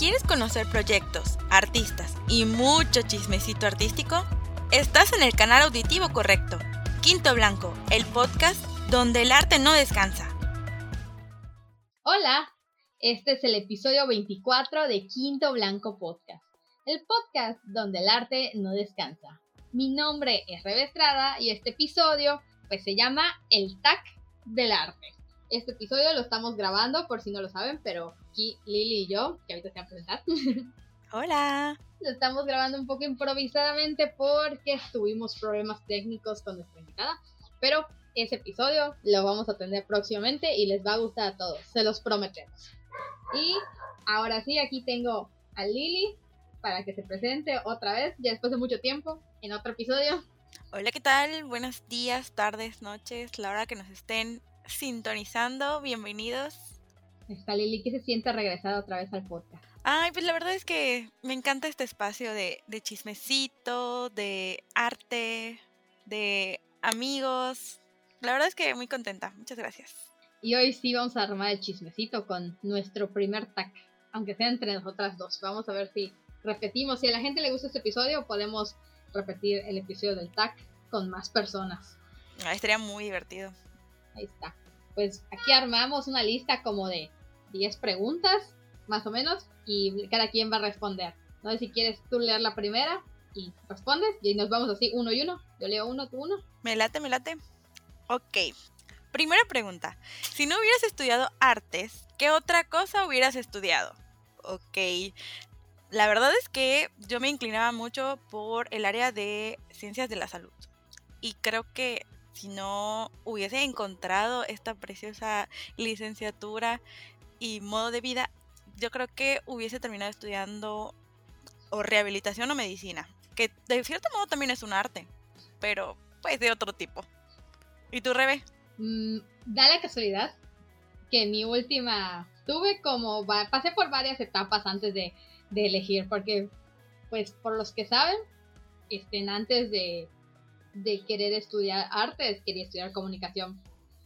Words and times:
¿Quieres 0.00 0.24
conocer 0.24 0.66
proyectos, 0.66 1.36
artistas 1.50 2.16
y 2.26 2.46
mucho 2.46 3.02
chismecito 3.02 3.66
artístico? 3.66 4.24
Estás 4.72 5.12
en 5.12 5.22
el 5.22 5.34
canal 5.34 5.64
auditivo 5.64 6.08
correcto. 6.10 6.58
Quinto 7.02 7.34
Blanco, 7.34 7.74
el 7.90 8.06
podcast 8.06 8.64
donde 8.90 9.20
el 9.20 9.30
arte 9.30 9.58
no 9.58 9.74
descansa. 9.74 10.26
Hola, 12.02 12.48
este 12.98 13.32
es 13.32 13.44
el 13.44 13.54
episodio 13.54 14.06
24 14.06 14.88
de 14.88 15.06
Quinto 15.06 15.52
Blanco 15.52 15.98
Podcast, 15.98 16.42
el 16.86 17.04
podcast 17.04 17.60
donde 17.64 17.98
el 17.98 18.08
arte 18.08 18.52
no 18.54 18.70
descansa. 18.70 19.42
Mi 19.70 19.94
nombre 19.94 20.44
es 20.48 20.64
Rebe 20.64 20.84
Estrada 20.84 21.38
y 21.38 21.50
este 21.50 21.72
episodio 21.72 22.40
pues 22.68 22.82
se 22.84 22.96
llama 22.96 23.24
El 23.50 23.78
TAC 23.82 24.00
del 24.46 24.72
arte. 24.72 25.08
Este 25.50 25.72
episodio 25.72 26.14
lo 26.14 26.20
estamos 26.22 26.56
grabando, 26.56 27.06
por 27.06 27.20
si 27.20 27.30
no 27.30 27.42
lo 27.42 27.50
saben, 27.50 27.82
pero 27.84 28.14
aquí 28.30 28.56
Lili 28.64 29.02
y 29.02 29.06
yo, 29.08 29.38
que 29.46 29.54
ahorita 29.54 29.70
se 29.70 29.78
van 29.78 29.84
a 29.84 29.88
presentar. 29.88 30.22
Hola. 31.12 31.78
Lo 32.00 32.10
estamos 32.10 32.46
grabando 32.46 32.78
un 32.78 32.86
poco 32.86 33.04
improvisadamente 33.04 34.14
porque 34.16 34.80
tuvimos 34.92 35.38
problemas 35.38 35.84
técnicos 35.86 36.42
con 36.42 36.56
nuestra 36.56 36.80
invitada. 36.80 37.20
Pero 37.60 37.86
ese 38.14 38.36
episodio 38.36 38.94
lo 39.02 39.24
vamos 39.24 39.48
a 39.48 39.58
tener 39.58 39.84
próximamente 39.86 40.56
y 40.56 40.66
les 40.66 40.84
va 40.84 40.94
a 40.94 40.98
gustar 40.98 41.32
a 41.32 41.36
todos, 41.36 41.60
se 41.72 41.84
los 41.84 42.00
prometemos. 42.00 42.70
Y 43.34 43.54
ahora 44.06 44.42
sí, 44.44 44.58
aquí 44.58 44.82
tengo 44.82 45.30
a 45.54 45.66
Lili 45.66 46.16
para 46.60 46.84
que 46.84 46.94
se 46.94 47.02
presente 47.02 47.58
otra 47.64 47.92
vez, 47.94 48.14
ya 48.18 48.32
después 48.32 48.50
de 48.50 48.56
mucho 48.56 48.80
tiempo, 48.80 49.20
en 49.42 49.52
otro 49.52 49.72
episodio. 49.72 50.22
Hola, 50.72 50.90
¿qué 50.90 51.00
tal? 51.00 51.44
Buenos 51.44 51.86
días, 51.88 52.32
tardes, 52.32 52.82
noches, 52.82 53.38
la 53.38 53.50
hora 53.50 53.66
que 53.66 53.76
nos 53.76 53.88
estén 53.88 54.42
sintonizando, 54.66 55.80
bienvenidos. 55.80 56.69
Está 57.30 57.54
Lili 57.54 57.82
que 57.82 57.92
se 57.92 58.00
siente 58.00 58.32
regresada 58.32 58.80
otra 58.80 58.98
vez 58.98 59.12
al 59.12 59.24
podcast. 59.26 59.64
Ay, 59.84 60.10
pues 60.12 60.24
la 60.24 60.32
verdad 60.32 60.52
es 60.52 60.64
que 60.64 61.08
me 61.22 61.32
encanta 61.32 61.68
este 61.68 61.84
espacio 61.84 62.32
de, 62.34 62.62
de 62.66 62.80
chismecito, 62.80 64.10
de 64.10 64.64
arte, 64.74 65.60
de 66.06 66.60
amigos. 66.82 67.80
La 68.20 68.32
verdad 68.32 68.48
es 68.48 68.56
que 68.56 68.74
muy 68.74 68.88
contenta, 68.88 69.32
muchas 69.36 69.56
gracias. 69.56 69.94
Y 70.42 70.54
hoy 70.56 70.72
sí 70.72 70.92
vamos 70.92 71.16
a 71.16 71.22
armar 71.22 71.52
el 71.52 71.60
chismecito 71.60 72.26
con 72.26 72.58
nuestro 72.62 73.12
primer 73.12 73.46
tag, 73.54 73.72
aunque 74.12 74.34
sea 74.34 74.48
entre 74.48 74.74
nosotras 74.74 75.16
dos. 75.16 75.38
Vamos 75.40 75.68
a 75.68 75.72
ver 75.72 75.90
si 75.92 76.12
repetimos. 76.42 77.00
Si 77.00 77.08
a 77.08 77.12
la 77.12 77.20
gente 77.20 77.42
le 77.42 77.52
gusta 77.52 77.68
este 77.68 77.78
episodio, 77.78 78.26
podemos 78.26 78.74
repetir 79.14 79.62
el 79.66 79.78
episodio 79.78 80.16
del 80.16 80.32
tag 80.32 80.54
con 80.90 81.08
más 81.08 81.30
personas. 81.30 81.96
Ah, 82.44 82.54
estaría 82.54 82.78
muy 82.78 83.04
divertido. 83.04 83.52
Ahí 84.16 84.24
está. 84.24 84.54
Pues 84.94 85.22
aquí 85.30 85.52
armamos 85.52 86.08
una 86.08 86.22
lista 86.22 86.62
como 86.62 86.88
de 86.88 87.10
10 87.52 87.76
preguntas, 87.76 88.54
más 88.86 89.06
o 89.06 89.10
menos, 89.10 89.46
y 89.66 90.08
cada 90.08 90.30
quien 90.30 90.50
va 90.50 90.56
a 90.56 90.60
responder. 90.60 91.14
No 91.42 91.50
sé 91.50 91.58
si 91.58 91.70
quieres 91.70 92.00
tú 92.10 92.18
leer 92.18 92.40
la 92.40 92.54
primera 92.54 93.02
y 93.34 93.52
respondes, 93.68 94.16
y 94.22 94.34
nos 94.34 94.48
vamos 94.48 94.68
así 94.68 94.90
uno 94.94 95.12
y 95.12 95.22
uno. 95.22 95.40
Yo 95.60 95.68
leo 95.68 95.86
uno, 95.86 96.08
tú 96.08 96.22
uno. 96.22 96.36
Me 96.62 96.76
late, 96.76 97.00
me 97.00 97.08
late. 97.08 97.36
Ok. 98.08 98.38
Primera 99.12 99.42
pregunta. 99.48 99.96
Si 100.22 100.46
no 100.46 100.58
hubieras 100.58 100.82
estudiado 100.84 101.30
artes, 101.40 102.06
¿qué 102.18 102.30
otra 102.30 102.64
cosa 102.64 103.06
hubieras 103.06 103.36
estudiado? 103.36 103.94
Ok. 104.42 104.78
La 105.90 106.06
verdad 106.06 106.30
es 106.40 106.48
que 106.48 106.90
yo 107.08 107.18
me 107.18 107.28
inclinaba 107.28 107.72
mucho 107.72 108.18
por 108.30 108.68
el 108.72 108.84
área 108.84 109.10
de 109.10 109.58
ciencias 109.70 110.08
de 110.08 110.16
la 110.16 110.28
salud. 110.28 110.52
Y 111.20 111.34
creo 111.34 111.66
que 111.74 112.06
si 112.32 112.48
no 112.48 113.10
hubiese 113.24 113.64
encontrado 113.64 114.44
esta 114.44 114.74
preciosa 114.74 115.48
licenciatura 115.76 116.80
y 117.40 117.60
modo 117.60 117.90
de 117.90 118.00
vida, 118.00 118.30
yo 118.76 118.90
creo 118.90 119.08
que 119.08 119.40
hubiese 119.46 119.80
terminado 119.80 120.10
estudiando 120.10 120.94
o 121.70 121.82
rehabilitación 121.82 122.50
o 122.50 122.54
medicina, 122.54 123.08
que 123.34 123.50
de 123.66 123.82
cierto 123.82 124.08
modo 124.12 124.26
también 124.26 124.52
es 124.52 124.62
un 124.62 124.72
arte, 124.72 125.08
pero 125.58 125.96
pues 126.22 126.38
de 126.38 126.52
otro 126.52 126.72
tipo. 126.72 127.02
¿Y 127.90 128.02
tú, 128.02 128.12
Rebe? 128.12 128.44
Mm, 128.78 129.18
da 129.46 129.68
la 129.68 129.80
casualidad 129.80 130.32
que 131.10 131.26
mi 131.26 131.44
última 131.44 132.28
tuve 132.46 132.80
como 132.82 133.26
pasé 133.26 133.72
por 133.72 133.90
varias 133.90 134.20
etapas 134.20 134.64
antes 134.66 134.94
de, 134.94 135.12
elegir, 135.54 136.08
porque 136.08 136.48
pues 137.08 137.32
por 137.32 137.56
los 137.56 137.72
que 137.72 137.84
saben, 137.84 138.16
estén 138.88 139.28
antes 139.28 139.70
de 139.70 140.08
querer 141.08 141.32
estudiar 141.32 141.88
artes, 141.90 142.40
quería 142.44 142.64
estudiar 142.64 142.92
comunicación. 142.92 143.60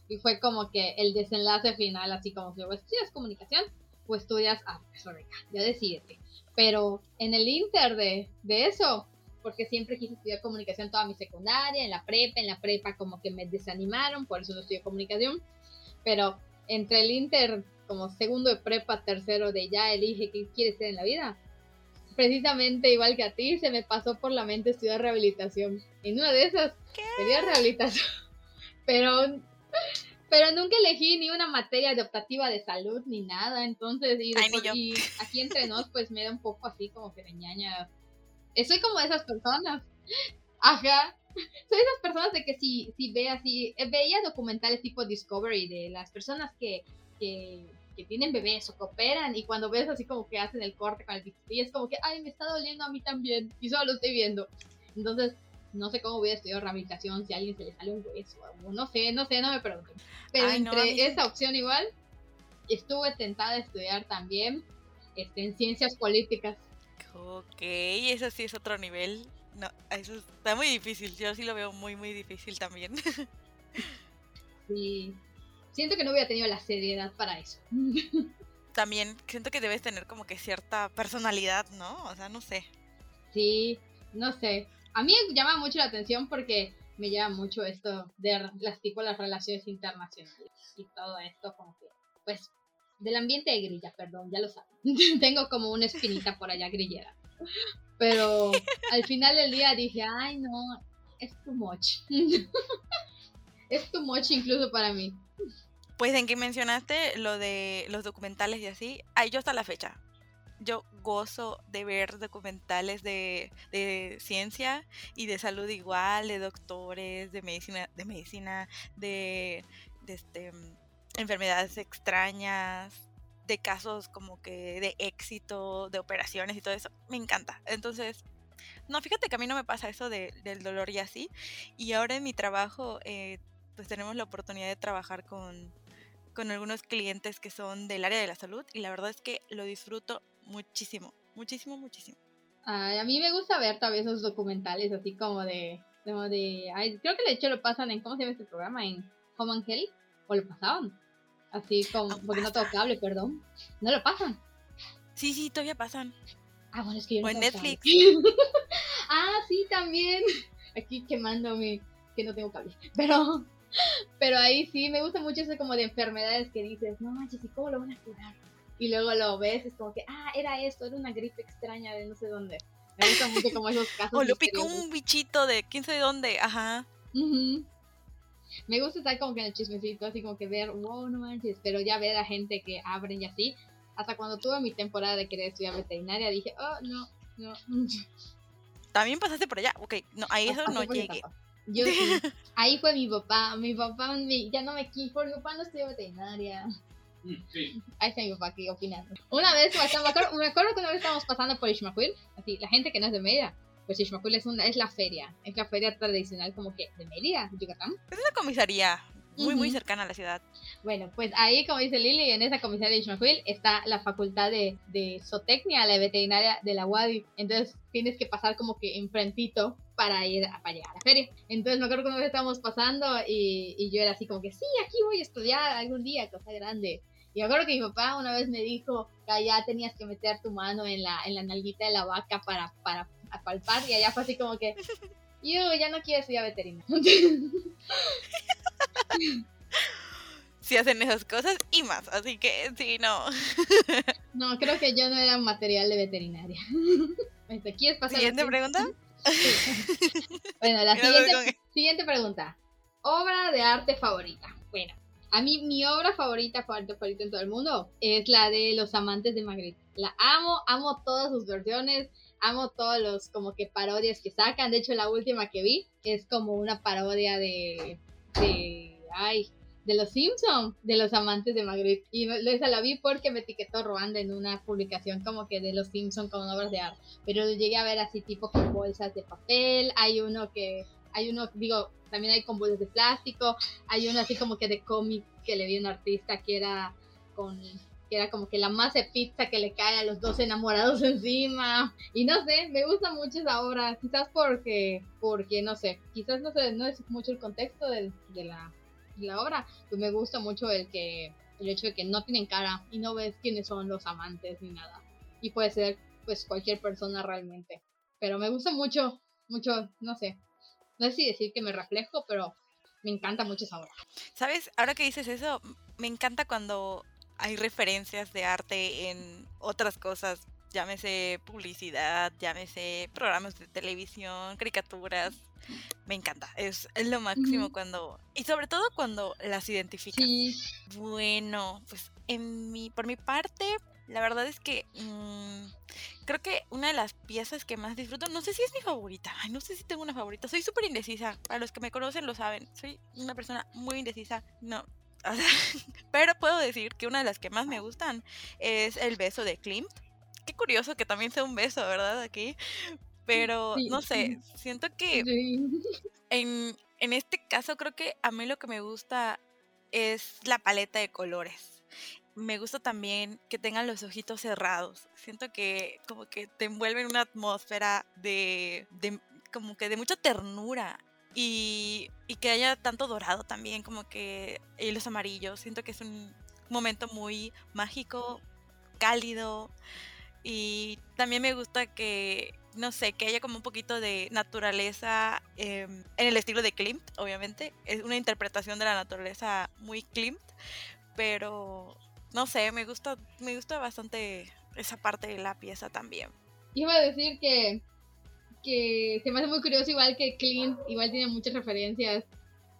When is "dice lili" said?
211.79-212.31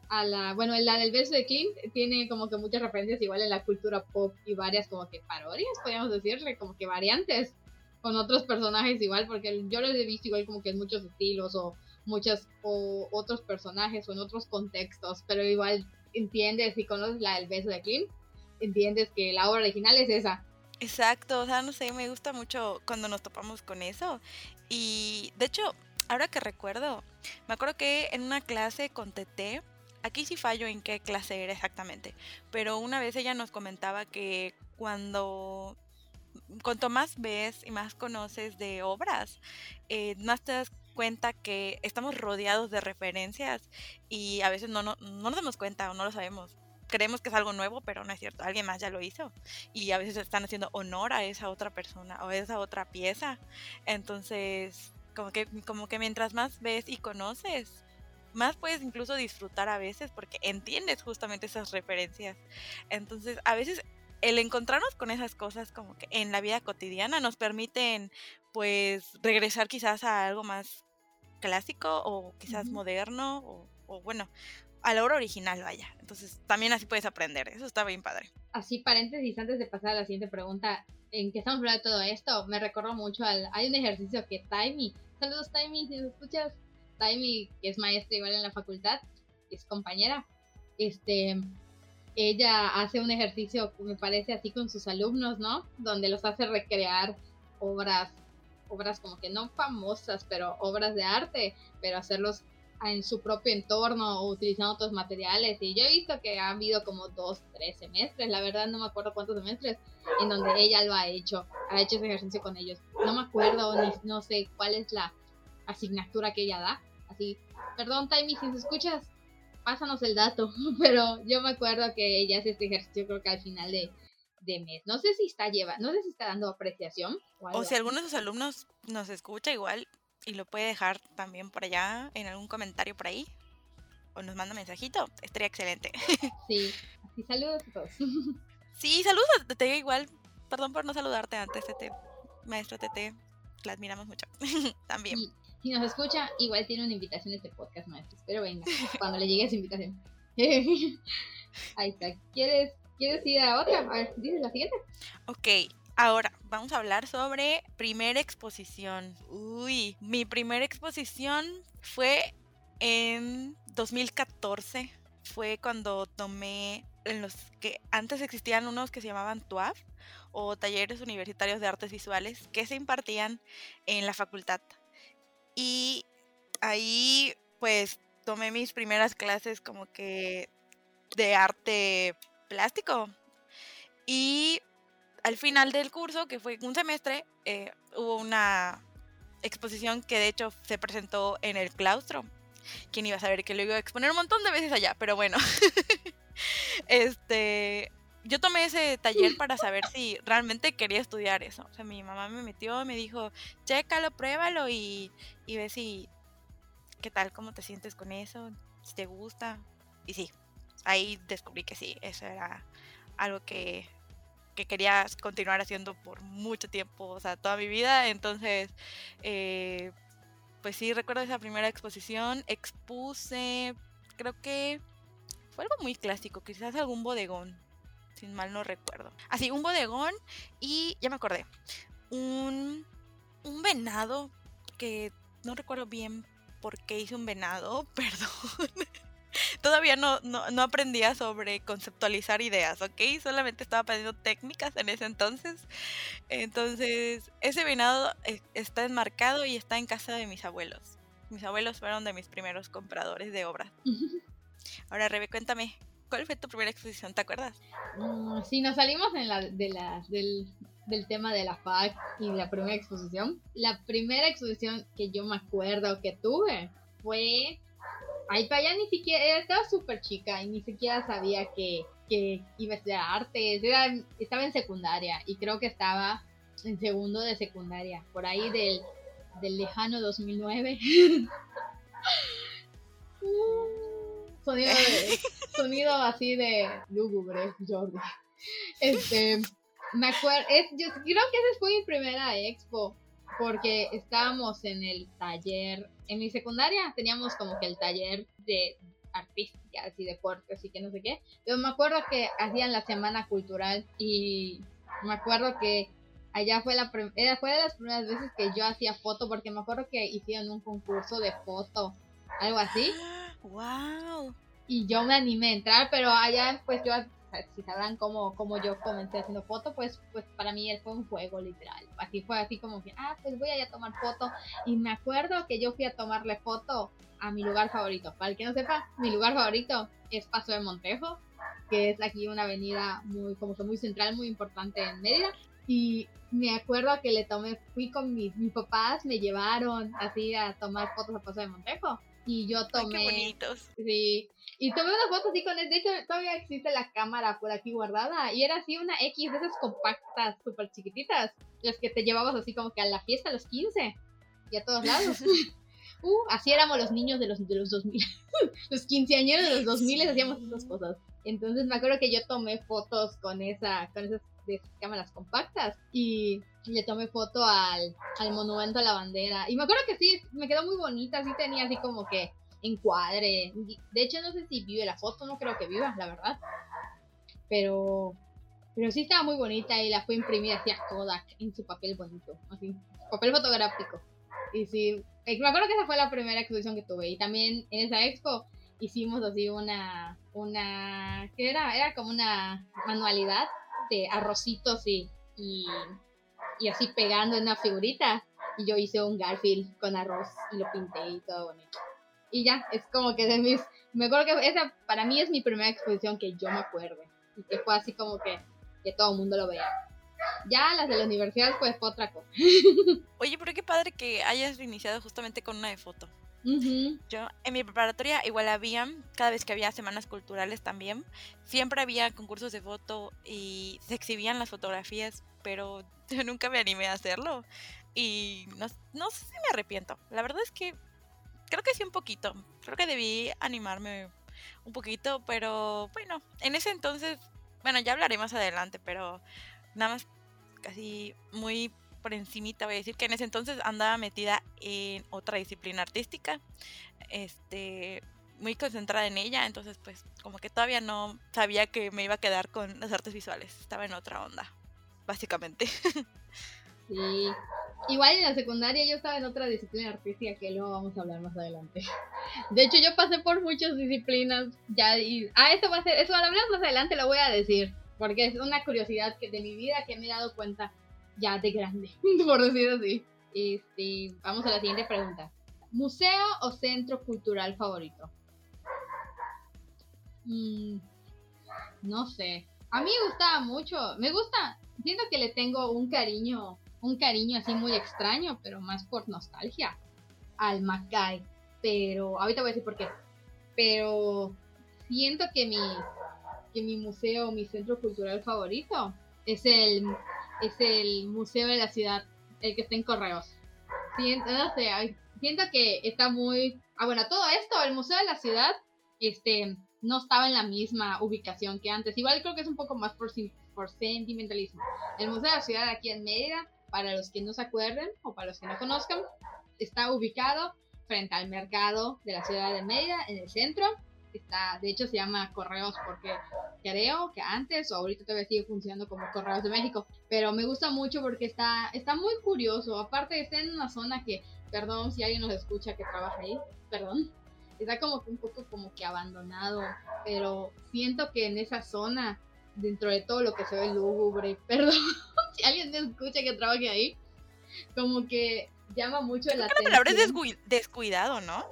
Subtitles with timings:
[0.10, 3.50] a la, bueno, la del beso de Clint tiene como que muchas referencias igual en
[3.50, 7.54] la cultura pop y varias como que parodias, podríamos decirle, como que variantes
[8.02, 11.56] con otros personajes igual, porque yo los he visto igual como que en muchos estilos
[11.56, 17.40] o muchas o otros personajes o en otros contextos, pero igual entiendes si conoces la
[17.40, 18.12] del beso de Clint,
[18.60, 20.44] entiendes que la obra original es esa.
[20.80, 24.20] Exacto, o sea, no sé, me gusta mucho cuando nos topamos con eso.
[24.70, 25.74] Y de hecho,
[26.08, 27.04] ahora que recuerdo,
[27.48, 29.62] me acuerdo que en una clase con Tete,
[30.04, 32.14] aquí sí fallo en qué clase era exactamente,
[32.52, 35.78] pero una vez ella nos comentaba que cuando
[36.62, 39.40] cuanto más ves y más conoces de obras,
[39.90, 43.70] eh, más te das cuenta que estamos rodeados de referencias
[44.10, 46.56] y a veces no, no, no nos damos cuenta o no lo sabemos.
[46.88, 49.32] Creemos que es algo nuevo, pero no es cierto, alguien más ya lo hizo.
[49.74, 53.40] Y a veces están haciendo honor a esa otra persona o a esa otra pieza.
[53.86, 57.84] Entonces, como que, como que mientras más ves y conoces,
[58.34, 62.38] más puedes incluso disfrutar a veces porque entiendes justamente esas referencias.
[62.90, 63.82] Entonces, a veces
[64.22, 68.12] el encontrarnos con esas cosas como que en la vida cotidiana nos permiten
[68.54, 70.84] pues regresar quizás a algo más
[71.42, 74.28] clásico o quizás moderno o, o, bueno,
[74.86, 75.88] a la obra original, vaya.
[76.00, 78.30] Entonces también así puedes aprender, eso está bien padre.
[78.54, 82.02] Así paréntesis antes de pasar a la siguiente pregunta, en que estamos hablando de todo
[82.04, 86.54] esto, me recuerdo mucho al, hay un ejercicio que Taimi, saludos Taimi, si nos escuchas,
[87.00, 89.00] Taimi, que es maestra igual en la facultad,
[89.50, 90.24] es compañera,
[90.78, 91.42] este,
[92.16, 95.66] ella hace un ejercicio, me parece así con sus alumnos, ¿no?
[95.80, 97.18] Donde los hace recrear
[97.60, 98.12] obras,
[98.70, 102.44] obras como que no famosas, pero obras de arte, pero hacerlos
[102.84, 105.58] en su propio entorno o utilizando otros materiales.
[105.62, 108.86] Y yo he visto que ha habido como dos, tres semestres, la verdad no me
[108.86, 109.78] acuerdo cuántos semestres,
[110.22, 112.80] en donde ella lo ha hecho, ha hecho ese ejercicio con ellos.
[113.06, 115.14] No me acuerdo, ni no sé cuál es la
[115.66, 116.82] asignatura que ella da.
[117.10, 117.38] Así,
[117.78, 119.08] perdón, Taimi, si nos escuchas,
[119.64, 120.52] pásanos el dato.
[120.80, 123.92] Pero yo me acuerdo que ella hace este ejercicio, creo que al final de,
[124.42, 124.84] de mes.
[124.86, 127.18] No sé si está lleva, no sé si está dando apreciación.
[127.40, 129.88] O, si alguno de sus alumnos nos escucha igual
[130.26, 133.28] y lo puede dejar también por allá en algún comentario por ahí.
[134.14, 135.92] O nos manda mensajito, estaría excelente.
[137.16, 137.90] Sí, saludos a todos.
[138.78, 140.10] Sí, saludos a Tete igual.
[140.50, 141.92] Perdón por no saludarte antes, Tete.
[142.46, 143.14] Maestro Tete,
[143.64, 144.28] la admiramos mucho.
[144.88, 145.18] también
[145.66, 148.20] si nos escucha, igual tiene una invitación este podcast, maestro.
[148.28, 148.64] Pero venga,
[149.00, 150.00] cuando le llegue esa invitación.
[151.76, 152.14] Ahí está.
[152.34, 153.80] ¿Quieres, ¿Quieres ir a otra?
[153.80, 154.76] A ver, dices la siguiente.
[155.26, 159.16] Ok, ahora vamos a hablar sobre primera exposición.
[159.30, 161.46] Uy, mi primera exposición
[161.82, 162.34] fue
[162.80, 164.92] en 2014.
[165.24, 169.78] Fue cuando tomé en los que antes existían unos que se llamaban TUAF
[170.32, 173.42] o talleres universitarios de artes visuales que se impartían
[173.86, 174.62] en la facultad
[175.56, 176.06] y
[176.62, 180.50] ahí pues tomé mis primeras clases como que
[181.16, 182.16] de arte
[182.50, 183.10] plástico.
[184.06, 184.62] Y
[185.26, 188.80] al final del curso, que fue un semestre, eh, hubo una
[189.42, 192.24] exposición que de hecho se presentó en el claustro.
[192.92, 194.96] ¿Quién iba a saber que lo iba a exponer un montón de veces allá?
[195.00, 195.36] Pero bueno.
[196.88, 197.92] este,
[198.24, 201.68] yo tomé ese taller para saber si realmente quería estudiar eso.
[201.72, 203.32] O sea, mi mamá me metió, me dijo,
[203.64, 205.12] chécalo, pruébalo y,
[205.48, 206.08] y ve si,
[207.02, 208.52] qué tal, cómo te sientes con eso,
[208.84, 209.58] si te gusta.
[210.06, 210.30] Y sí,
[210.84, 212.64] ahí descubrí que sí, eso era
[213.18, 213.90] algo que,
[214.56, 218.10] que quería continuar haciendo por mucho tiempo, o sea, toda mi vida.
[218.10, 218.70] Entonces,
[219.24, 219.92] eh,
[220.62, 223.76] pues sí, recuerdo esa primera exposición, expuse,
[224.18, 224.82] creo que
[225.52, 227.56] fue algo muy clásico, quizás algún bodegón
[228.16, 229.12] sin mal no recuerdo.
[229.30, 230.14] Así, un bodegón
[230.60, 231.46] y ya me acordé.
[232.10, 232.86] Un,
[233.44, 234.32] un venado
[234.78, 235.12] que
[235.44, 236.26] no recuerdo bien
[236.62, 238.88] por qué hice un venado, perdón.
[239.66, 243.02] Todavía no, no, aprendía sobre conceptualizar ideas, ¿ok?
[243.20, 245.60] Solamente estaba aprendiendo técnicas en ese entonces.
[246.30, 251.00] Entonces, ese venado eh, está enmarcado y está en casa de mis abuelos.
[251.32, 253.72] Mis abuelos fueron de mis primeros compradores de obras.
[254.92, 255.76] Ahora, Rebe, cuéntame,
[256.12, 257.16] ¿Cuál fue tu primera exposición?
[257.16, 257.60] ¿Te acuerdas?
[257.98, 260.46] Mm, sí, nos salimos en la, de la, del,
[260.86, 263.42] del tema de la FAC y la primera exposición.
[263.56, 266.70] La primera exposición que yo me acuerdo que tuve
[267.02, 267.60] fue.
[268.30, 269.40] Ay, para allá ni siquiera.
[269.40, 273.64] Estaba súper chica y ni siquiera sabía que, que iba a estudiar artes.
[273.64, 276.24] Era, estaba en secundaria y creo que estaba
[276.64, 278.82] en segundo de secundaria, por ahí del,
[279.42, 280.80] del lejano 2009.
[284.44, 285.20] Sonido, de,
[285.56, 287.98] sonido así de lúgubre, Jordi.
[288.80, 289.42] Este,
[289.94, 292.96] me acuerdo, es, yo creo que esa fue mi primera expo,
[293.38, 298.78] porque estábamos en el taller, en mi secundaria teníamos como que el taller de
[299.14, 303.28] artísticas y deportes y que no sé qué, pero me acuerdo que hacían la semana
[303.28, 304.62] cultural y
[305.02, 305.90] me acuerdo que
[306.34, 309.88] allá fue la fue de las primeras veces que yo hacía foto porque me acuerdo
[309.90, 311.94] que hicieron un concurso de foto
[312.40, 312.92] algo así
[313.42, 314.36] ¡Wow!
[314.68, 316.94] Y yo me animé a entrar, pero allá, pues yo,
[317.56, 321.42] si sabrán cómo, cómo yo comencé haciendo fotos, pues, pues para mí fue un juego
[321.42, 321.84] literal.
[321.98, 324.32] Así fue así como que, ah, pues voy a ir a tomar foto.
[324.66, 328.14] Y me acuerdo que yo fui a tomarle foto a mi lugar favorito.
[328.18, 331.20] Para el que no sepa, mi lugar favorito es Paso de Montejo,
[331.70, 335.30] que es aquí una avenida muy, como que muy central, muy importante en Mérida.
[335.68, 340.54] Y me acuerdo que le tomé, fui con mis, mis papás, me llevaron así a
[340.54, 342.98] tomar fotos a Paso de Montejo Y yo tomé.
[342.98, 343.70] Ay, qué bonitos.
[343.76, 344.30] Sí.
[344.58, 345.70] Y tomé una foto así con él.
[345.70, 348.34] De hecho, todavía existe la cámara por aquí guardada.
[348.34, 351.32] Y era así una X de esas compactas, súper chiquititas.
[351.62, 353.96] Las que te llevabas así como que a la fiesta a los 15.
[354.52, 355.22] Y a todos lados.
[356.04, 358.02] uh, así éramos los niños de los, de los 2000.
[358.70, 360.98] los quinceañeros de los 2000 hacíamos esas cosas.
[361.26, 365.78] Entonces me acuerdo que yo tomé fotos con esa, con esas, de esas cámaras compactas.
[365.92, 369.50] Y le tomé foto al, al monumento a la bandera.
[369.50, 371.24] Y me acuerdo que sí, me quedó muy bonita.
[371.24, 372.32] Sí tenía así como que
[372.62, 373.54] encuadre.
[373.92, 376.40] De hecho, no sé si vive la foto, no creo que viva, la verdad.
[377.50, 378.14] Pero,
[378.76, 381.96] pero sí estaba muy bonita y la fue imprimida así a Kodak en su papel
[381.96, 382.76] bonito, así,
[383.12, 384.02] papel fotográfico.
[384.54, 387.10] Y sí, me acuerdo que esa fue la primera exposición que tuve.
[387.10, 388.46] Y también en esa expo
[388.80, 391.76] hicimos así una, una, ¿qué era?
[391.76, 393.46] Era como una manualidad
[393.90, 395.66] de arrocitos y, y,
[396.60, 398.24] y así pegando en una figurita.
[398.58, 401.78] Y yo hice un Garfield con arroz y lo pinté y todo bonito
[402.36, 403.62] y ya, es como que de mis,
[403.94, 407.02] me acuerdo que esa para mí es mi primera exposición que yo me acuerdo
[407.38, 408.40] y que fue así como que,
[408.84, 409.66] que todo el mundo lo vea.
[410.50, 412.28] Ya las de la universidad pues fue otra cosa.
[413.20, 416.10] Oye, pero qué padre que hayas iniciado justamente con una de foto.
[417.10, 421.04] Yo en mi preparatoria igual había, cada vez que había semanas culturales también,
[421.44, 426.88] siempre había concursos de foto y se exhibían las fotografías, pero yo nunca me animé
[426.88, 427.44] a hacerlo
[427.96, 429.98] y no, no sé si me arrepiento.
[430.12, 430.76] La verdad es que
[431.50, 432.36] creo que sí un poquito.
[432.62, 434.10] Creo que debí animarme
[434.66, 437.18] un poquito, pero bueno, en ese entonces,
[437.64, 439.22] bueno, ya hablaré más adelante, pero
[439.74, 440.08] nada más
[440.62, 441.72] casi muy
[442.06, 446.40] por encimita voy a decir que en ese entonces andaba metida en otra disciplina artística,
[447.10, 448.04] este,
[448.38, 452.20] muy concentrada en ella, entonces pues como que todavía no sabía que me iba a
[452.20, 454.54] quedar con las artes visuales, estaba en otra onda,
[455.08, 455.66] básicamente.
[456.88, 457.32] Sí,
[457.88, 461.20] Igual en la secundaria yo estaba en otra disciplina artística que luego vamos a hablar
[461.22, 461.82] más adelante.
[462.52, 466.12] De hecho, yo pasé por muchas disciplinas ya y ah, eso va a ser, eso
[466.12, 469.56] lo hablamos más adelante, lo voy a decir, porque es una curiosidad que de mi
[469.56, 470.72] vida que me he dado cuenta
[471.18, 471.90] ya de grande,
[472.26, 473.06] por decirlo así.
[473.34, 475.32] Este, vamos a la siguiente pregunta.
[475.72, 478.10] ¿Museo o centro cultural favorito?
[480.24, 480.78] Mm,
[481.82, 482.48] no sé.
[482.72, 483.78] A mí me gustaba mucho.
[484.00, 484.58] Me gusta.
[484.84, 489.78] Siento que le tengo un cariño un cariño así muy extraño, pero más por nostalgia
[490.38, 491.22] al Macay.
[491.62, 492.88] Pero ahorita voy a decir por qué.
[493.56, 494.36] Pero
[494.88, 495.58] siento que mi,
[496.54, 498.94] que mi museo, mi centro cultural favorito
[499.26, 499.84] es el,
[500.46, 502.06] es el museo de la ciudad,
[502.42, 503.26] el que está en Correos.
[503.98, 506.62] Siento, no sé, siento que está muy...
[506.78, 508.52] Ah, bueno, todo esto, el museo de la ciudad,
[509.00, 511.98] este, no estaba en la misma ubicación que antes.
[511.98, 513.12] Igual creo que es un poco más por,
[513.54, 514.62] por sentimentalismo.
[515.00, 518.14] El museo de la ciudad aquí en Mérida para los que no se acuerden o
[518.14, 519.00] para los que no conozcan,
[519.60, 520.54] está ubicado
[520.88, 523.66] frente al mercado de la ciudad de Mérida, en el centro.
[524.16, 526.12] Está, de hecho, se llama Correos porque
[526.64, 529.86] creo que antes o ahorita todavía sigue funcionando como Correos de México.
[530.10, 532.80] Pero me gusta mucho porque está, está muy curioso.
[532.80, 537.12] Aparte, está en una zona que, perdón si alguien nos escucha que trabaja ahí, perdón.
[537.60, 539.62] Está como que un poco como que abandonado,
[540.04, 542.20] pero siento que en esa zona
[542.56, 544.76] dentro de todo lo que se ve lúgubre, perdón
[545.34, 546.98] si alguien me escucha que trabaje ahí,
[547.76, 549.72] como que llama mucho la atención.
[549.72, 551.46] La palabra es descuidado, ¿no?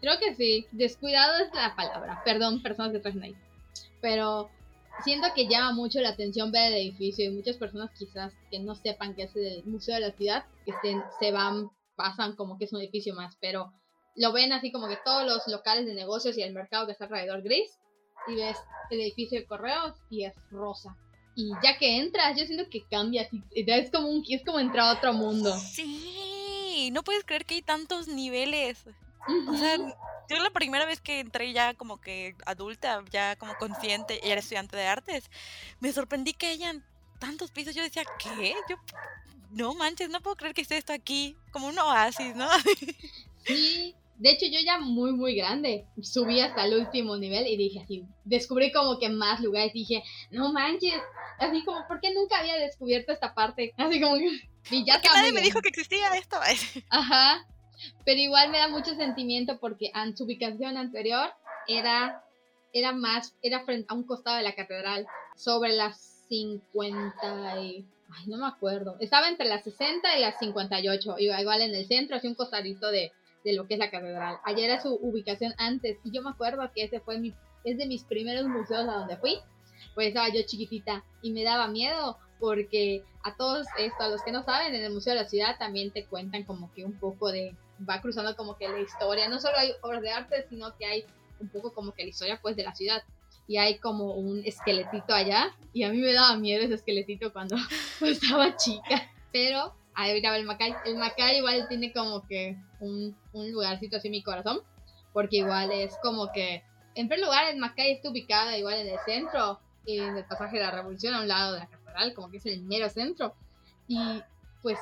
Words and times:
Creo 0.00 0.18
que 0.18 0.34
sí, 0.34 0.66
descuidado 0.72 1.44
es 1.44 1.52
la 1.52 1.74
palabra, 1.76 2.22
perdón, 2.24 2.62
personas 2.62 2.92
que 2.92 3.00
trajen 3.00 3.22
ahí. 3.22 3.36
Pero 4.00 4.50
siento 5.04 5.28
que 5.34 5.46
llama 5.46 5.72
mucho 5.72 6.00
la 6.00 6.10
atención 6.10 6.52
ver 6.52 6.72
el 6.72 6.78
edificio 6.78 7.24
y 7.24 7.30
muchas 7.30 7.56
personas 7.56 7.90
quizás 7.98 8.32
que 8.50 8.58
no 8.58 8.74
sepan 8.74 9.14
que 9.14 9.24
es 9.24 9.36
el 9.36 9.64
Museo 9.64 9.94
de 9.94 10.00
la 10.00 10.12
Ciudad, 10.12 10.44
que 10.64 10.72
estén, 10.72 11.02
se 11.18 11.32
van, 11.32 11.70
pasan 11.96 12.34
como 12.36 12.58
que 12.58 12.64
es 12.64 12.72
un 12.72 12.80
edificio 12.80 13.14
más, 13.14 13.36
pero 13.40 13.72
lo 14.16 14.32
ven 14.32 14.52
así 14.52 14.72
como 14.72 14.88
que 14.88 14.98
todos 15.04 15.24
los 15.26 15.46
locales 15.48 15.86
de 15.86 15.94
negocios 15.94 16.36
y 16.36 16.42
el 16.42 16.52
mercado 16.52 16.86
que 16.86 16.92
está 16.92 17.04
alrededor 17.04 17.42
gris 17.42 17.70
y 18.26 18.36
ves 18.36 18.56
el 18.90 19.00
edificio 19.00 19.38
de 19.38 19.46
correos 19.46 19.94
y 20.10 20.24
es 20.24 20.34
rosa. 20.50 20.96
Y 21.34 21.52
ya 21.62 21.78
que 21.78 21.98
entras, 21.98 22.38
yo 22.38 22.44
siento 22.44 22.68
que 22.68 22.84
cambia, 22.90 23.28
es 23.54 23.90
como, 23.90 24.08
un, 24.08 24.24
es 24.28 24.44
como 24.44 24.58
entrar 24.58 24.88
a 24.88 24.98
otro 24.98 25.12
mundo. 25.12 25.56
Sí, 25.58 26.90
no 26.92 27.02
puedes 27.02 27.24
creer 27.24 27.44
que 27.44 27.54
hay 27.54 27.62
tantos 27.62 28.08
niveles. 28.08 28.84
O 29.48 29.56
sea, 29.56 29.76
yo 30.28 30.36
la 30.38 30.50
primera 30.50 30.86
vez 30.86 31.00
que 31.00 31.20
entré 31.20 31.52
ya 31.52 31.74
como 31.74 32.00
que 32.00 32.36
adulta, 32.46 33.02
ya 33.10 33.36
como 33.36 33.54
consciente, 33.56 34.20
y 34.22 34.30
era 34.30 34.40
estudiante 34.40 34.76
de 34.76 34.86
artes, 34.86 35.30
me 35.80 35.92
sorprendí 35.92 36.32
que 36.32 36.48
hayan 36.48 36.84
tantos 37.18 37.50
pisos. 37.50 37.74
Yo 37.74 37.82
decía, 37.82 38.04
¿qué? 38.18 38.54
Yo, 38.68 38.76
no 39.50 39.74
manches, 39.74 40.08
no 40.08 40.20
puedo 40.20 40.36
creer 40.36 40.54
que 40.54 40.62
esté 40.62 40.76
esto 40.76 40.92
aquí, 40.92 41.36
como 41.52 41.68
un 41.68 41.78
oasis, 41.78 42.34
¿no? 42.34 42.48
Sí, 43.42 43.96
de 44.20 44.32
hecho, 44.32 44.44
yo 44.44 44.58
ya 44.62 44.78
muy, 44.78 45.12
muy 45.12 45.34
grande 45.34 45.86
subí 46.02 46.40
hasta 46.40 46.66
el 46.66 46.74
último 46.74 47.16
nivel 47.16 47.46
y 47.46 47.56
dije 47.56 47.80
así, 47.80 48.04
descubrí 48.24 48.70
como 48.70 48.98
que 48.98 49.08
más 49.08 49.40
lugares. 49.40 49.72
Dije, 49.72 50.04
no 50.30 50.52
manches, 50.52 51.00
así 51.38 51.64
como, 51.64 51.88
¿por 51.88 52.00
qué 52.00 52.12
nunca 52.12 52.38
había 52.38 52.56
descubierto 52.56 53.12
esta 53.12 53.34
parte? 53.34 53.72
Así 53.78 54.00
como. 54.00 54.16
Y 54.70 54.84
ya 54.84 55.00
nadie 55.02 55.32
me 55.32 55.40
dijo 55.40 55.62
que 55.62 55.70
existía 55.70 56.14
esto. 56.16 56.36
Ajá. 56.90 57.46
Pero 58.04 58.20
igual 58.20 58.50
me 58.50 58.58
da 58.58 58.68
mucho 58.68 58.94
sentimiento 58.94 59.58
porque 59.58 59.90
en 59.94 60.16
su 60.16 60.24
ubicación 60.24 60.76
anterior 60.76 61.30
era, 61.66 62.24
era 62.72 62.92
más, 62.92 63.34
era 63.42 63.64
frente 63.64 63.86
a 63.88 63.94
un 63.94 64.04
costado 64.04 64.36
de 64.36 64.42
la 64.42 64.54
catedral, 64.54 65.06
sobre 65.36 65.72
las 65.72 65.98
50 66.28 67.60
y. 67.60 67.86
Ay, 68.12 68.26
no 68.26 68.38
me 68.38 68.46
acuerdo. 68.46 68.96
Estaba 68.98 69.28
entre 69.28 69.46
las 69.46 69.62
60 69.64 70.16
y 70.16 70.20
las 70.20 70.38
58. 70.38 71.16
Igual 71.18 71.62
en 71.62 71.74
el 71.74 71.86
centro, 71.86 72.16
así 72.16 72.26
un 72.26 72.34
costadito 72.34 72.90
de, 72.90 73.12
de 73.44 73.52
lo 73.52 73.66
que 73.66 73.74
es 73.74 73.80
la 73.80 73.90
catedral. 73.90 74.38
Allá 74.44 74.64
era 74.64 74.82
su 74.82 74.94
ubicación 74.94 75.54
antes 75.58 75.98
y 76.04 76.10
yo 76.10 76.22
me 76.22 76.30
acuerdo 76.30 76.68
que 76.74 76.84
ese 76.84 77.00
fue 77.00 77.18
mi, 77.18 77.34
es 77.64 77.78
de 77.78 77.86
mis 77.86 78.04
primeros 78.04 78.46
museos 78.46 78.88
a 78.88 78.94
donde 78.94 79.16
fui. 79.16 79.38
Pues 79.94 80.08
estaba 80.08 80.28
yo 80.28 80.42
chiquitita 80.42 81.04
y 81.22 81.32
me 81.32 81.44
daba 81.44 81.68
miedo 81.68 82.18
porque 82.38 83.04
a 83.22 83.36
todos 83.36 83.66
esto, 83.78 84.02
a 84.02 84.08
los 84.08 84.22
que 84.22 84.32
no 84.32 84.42
saben, 84.42 84.74
en 84.74 84.84
el 84.84 84.92
Museo 84.92 85.14
de 85.14 85.22
la 85.22 85.28
Ciudad 85.28 85.56
también 85.58 85.90
te 85.90 86.06
cuentan 86.06 86.44
como 86.44 86.72
que 86.74 86.84
un 86.84 86.98
poco 86.98 87.30
de, 87.30 87.54
va 87.88 88.00
cruzando 88.00 88.36
como 88.36 88.56
que 88.56 88.68
la 88.68 88.80
historia. 88.80 89.28
No 89.28 89.40
solo 89.40 89.56
hay 89.56 89.72
obras 89.82 90.02
de 90.02 90.10
arte, 90.10 90.46
sino 90.48 90.76
que 90.76 90.86
hay 90.86 91.04
un 91.40 91.48
poco 91.48 91.72
como 91.72 91.92
que 91.92 92.02
la 92.02 92.10
historia 92.10 92.40
pues 92.40 92.56
de 92.56 92.64
la 92.64 92.74
ciudad. 92.74 93.02
Y 93.46 93.56
hay 93.56 93.78
como 93.78 94.14
un 94.14 94.42
esqueletito 94.44 95.12
allá. 95.12 95.54
Y 95.72 95.82
a 95.82 95.90
mí 95.90 95.98
me 95.98 96.12
daba 96.12 96.36
miedo 96.36 96.62
ese 96.62 96.74
esqueletito 96.74 97.32
cuando, 97.32 97.56
estaba 98.00 98.56
chica. 98.56 99.10
Pero 99.32 99.74
ahí 99.94 100.20
va 100.22 100.36
el 100.36 100.44
Macay. 100.44 100.74
El 100.84 100.96
Macay 100.96 101.38
igual 101.38 101.66
tiene 101.68 101.92
como 101.92 102.26
que 102.26 102.56
un, 102.80 103.16
un 103.32 103.50
lugarcito 103.50 103.96
así 103.96 104.08
en 104.08 104.12
mi 104.12 104.22
corazón. 104.22 104.60
Porque 105.12 105.38
igual 105.38 105.72
es 105.72 105.96
como 106.02 106.30
que, 106.32 106.62
en 106.94 107.08
primer 107.08 107.26
lugar, 107.26 107.48
el 107.50 107.58
Macay 107.58 107.92
está 107.92 108.10
ubicado 108.10 108.56
igual 108.56 108.78
en 108.78 108.88
el 108.88 108.98
centro. 109.04 109.58
En 109.86 110.16
el 110.16 110.24
pasaje 110.24 110.58
de 110.58 110.62
la 110.62 110.70
Revolución 110.70 111.14
a 111.14 111.22
un 111.22 111.28
lado 111.28 111.54
de 111.54 111.60
la 111.60 111.66
catedral, 111.66 112.14
como 112.14 112.30
que 112.30 112.36
es 112.36 112.46
el 112.46 112.62
mero 112.62 112.88
centro. 112.88 113.34
Y 113.88 114.22
pues 114.62 114.78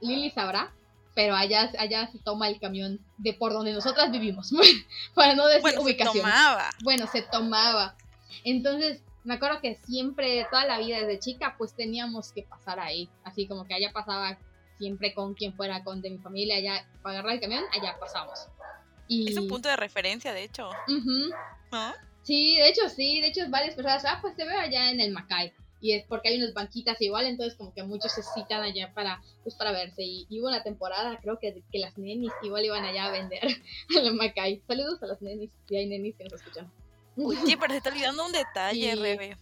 Lili 0.00 0.30
sabrá, 0.30 0.72
pero 1.14 1.34
allá, 1.34 1.70
allá 1.78 2.10
se 2.10 2.18
toma 2.18 2.48
el 2.48 2.58
camión 2.58 3.00
de 3.18 3.34
por 3.34 3.52
donde 3.52 3.72
nosotras 3.72 4.10
vivimos, 4.10 4.52
para 5.14 5.34
no 5.34 5.46
decir 5.46 5.62
bueno, 5.62 5.82
ubicación. 5.82 6.14
Se 6.14 6.20
tomaba. 6.20 6.70
Bueno, 6.82 7.06
se 7.06 7.22
tomaba. 7.22 7.96
Entonces, 8.44 9.02
me 9.24 9.34
acuerdo 9.34 9.60
que 9.60 9.74
siempre, 9.74 10.46
toda 10.50 10.66
la 10.66 10.78
vida 10.78 10.98
desde 10.98 11.18
chica, 11.18 11.54
pues 11.58 11.74
teníamos 11.74 12.32
que 12.32 12.42
pasar 12.42 12.80
ahí. 12.80 13.08
Así 13.24 13.46
como 13.46 13.64
que 13.64 13.74
allá 13.74 13.92
pasaba 13.92 14.38
siempre 14.78 15.14
con 15.14 15.34
quien 15.34 15.54
fuera, 15.54 15.84
con 15.84 16.00
de 16.00 16.10
mi 16.10 16.18
familia, 16.18 16.56
allá 16.56 16.86
para 17.02 17.18
agarrar 17.18 17.34
el 17.34 17.40
camión, 17.40 17.64
allá 17.72 17.96
pasamos. 18.00 18.48
Y... 19.06 19.30
Es 19.30 19.38
un 19.38 19.48
punto 19.48 19.68
de 19.68 19.76
referencia, 19.76 20.32
de 20.32 20.44
hecho. 20.44 20.70
¿No? 21.70 21.92
Sí, 22.22 22.56
de 22.56 22.68
hecho 22.68 22.88
sí, 22.88 23.20
de 23.20 23.28
hecho 23.28 23.42
varias 23.48 23.74
personas, 23.74 24.04
ah, 24.06 24.18
pues 24.22 24.36
te 24.36 24.44
veo 24.44 24.58
allá 24.58 24.90
en 24.90 25.00
el 25.00 25.12
Macay 25.12 25.52
y 25.82 25.94
es 25.94 26.06
porque 26.06 26.28
hay 26.28 26.38
unas 26.38 26.54
banquitas 26.54 26.98
igual, 27.02 27.26
entonces 27.26 27.58
como 27.58 27.74
que 27.74 27.82
muchos 27.82 28.12
se 28.12 28.22
citan 28.22 28.62
allá 28.62 28.92
para, 28.94 29.20
pues 29.42 29.56
para 29.56 29.72
verse. 29.72 30.02
Y, 30.02 30.26
hubo 30.38 30.46
una 30.46 30.62
temporada, 30.62 31.18
creo 31.20 31.40
que, 31.40 31.60
que 31.72 31.78
las 31.80 31.98
nenis 31.98 32.30
igual 32.42 32.64
iban 32.64 32.84
allá 32.84 33.06
a 33.06 33.10
vender 33.10 33.42
a 33.98 34.00
la 34.00 34.12
Macay. 34.12 34.62
Saludos 34.66 35.02
a 35.02 35.06
las 35.06 35.20
nenis, 35.20 35.50
si 35.68 35.76
hay 35.76 35.86
nenis 35.86 36.14
que 36.16 36.24
nos 36.24 36.34
escuchan. 36.34 36.72
Oye, 37.16 37.56
pero 37.58 37.72
se 37.72 37.78
está 37.78 37.90
olvidando 37.90 38.24
un 38.24 38.32
detalle, 38.32 38.94
Rebe. 38.94 39.36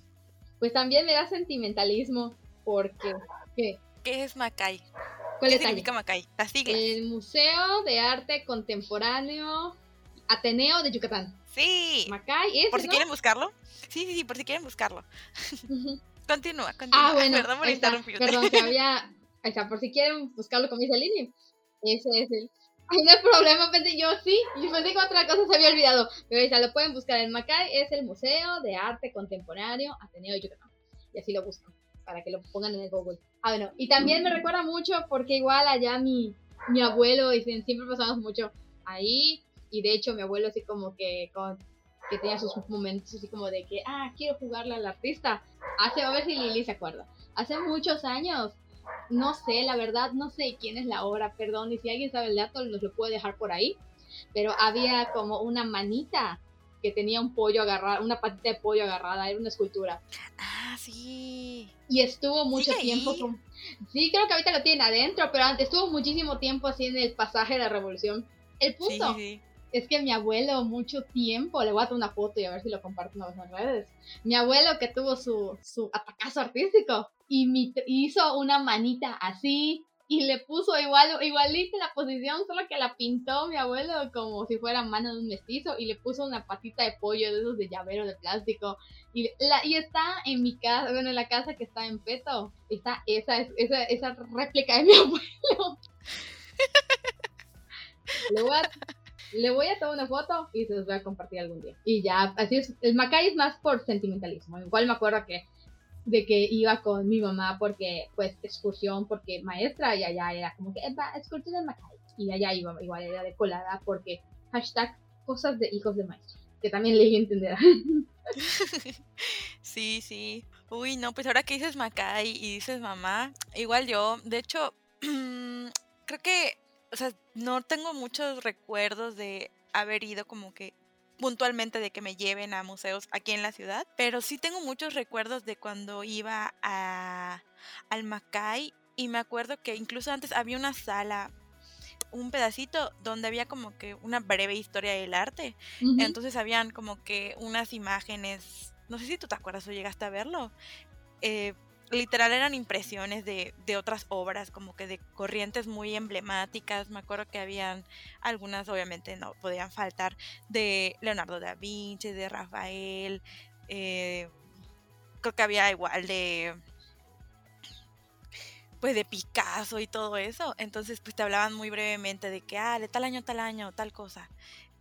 Pues 0.58 0.72
también 0.72 1.04
me 1.04 1.12
da 1.12 1.28
sentimentalismo, 1.28 2.34
porque... 2.64 3.14
¿Qué? 3.54 3.78
¿Qué 4.02 4.24
es 4.24 4.34
Macay? 4.34 4.80
¿Cuál 5.38 5.50
¿Qué 5.50 5.58
significa 5.58 5.92
Macay? 5.92 6.26
El 6.66 7.04
Museo 7.04 7.82
de 7.84 8.00
Arte 8.00 8.44
Contemporáneo 8.46 9.76
Ateneo 10.30 10.82
de 10.82 10.92
Yucatán. 10.92 11.36
Sí. 11.52 12.06
Macay, 12.08 12.70
Por 12.70 12.80
si 12.80 12.88
quieren 12.88 13.08
buscarlo. 13.08 13.52
Sí, 13.88 14.06
sí, 14.06 14.14
sí, 14.14 14.24
por 14.24 14.36
si 14.36 14.44
quieren 14.44 14.62
buscarlo. 14.62 15.04
Continúa, 16.30 16.72
continúa. 16.78 17.10
Ah, 17.10 17.12
bueno, 17.14 17.38
perdón 17.38 17.58
por. 17.58 18.18
Perdón, 18.18 18.50
que 18.50 18.58
había. 18.58 18.98
Ahí 19.42 19.50
está, 19.50 19.68
por 19.68 19.80
si 19.80 19.90
quieren 19.90 20.32
buscarlo 20.34 20.68
con 20.68 20.78
dice 20.78 20.96
Lili. 20.96 21.32
Ese 21.82 22.08
es 22.14 22.30
el. 22.30 22.48
Ay, 22.88 23.02
no 23.04 23.10
hay 23.10 23.22
problema, 23.22 23.70
pensé 23.70 23.98
yo 23.98 24.08
sí. 24.22 24.38
Y 24.56 24.68
pensé 24.68 24.92
que 24.92 24.98
otra 24.98 25.26
cosa 25.26 25.46
se 25.48 25.56
había 25.56 25.70
olvidado. 25.70 26.08
Pero 26.28 26.40
ahí 26.40 26.46
está, 26.46 26.60
lo 26.60 26.72
pueden 26.72 26.92
buscar. 26.92 27.18
El 27.18 27.30
Macay 27.30 27.70
es 27.72 27.90
el 27.92 28.04
Museo 28.04 28.60
de 28.62 28.76
Arte 28.76 29.12
Contemporáneo 29.12 29.96
Ateneo 30.00 30.36
Yucatán. 30.36 30.70
Y 31.14 31.20
así 31.20 31.32
lo 31.32 31.44
buscan, 31.44 31.72
para 32.04 32.22
que 32.22 32.30
lo 32.30 32.42
pongan 32.52 32.74
en 32.74 32.82
el 32.82 32.90
Google. 32.90 33.18
Ah, 33.42 33.56
bueno. 33.56 33.72
Y 33.76 33.88
también 33.88 34.22
me 34.22 34.30
recuerda 34.30 34.62
mucho 34.62 34.92
porque 35.08 35.36
igual 35.36 35.66
allá 35.66 35.98
mi, 35.98 36.34
mi 36.68 36.82
abuelo, 36.82 37.32
y 37.32 37.42
siempre 37.42 37.86
pasamos 37.88 38.18
mucho 38.18 38.52
ahí. 38.84 39.42
Y 39.70 39.82
de 39.82 39.94
hecho, 39.94 40.14
mi 40.14 40.22
abuelo, 40.22 40.48
así 40.48 40.62
como 40.62 40.94
que 40.96 41.30
con 41.32 41.58
que 42.10 42.18
tenía 42.18 42.38
sus 42.38 42.52
momentos 42.68 43.14
así 43.14 43.28
como 43.28 43.46
de 43.46 43.64
que, 43.64 43.82
ah, 43.86 44.12
quiero 44.16 44.36
jugarle 44.38 44.74
al 44.74 44.86
artista. 44.86 45.42
Hace, 45.78 46.02
a 46.02 46.10
ver 46.10 46.24
si 46.24 46.34
Lili 46.34 46.64
se 46.64 46.72
acuerda. 46.72 47.06
Hace 47.34 47.58
muchos 47.58 48.04
años, 48.04 48.52
no 49.08 49.34
sé, 49.34 49.62
la 49.62 49.76
verdad, 49.76 50.12
no 50.12 50.30
sé 50.30 50.56
quién 50.60 50.76
es 50.76 50.86
la 50.86 51.04
obra, 51.04 51.34
perdón, 51.36 51.72
y 51.72 51.78
si 51.78 51.88
alguien 51.88 52.10
sabe 52.10 52.26
el 52.26 52.36
dato, 52.36 52.64
nos 52.64 52.82
lo 52.82 52.92
puede 52.92 53.14
dejar 53.14 53.36
por 53.36 53.52
ahí. 53.52 53.76
Pero 54.34 54.52
había 54.58 55.12
como 55.12 55.40
una 55.40 55.64
manita 55.64 56.40
que 56.82 56.90
tenía 56.90 57.20
un 57.20 57.34
pollo 57.34 57.62
agarrado, 57.62 58.04
una 58.04 58.20
patita 58.20 58.50
de 58.50 58.54
pollo 58.56 58.84
agarrada, 58.84 59.28
era 59.28 59.38
una 59.38 59.48
escultura. 59.48 60.00
Ah, 60.38 60.76
sí. 60.78 61.70
Y 61.88 62.00
estuvo 62.00 62.44
mucho 62.46 62.72
tiempo 62.80 63.16
con... 63.18 63.40
Sí, 63.92 64.10
creo 64.10 64.26
que 64.26 64.32
ahorita 64.32 64.52
lo 64.52 64.62
tienen 64.62 64.82
adentro, 64.82 65.28
pero 65.30 65.44
antes 65.44 65.64
estuvo 65.64 65.90
muchísimo 65.90 66.38
tiempo 66.38 66.66
así 66.66 66.86
en 66.86 66.96
el 66.96 67.12
pasaje 67.12 67.54
de 67.54 67.60
la 67.60 67.68
revolución. 67.68 68.26
El 68.58 68.74
punto 68.74 69.14
sí, 69.14 69.40
es 69.72 69.88
que 69.88 70.02
mi 70.02 70.12
abuelo 70.12 70.64
mucho 70.64 71.02
tiempo, 71.02 71.62
le 71.62 71.72
voy 71.72 71.82
a 71.82 71.86
dar 71.86 71.94
una 71.94 72.10
foto 72.10 72.40
y 72.40 72.44
a 72.44 72.50
ver 72.50 72.62
si 72.62 72.70
lo 72.70 72.82
comparto 72.82 73.14
en 73.14 73.20
las 73.20 73.50
redes. 73.50 73.88
Mi 74.24 74.34
abuelo 74.34 74.78
que 74.78 74.88
tuvo 74.88 75.16
su, 75.16 75.58
su 75.62 75.90
atacazo 75.92 76.40
artístico 76.40 77.08
y 77.28 77.46
mi, 77.46 77.72
hizo 77.86 78.38
una 78.38 78.58
manita 78.58 79.12
así 79.14 79.84
y 80.08 80.24
le 80.24 80.40
puso 80.40 80.76
igual, 80.76 81.22
igualita 81.22 81.78
la 81.78 81.92
posición, 81.94 82.44
solo 82.44 82.66
que 82.68 82.76
la 82.78 82.96
pintó 82.96 83.46
mi 83.46 83.56
abuelo 83.56 84.10
como 84.12 84.44
si 84.46 84.58
fuera 84.58 84.82
mano 84.82 85.14
de 85.14 85.20
un 85.20 85.28
mestizo 85.28 85.78
y 85.78 85.86
le 85.86 85.94
puso 85.94 86.24
una 86.24 86.46
patita 86.46 86.82
de 86.82 86.96
pollo 87.00 87.32
de 87.32 87.38
esos 87.38 87.56
de 87.56 87.68
llavero 87.68 88.04
de 88.04 88.16
plástico. 88.16 88.76
Y, 89.12 89.30
la, 89.38 89.64
y 89.64 89.76
está 89.76 90.02
en 90.24 90.42
mi 90.42 90.58
casa, 90.58 90.90
bueno, 90.90 91.10
en 91.10 91.14
la 91.14 91.28
casa 91.28 91.54
que 91.54 91.62
está 91.62 91.86
en 91.86 92.00
Peto, 92.00 92.52
está 92.68 93.04
esa, 93.06 93.40
esa, 93.56 93.84
esa 93.84 94.16
réplica 94.34 94.78
de 94.78 94.82
mi 94.82 94.94
abuelo. 94.96 95.78
le 98.34 98.42
voy 98.42 98.56
a 98.56 98.68
le 99.32 99.50
voy 99.50 99.66
a 99.66 99.78
tomar 99.78 99.94
una 99.94 100.06
foto 100.06 100.48
y 100.52 100.66
se 100.66 100.74
los 100.74 100.86
voy 100.86 100.94
a 100.94 101.02
compartir 101.02 101.40
algún 101.40 101.60
día. 101.62 101.76
Y 101.84 102.02
ya, 102.02 102.34
así 102.36 102.56
es. 102.56 102.74
El 102.80 102.94
Macay 102.94 103.28
es 103.28 103.36
más 103.36 103.56
por 103.60 103.84
sentimentalismo. 103.84 104.58
Igual 104.58 104.86
me 104.86 104.92
acuerdo 104.92 105.24
que 105.26 105.44
de 106.04 106.26
que 106.26 106.48
iba 106.50 106.82
con 106.82 107.08
mi 107.08 107.20
mamá 107.20 107.56
porque, 107.58 108.08
pues, 108.16 108.36
excursión, 108.42 109.06
porque 109.06 109.42
maestra, 109.42 109.94
y 109.94 110.02
allá 110.02 110.32
era 110.32 110.54
como 110.56 110.72
que, 110.72 110.80
va, 110.98 111.12
excursión 111.16 111.56
en 111.56 111.66
Macay. 111.66 111.96
Y 112.18 112.32
allá 112.32 112.52
iba, 112.52 112.74
igual 112.82 113.02
era 113.02 113.22
de 113.22 113.34
colada 113.34 113.80
porque 113.84 114.20
hashtag 114.52 114.96
cosas 115.26 115.58
de 115.58 115.68
hijos 115.72 115.96
de 115.96 116.04
maestro. 116.04 116.40
Que 116.60 116.70
también 116.70 116.96
leí 116.96 117.16
entenderá. 117.16 117.58
Sí, 119.62 120.00
sí. 120.00 120.44
Uy, 120.70 120.96
no, 120.96 121.12
pues 121.12 121.26
ahora 121.26 121.42
que 121.42 121.54
dices 121.54 121.76
Macay 121.76 122.30
y 122.30 122.54
dices 122.54 122.80
mamá, 122.80 123.32
igual 123.54 123.86
yo, 123.86 124.18
de 124.24 124.38
hecho, 124.38 124.74
creo 125.00 126.18
que 126.22 126.58
o 126.92 126.96
sea, 126.96 127.12
no 127.34 127.62
tengo 127.62 127.94
muchos 127.94 128.42
recuerdos 128.42 129.16
de 129.16 129.50
haber 129.72 130.04
ido 130.04 130.26
como 130.26 130.52
que 130.52 130.74
puntualmente 131.18 131.78
de 131.80 131.90
que 131.90 132.00
me 132.00 132.16
lleven 132.16 132.54
a 132.54 132.62
museos 132.62 133.08
aquí 133.12 133.32
en 133.32 133.42
la 133.42 133.52
ciudad, 133.52 133.86
pero 133.96 134.20
sí 134.22 134.38
tengo 134.38 134.60
muchos 134.62 134.94
recuerdos 134.94 135.44
de 135.44 135.56
cuando 135.56 136.02
iba 136.02 136.54
a, 136.62 137.42
al 137.90 138.04
Macay 138.04 138.72
y 138.96 139.08
me 139.08 139.18
acuerdo 139.18 139.62
que 139.62 139.76
incluso 139.76 140.10
antes 140.10 140.32
había 140.32 140.56
una 140.56 140.72
sala, 140.72 141.30
un 142.10 142.30
pedacito 142.30 142.92
donde 143.02 143.28
había 143.28 143.46
como 143.46 143.76
que 143.76 143.94
una 143.94 144.20
breve 144.20 144.54
historia 144.54 144.92
del 144.92 145.14
arte, 145.14 145.56
entonces 145.98 146.36
habían 146.36 146.70
como 146.70 147.02
que 147.04 147.34
unas 147.38 147.72
imágenes, 147.72 148.74
no 148.88 148.98
sé 148.98 149.06
si 149.06 149.18
tú 149.18 149.28
te 149.28 149.34
acuerdas 149.34 149.68
o 149.68 149.72
llegaste 149.72 150.06
a 150.06 150.10
verlo, 150.10 150.50
eh, 151.20 151.54
literal 151.90 152.32
eran 152.32 152.54
impresiones 152.54 153.24
de, 153.24 153.54
de, 153.66 153.76
otras 153.76 154.06
obras, 154.08 154.50
como 154.50 154.74
que 154.76 154.86
de 154.86 154.98
corrientes 155.14 155.66
muy 155.66 155.94
emblemáticas. 155.94 156.90
Me 156.90 157.00
acuerdo 157.00 157.28
que 157.28 157.38
habían 157.38 157.84
algunas, 158.20 158.68
obviamente 158.68 159.16
no 159.16 159.34
podían 159.40 159.70
faltar, 159.72 160.16
de 160.48 160.96
Leonardo 161.00 161.40
da 161.40 161.54
Vinci, 161.54 162.12
de 162.12 162.28
Rafael. 162.28 163.22
Eh, 163.68 164.28
creo 165.20 165.34
que 165.34 165.42
había 165.42 165.70
igual 165.70 166.06
de 166.06 166.54
pues 168.80 168.94
de 168.94 169.04
Picasso 169.04 169.78
y 169.78 169.86
todo 169.86 170.16
eso. 170.16 170.54
Entonces, 170.58 171.00
pues 171.00 171.14
te 171.14 171.22
hablaban 171.22 171.52
muy 171.54 171.70
brevemente 171.70 172.30
de 172.30 172.40
que, 172.40 172.58
ah, 172.58 172.78
de 172.78 172.88
tal 172.88 173.04
año, 173.04 173.22
tal 173.22 173.38
año, 173.38 173.72
tal 173.72 173.92
cosa. 173.92 174.30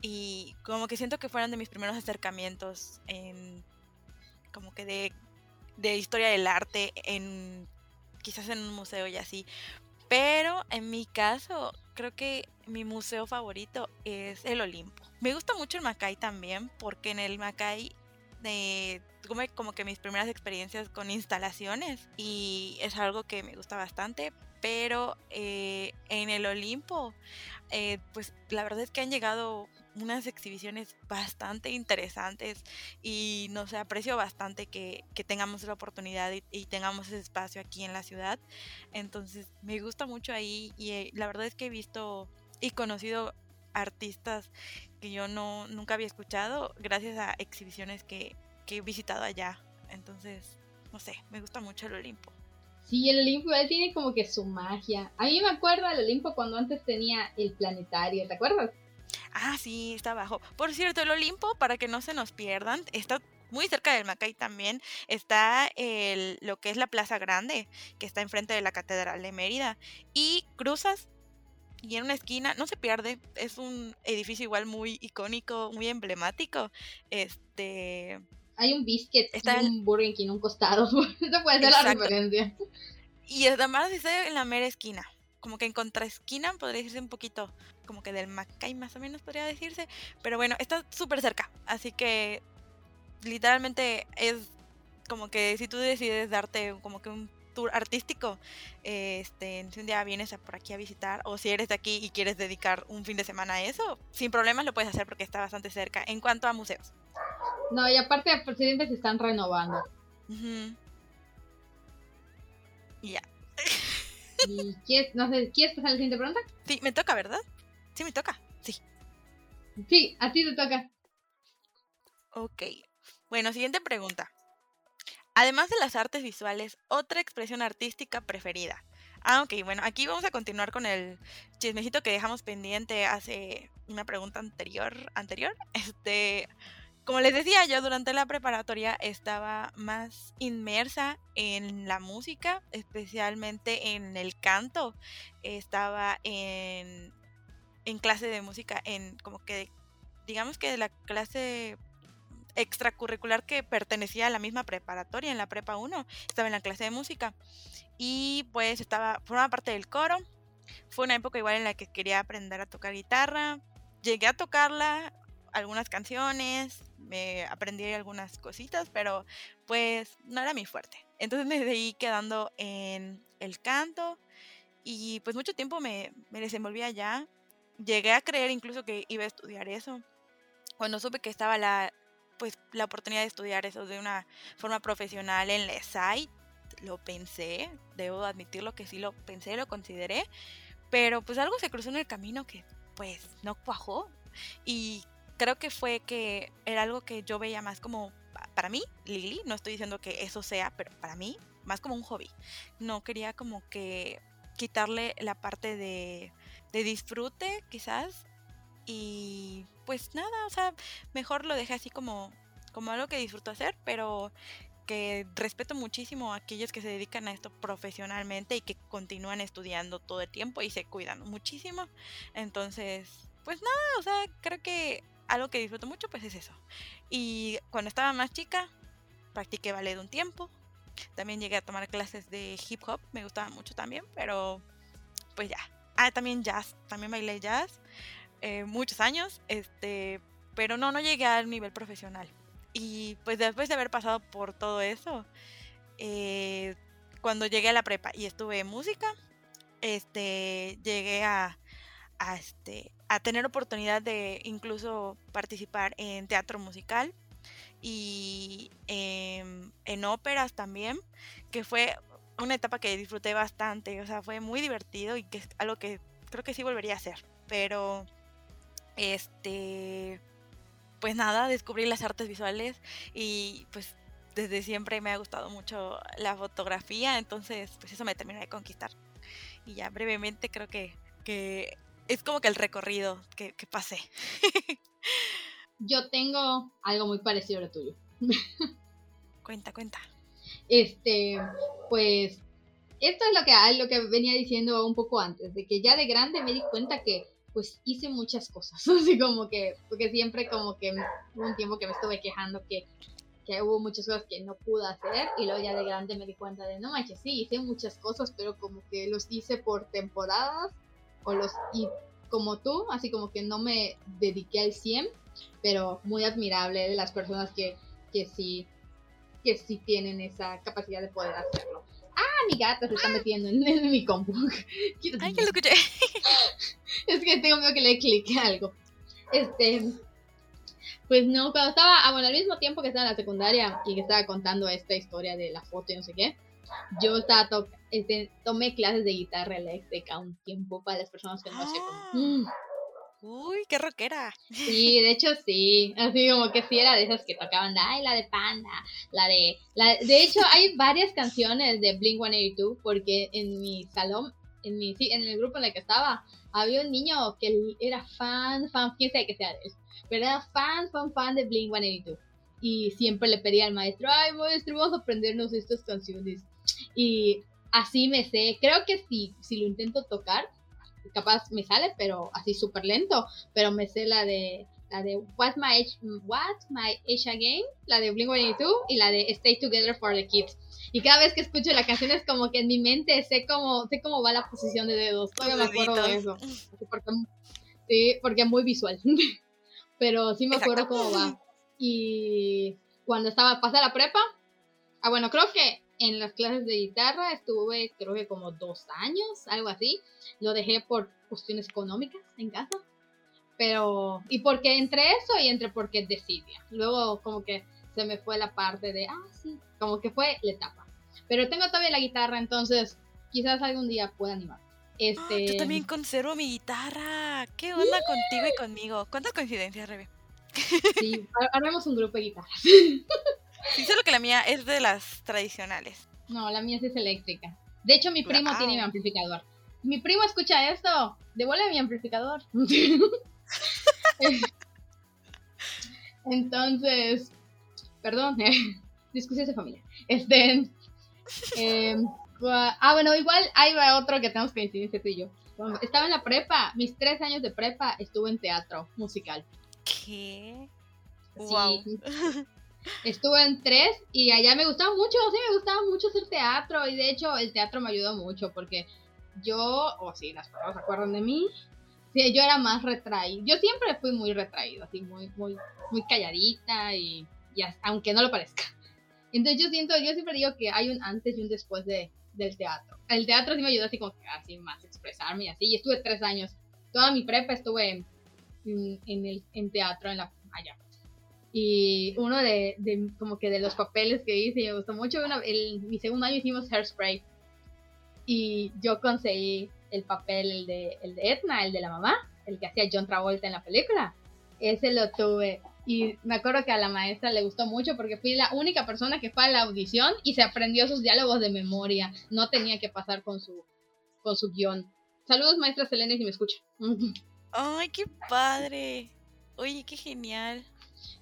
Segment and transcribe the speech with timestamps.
[0.02, 3.64] Y como que siento que fueron de mis primeros acercamientos en
[4.54, 5.14] como que de
[5.80, 7.68] de historia del arte en
[8.22, 9.46] quizás en un museo y así.
[10.08, 15.04] Pero en mi caso, creo que mi museo favorito es el Olimpo.
[15.22, 17.92] Me gusta mucho el Macay también, porque en el Macay
[18.42, 23.76] de, tuve como que mis primeras experiencias con instalaciones y es algo que me gusta
[23.78, 24.34] bastante.
[24.62, 27.14] Pero eh, en el Olimpo,
[27.70, 29.70] eh, pues la verdad es que han llegado
[30.02, 32.64] unas exhibiciones bastante interesantes
[33.02, 37.94] y no sé, aprecio bastante que, tengamos la oportunidad y, tengamos ese espacio aquí en
[37.94, 38.40] la ciudad.
[38.94, 42.28] Entonces me gusta mucho ahí y eh, la verdad es que he visto
[42.62, 43.34] y conocido
[43.74, 44.50] artistas
[45.00, 48.36] que yo no nunca había escuchado gracias a exhibiciones que,
[48.66, 49.60] que he visitado allá.
[49.90, 50.58] Entonces,
[50.92, 52.32] no sé, me gusta mucho el Olimpo.
[52.90, 55.12] Sí, el Olimpo él tiene como que su magia.
[55.18, 58.72] A mí me acuerdo del Olimpo cuando antes tenía el planetario, ¿te acuerdas?
[59.34, 60.42] Ah, sí, está abajo.
[60.56, 64.34] Por cierto, el Olimpo, para que no se nos pierdan, está muy cerca del Macay
[64.34, 64.82] también.
[65.08, 69.32] Está el, lo que es la Plaza Grande, que está enfrente de la Catedral de
[69.32, 69.78] Mérida.
[70.14, 71.08] Y cruzas
[71.82, 76.72] y en una esquina, no se pierde, es un edificio igual muy icónico, muy emblemático.
[77.10, 78.20] Este.
[78.58, 80.86] Hay un biscuit está y un Burger King un costado.
[81.22, 82.58] Eso puede ser la referencia.
[83.28, 85.06] Y además está en la mera esquina.
[85.40, 87.52] Como que en contraesquina podría decirse un poquito
[87.86, 89.88] como que del Macay más o menos podría decirse.
[90.22, 91.50] Pero bueno, está súper cerca.
[91.66, 92.42] Así que
[93.24, 94.36] literalmente es
[95.08, 98.38] como que si tú decides darte como que un tour artístico,
[98.84, 102.00] este, si un día vienes a por aquí a visitar o si eres de aquí
[102.02, 105.24] y quieres dedicar un fin de semana a eso, sin problemas lo puedes hacer porque
[105.24, 106.94] está bastante cerca en cuanto a museos.
[107.72, 109.84] No, y aparte siempre se están renovando.
[113.02, 113.22] Ya.
[114.48, 116.40] ¿Y quieres, no sé, ¿quieres pasar a la siguiente pregunta?
[116.66, 117.40] Sí, me toca, ¿verdad?
[117.94, 118.40] Sí, me toca.
[118.62, 118.76] Sí.
[119.88, 120.90] Sí, a ti te toca.
[122.32, 122.64] Ok.
[123.30, 124.32] Bueno, siguiente pregunta.
[125.36, 128.84] Además de las artes visuales, otra expresión artística preferida.
[129.22, 131.20] Ah, ok, bueno, aquí vamos a continuar con el
[131.60, 135.12] chismecito que dejamos pendiente hace una pregunta anterior.
[135.16, 135.56] anterior.
[135.74, 136.48] Este,
[137.10, 144.16] como les decía, yo durante la preparatoria estaba más inmersa en la música, especialmente en
[144.16, 144.94] el canto.
[145.42, 147.12] Estaba en,
[147.86, 149.72] en clase de música, en como que,
[150.28, 151.80] digamos que la clase
[152.54, 156.84] extracurricular que pertenecía a la misma preparatoria, en la prepa 1, estaba en la clase
[156.84, 157.34] de música
[157.98, 160.16] y pues estaba, formaba parte del coro.
[160.92, 163.62] Fue una época igual en la que quería aprender a tocar guitarra.
[164.04, 165.12] Llegué a tocarla,
[165.52, 169.26] algunas canciones, me aprendí algunas cositas, pero
[169.66, 170.98] pues no era mi fuerte.
[171.20, 174.18] Entonces me seguí quedando en el canto
[174.84, 177.28] y pues mucho tiempo me, me desenvolví allá.
[177.84, 180.02] Llegué a creer incluso que iba a estudiar eso.
[180.78, 181.94] Cuando supe que estaba la,
[182.38, 184.26] pues la oportunidad de estudiar eso de una
[184.58, 186.30] forma profesional en la SAI,
[186.82, 190.24] lo pensé, debo admitirlo que sí lo pensé, lo consideré,
[190.90, 192.64] pero pues algo se cruzó en el camino que
[192.96, 194.10] pues no cuajó
[194.66, 195.04] y
[195.40, 198.12] creo que fue que era algo que yo veía más como
[198.54, 202.04] para mí, Lili, no estoy diciendo que eso sea, pero para mí más como un
[202.04, 202.30] hobby.
[202.80, 204.22] No quería como que
[204.58, 206.34] quitarle la parte de,
[206.74, 208.26] de disfrute quizás
[208.86, 210.74] y pues nada, o sea,
[211.14, 212.34] mejor lo dejé así como,
[212.74, 214.32] como algo que disfruto hacer, pero
[214.86, 220.00] que respeto muchísimo a aquellos que se dedican a esto profesionalmente y que continúan estudiando
[220.00, 221.88] todo el tiempo y se cuidan muchísimo.
[222.34, 226.54] Entonces, pues nada, o sea, creo que algo que disfruto mucho pues es eso.
[227.10, 228.70] Y cuando estaba más chica,
[229.34, 230.50] practiqué ballet un tiempo.
[231.16, 234.62] También llegué a tomar clases de hip hop, me gustaba mucho también, pero
[235.36, 235.60] pues ya.
[235.96, 237.80] Ah, también jazz, también bailé jazz.
[238.42, 240.22] Eh, muchos años, este,
[240.56, 242.28] pero no, no llegué al nivel profesional.
[242.74, 245.26] Y pues después de haber pasado por todo eso,
[245.98, 246.76] eh,
[247.22, 249.08] cuando llegué a la prepa y estuve en música,
[249.82, 251.58] este, llegué a,
[252.18, 257.14] a, este, a tener oportunidad de incluso participar en teatro musical
[257.82, 261.00] y en, en óperas también,
[261.52, 261.98] que fue
[262.38, 266.00] una etapa que disfruté bastante, o sea, fue muy divertido y que es algo que
[266.30, 268.06] creo que sí volvería a hacer, pero
[268.96, 270.22] este,
[271.00, 272.80] pues nada, descubrí las artes visuales
[273.14, 273.96] y pues
[274.36, 278.92] desde siempre me ha gustado mucho la fotografía, entonces pues eso me terminó de conquistar.
[279.66, 281.78] Y ya brevemente creo que, que
[282.10, 284.00] es como que el recorrido que, que pasé.
[285.78, 287.94] Yo tengo algo muy parecido a lo tuyo.
[289.44, 290.00] cuenta, cuenta.
[290.68, 291.40] Este,
[291.88, 292.40] pues,
[293.00, 296.08] esto es lo que, lo que venía diciendo un poco antes, de que ya de
[296.08, 300.78] grande me di cuenta que pues hice muchas cosas, así como que, porque siempre como
[300.78, 300.94] que
[301.36, 302.88] hubo un tiempo que me estuve quejando que,
[303.46, 306.34] que hubo muchas cosas que no pude hacer y luego ya de grande me di
[306.34, 310.74] cuenta de, no manches, sí, hice muchas cosas, pero como que los hice por temporadas
[311.24, 311.88] o los, y
[312.30, 315.08] como tú, así como que no me dediqué al 100,
[315.62, 317.76] pero muy admirable de las personas que,
[318.14, 318.68] que sí,
[319.44, 321.84] que sí tienen esa capacidad de poder hacerlo.
[322.16, 324.34] Ah, mi gata se está metiendo en, mi compu.
[325.22, 325.72] Ay, que lo escuché.
[327.08, 328.74] es que tengo miedo que le clique algo.
[329.32, 329.84] Este.
[331.08, 333.96] Pues no, cuando estaba, ah, bueno, al mismo tiempo que estaba en la secundaria y
[333.96, 336.38] que estaba contando esta historia de la foto y no sé qué,
[337.02, 337.48] yo estaba
[337.92, 342.26] este, tomé clases de guitarra eléctrica un tiempo para las personas que no hacían como.
[342.26, 342.46] Mm.
[343.22, 344.34] Uy, qué rockera.
[344.50, 345.94] Sí, de hecho sí.
[345.98, 348.70] Así como que sí era de esas que tocaban, ay, la de Panda,
[349.12, 349.58] la de...
[349.76, 354.96] La, de hecho, hay varias canciones de Blink 182 porque en mi salón, en, mi,
[355.00, 359.12] en el grupo en el que estaba, había un niño que era fan, fan, quién
[359.12, 359.74] sabe que sea de él,
[360.10, 362.18] pero era fan, fan, fan de Blink 182.
[362.62, 366.44] Y siempre le pedía al maestro, ay, maestro, vamos a aprendernos estas canciones.
[366.96, 370.46] Y así me sé, creo que si, si lo intento tocar,
[371.14, 375.56] capaz me sale, pero así súper lento, pero me sé la de la de What's
[375.56, 380.14] My Age, What's My Age Again, la de Blink-182 y la de Stay Together for
[380.14, 380.58] the Kids.
[380.92, 383.86] Y cada vez que escucho la canción es como que en mi mente sé cómo,
[383.88, 385.32] sé cómo va la posición de dedos.
[385.32, 386.38] Todavía me acuerdo de eso.
[386.90, 387.12] Porque,
[387.88, 389.00] sí, porque es muy visual.
[390.00, 391.40] Pero sí me acuerdo cómo va.
[391.78, 394.20] Y cuando estaba, pasé la prepa.
[395.02, 399.48] Ah, bueno, creo que en las clases de guitarra estuve creo que como dos años,
[399.48, 400.00] algo así.
[400.40, 402.78] Lo dejé por cuestiones económicas en casa.
[403.58, 406.66] Pero, y porque entre eso y entre porque decidia.
[406.72, 410.54] Luego como que se me fue la parte de, ah, sí, como que fue la
[410.54, 410.88] etapa.
[411.28, 412.98] Pero tengo todavía la guitarra, entonces
[413.32, 414.60] quizás algún día pueda animar.
[414.98, 415.48] Este...
[415.48, 417.46] yo también conservo mi guitarra.
[417.58, 419.06] ¿Qué onda contigo y conmigo?
[419.10, 420.08] ¿Cuántas coincidencias, Rebe?
[420.98, 422.64] Sí, haremos un grupo de guitarras.
[423.76, 426.08] Sí, solo que la mía es de las tradicionales.
[426.28, 427.58] No, la mía sí es eléctrica.
[427.84, 429.44] De hecho, mi primo tiene mi amplificador.
[429.84, 431.18] Mi primo escucha esto.
[431.36, 432.42] Devuelve mi amplificador.
[436.26, 437.32] Entonces,
[438.02, 438.38] perdón,
[439.14, 439.82] discusiones de familia.
[440.08, 440.70] Este,
[441.56, 442.06] em,
[442.44, 445.30] ah, bueno, igual hay otro que tenemos que decidir tú y yo.
[445.82, 449.44] Estaba en la prepa, mis tres años de prepa estuve en teatro musical.
[449.84, 450.70] ¿Qué?
[451.36, 451.84] Wow.
[453.04, 456.96] Estuve en tres y allá me gustaba mucho, sí, me gustaba mucho hacer teatro y
[456.96, 458.88] de hecho el teatro me ayudó mucho porque
[459.42, 461.48] yo, o si las personas se acuerdan de mí,
[462.14, 463.44] sí, yo era más retraído.
[463.46, 465.58] Yo siempre fui muy retraído, así muy, muy,
[465.92, 467.28] muy calladita y,
[467.82, 468.64] aunque no lo parezca.
[469.32, 472.58] Entonces yo siento, yo siempre digo que hay un antes y un después de, del
[472.58, 472.98] teatro.
[473.08, 475.66] El teatro sí me ayudó así como que así más expresarme y así.
[475.66, 476.52] Y estuve tres años.
[476.92, 478.06] Toda mi prepa estuve
[478.66, 480.78] en, en teatro en allá.
[481.52, 485.82] Y uno de, de, como que de los papeles que hice, me gustó mucho, el,
[485.82, 487.24] mi segundo año hicimos Hairspray.
[488.26, 492.60] Y yo conseguí el papel, el de, el de Edna, el de la mamá, el
[492.60, 494.14] que hacía John Travolta en la película.
[494.60, 495.62] Ese lo tuve.
[495.86, 499.20] Y me acuerdo que a la maestra le gustó mucho porque fui la única persona
[499.20, 502.14] que fue a la audición y se aprendió sus diálogos de memoria.
[502.30, 503.64] No tenía que pasar con su,
[504.22, 504.86] con su guion.
[505.28, 506.58] Saludos, maestra Selene, si me escucha.
[507.52, 509.10] ¡Ay, qué padre!
[509.56, 510.64] Oye, qué genial.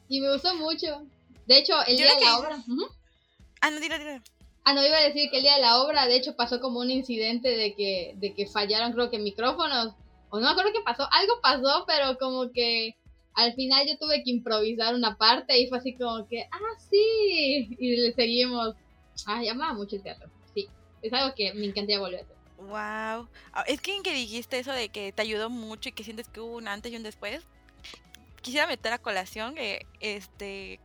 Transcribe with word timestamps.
Y 0.10 0.22
me 0.22 0.32
gustó 0.32 0.56
mucho. 0.56 1.06
De 1.46 1.58
hecho, 1.58 1.74
el 1.86 1.98
día 1.98 2.14
de 2.16 2.26
la 2.26 2.38
obra. 2.40 2.64
Ah, 3.62 3.72
no, 3.72 3.80
dilo, 3.80 3.98
dilo. 3.98 4.22
Ah, 4.64 4.74
no, 4.74 4.86
iba 4.86 4.98
a 4.98 5.04
decir 5.04 5.30
que 5.30 5.38
el 5.38 5.44
día 5.44 5.56
de 5.56 5.62
la 5.62 5.82
obra, 5.82 6.08
de 6.08 6.18
hecho, 6.18 6.36
pasó 6.36 6.60
como 6.60 6.80
un 6.80 6.92
incidente 6.92 7.50
de 7.50 7.74
que, 7.74 8.14
de 8.18 8.34
que 8.34 8.48
fallaron, 8.48 8.92
creo 8.92 9.10
que 9.10 9.18
micrófonos. 9.18 9.94
O 10.30 10.40
no 10.40 10.46
me 10.46 10.52
acuerdo 10.52 10.74
qué 10.74 10.82
pasó. 10.84 11.08
Algo 11.12 11.40
pasó, 11.42 11.86
pero 11.88 12.18
como 12.18 12.52
que 12.52 12.96
al 13.34 13.54
final 13.54 13.88
yo 13.88 13.98
tuve 13.98 14.24
que 14.24 14.32
improvisar 14.32 14.94
una 14.94 15.16
parte 15.18 15.58
y 15.58 15.68
fue 15.70 15.78
así 15.78 15.96
como 15.96 16.28
que, 16.28 16.48
ah, 16.52 16.80
sí. 16.90 17.76
Y 17.80 17.96
le 17.96 18.14
seguimos. 18.14 18.76
Ah, 19.26 19.42
llamaba 19.42 19.74
mucho 19.74 19.96
el 19.96 20.04
teatro. 20.04 20.30
Sí. 20.54 20.68
Es 21.02 21.14
algo 21.14 21.34
que 21.34 21.54
me 21.54 21.66
encantaría 21.66 22.00
volver 22.00 22.20
a 22.20 22.24
hacer. 22.24 22.36
Wow. 22.58 23.30
Ah, 23.54 23.64
es 23.68 23.80
que 23.80 23.96
en 23.96 24.04
que 24.04 24.14
dijiste 24.14 24.60
eso 24.60 24.74
de 24.74 24.90
que 24.90 25.12
te 25.12 25.22
ayudó 25.22 25.50
mucho 25.50 25.90
y 25.90 25.92
que 25.94 26.04
sientes 26.04 26.28
que 26.28 26.42
hubo 26.42 26.58
un 26.58 26.68
antes 26.68 26.92
y 26.92 26.98
un 26.98 27.04
después 27.04 27.46
quisiera 28.48 28.66
meter 28.66 28.94
a 28.94 28.98
colación 28.98 29.56
que 29.56 29.86
este 30.00 30.80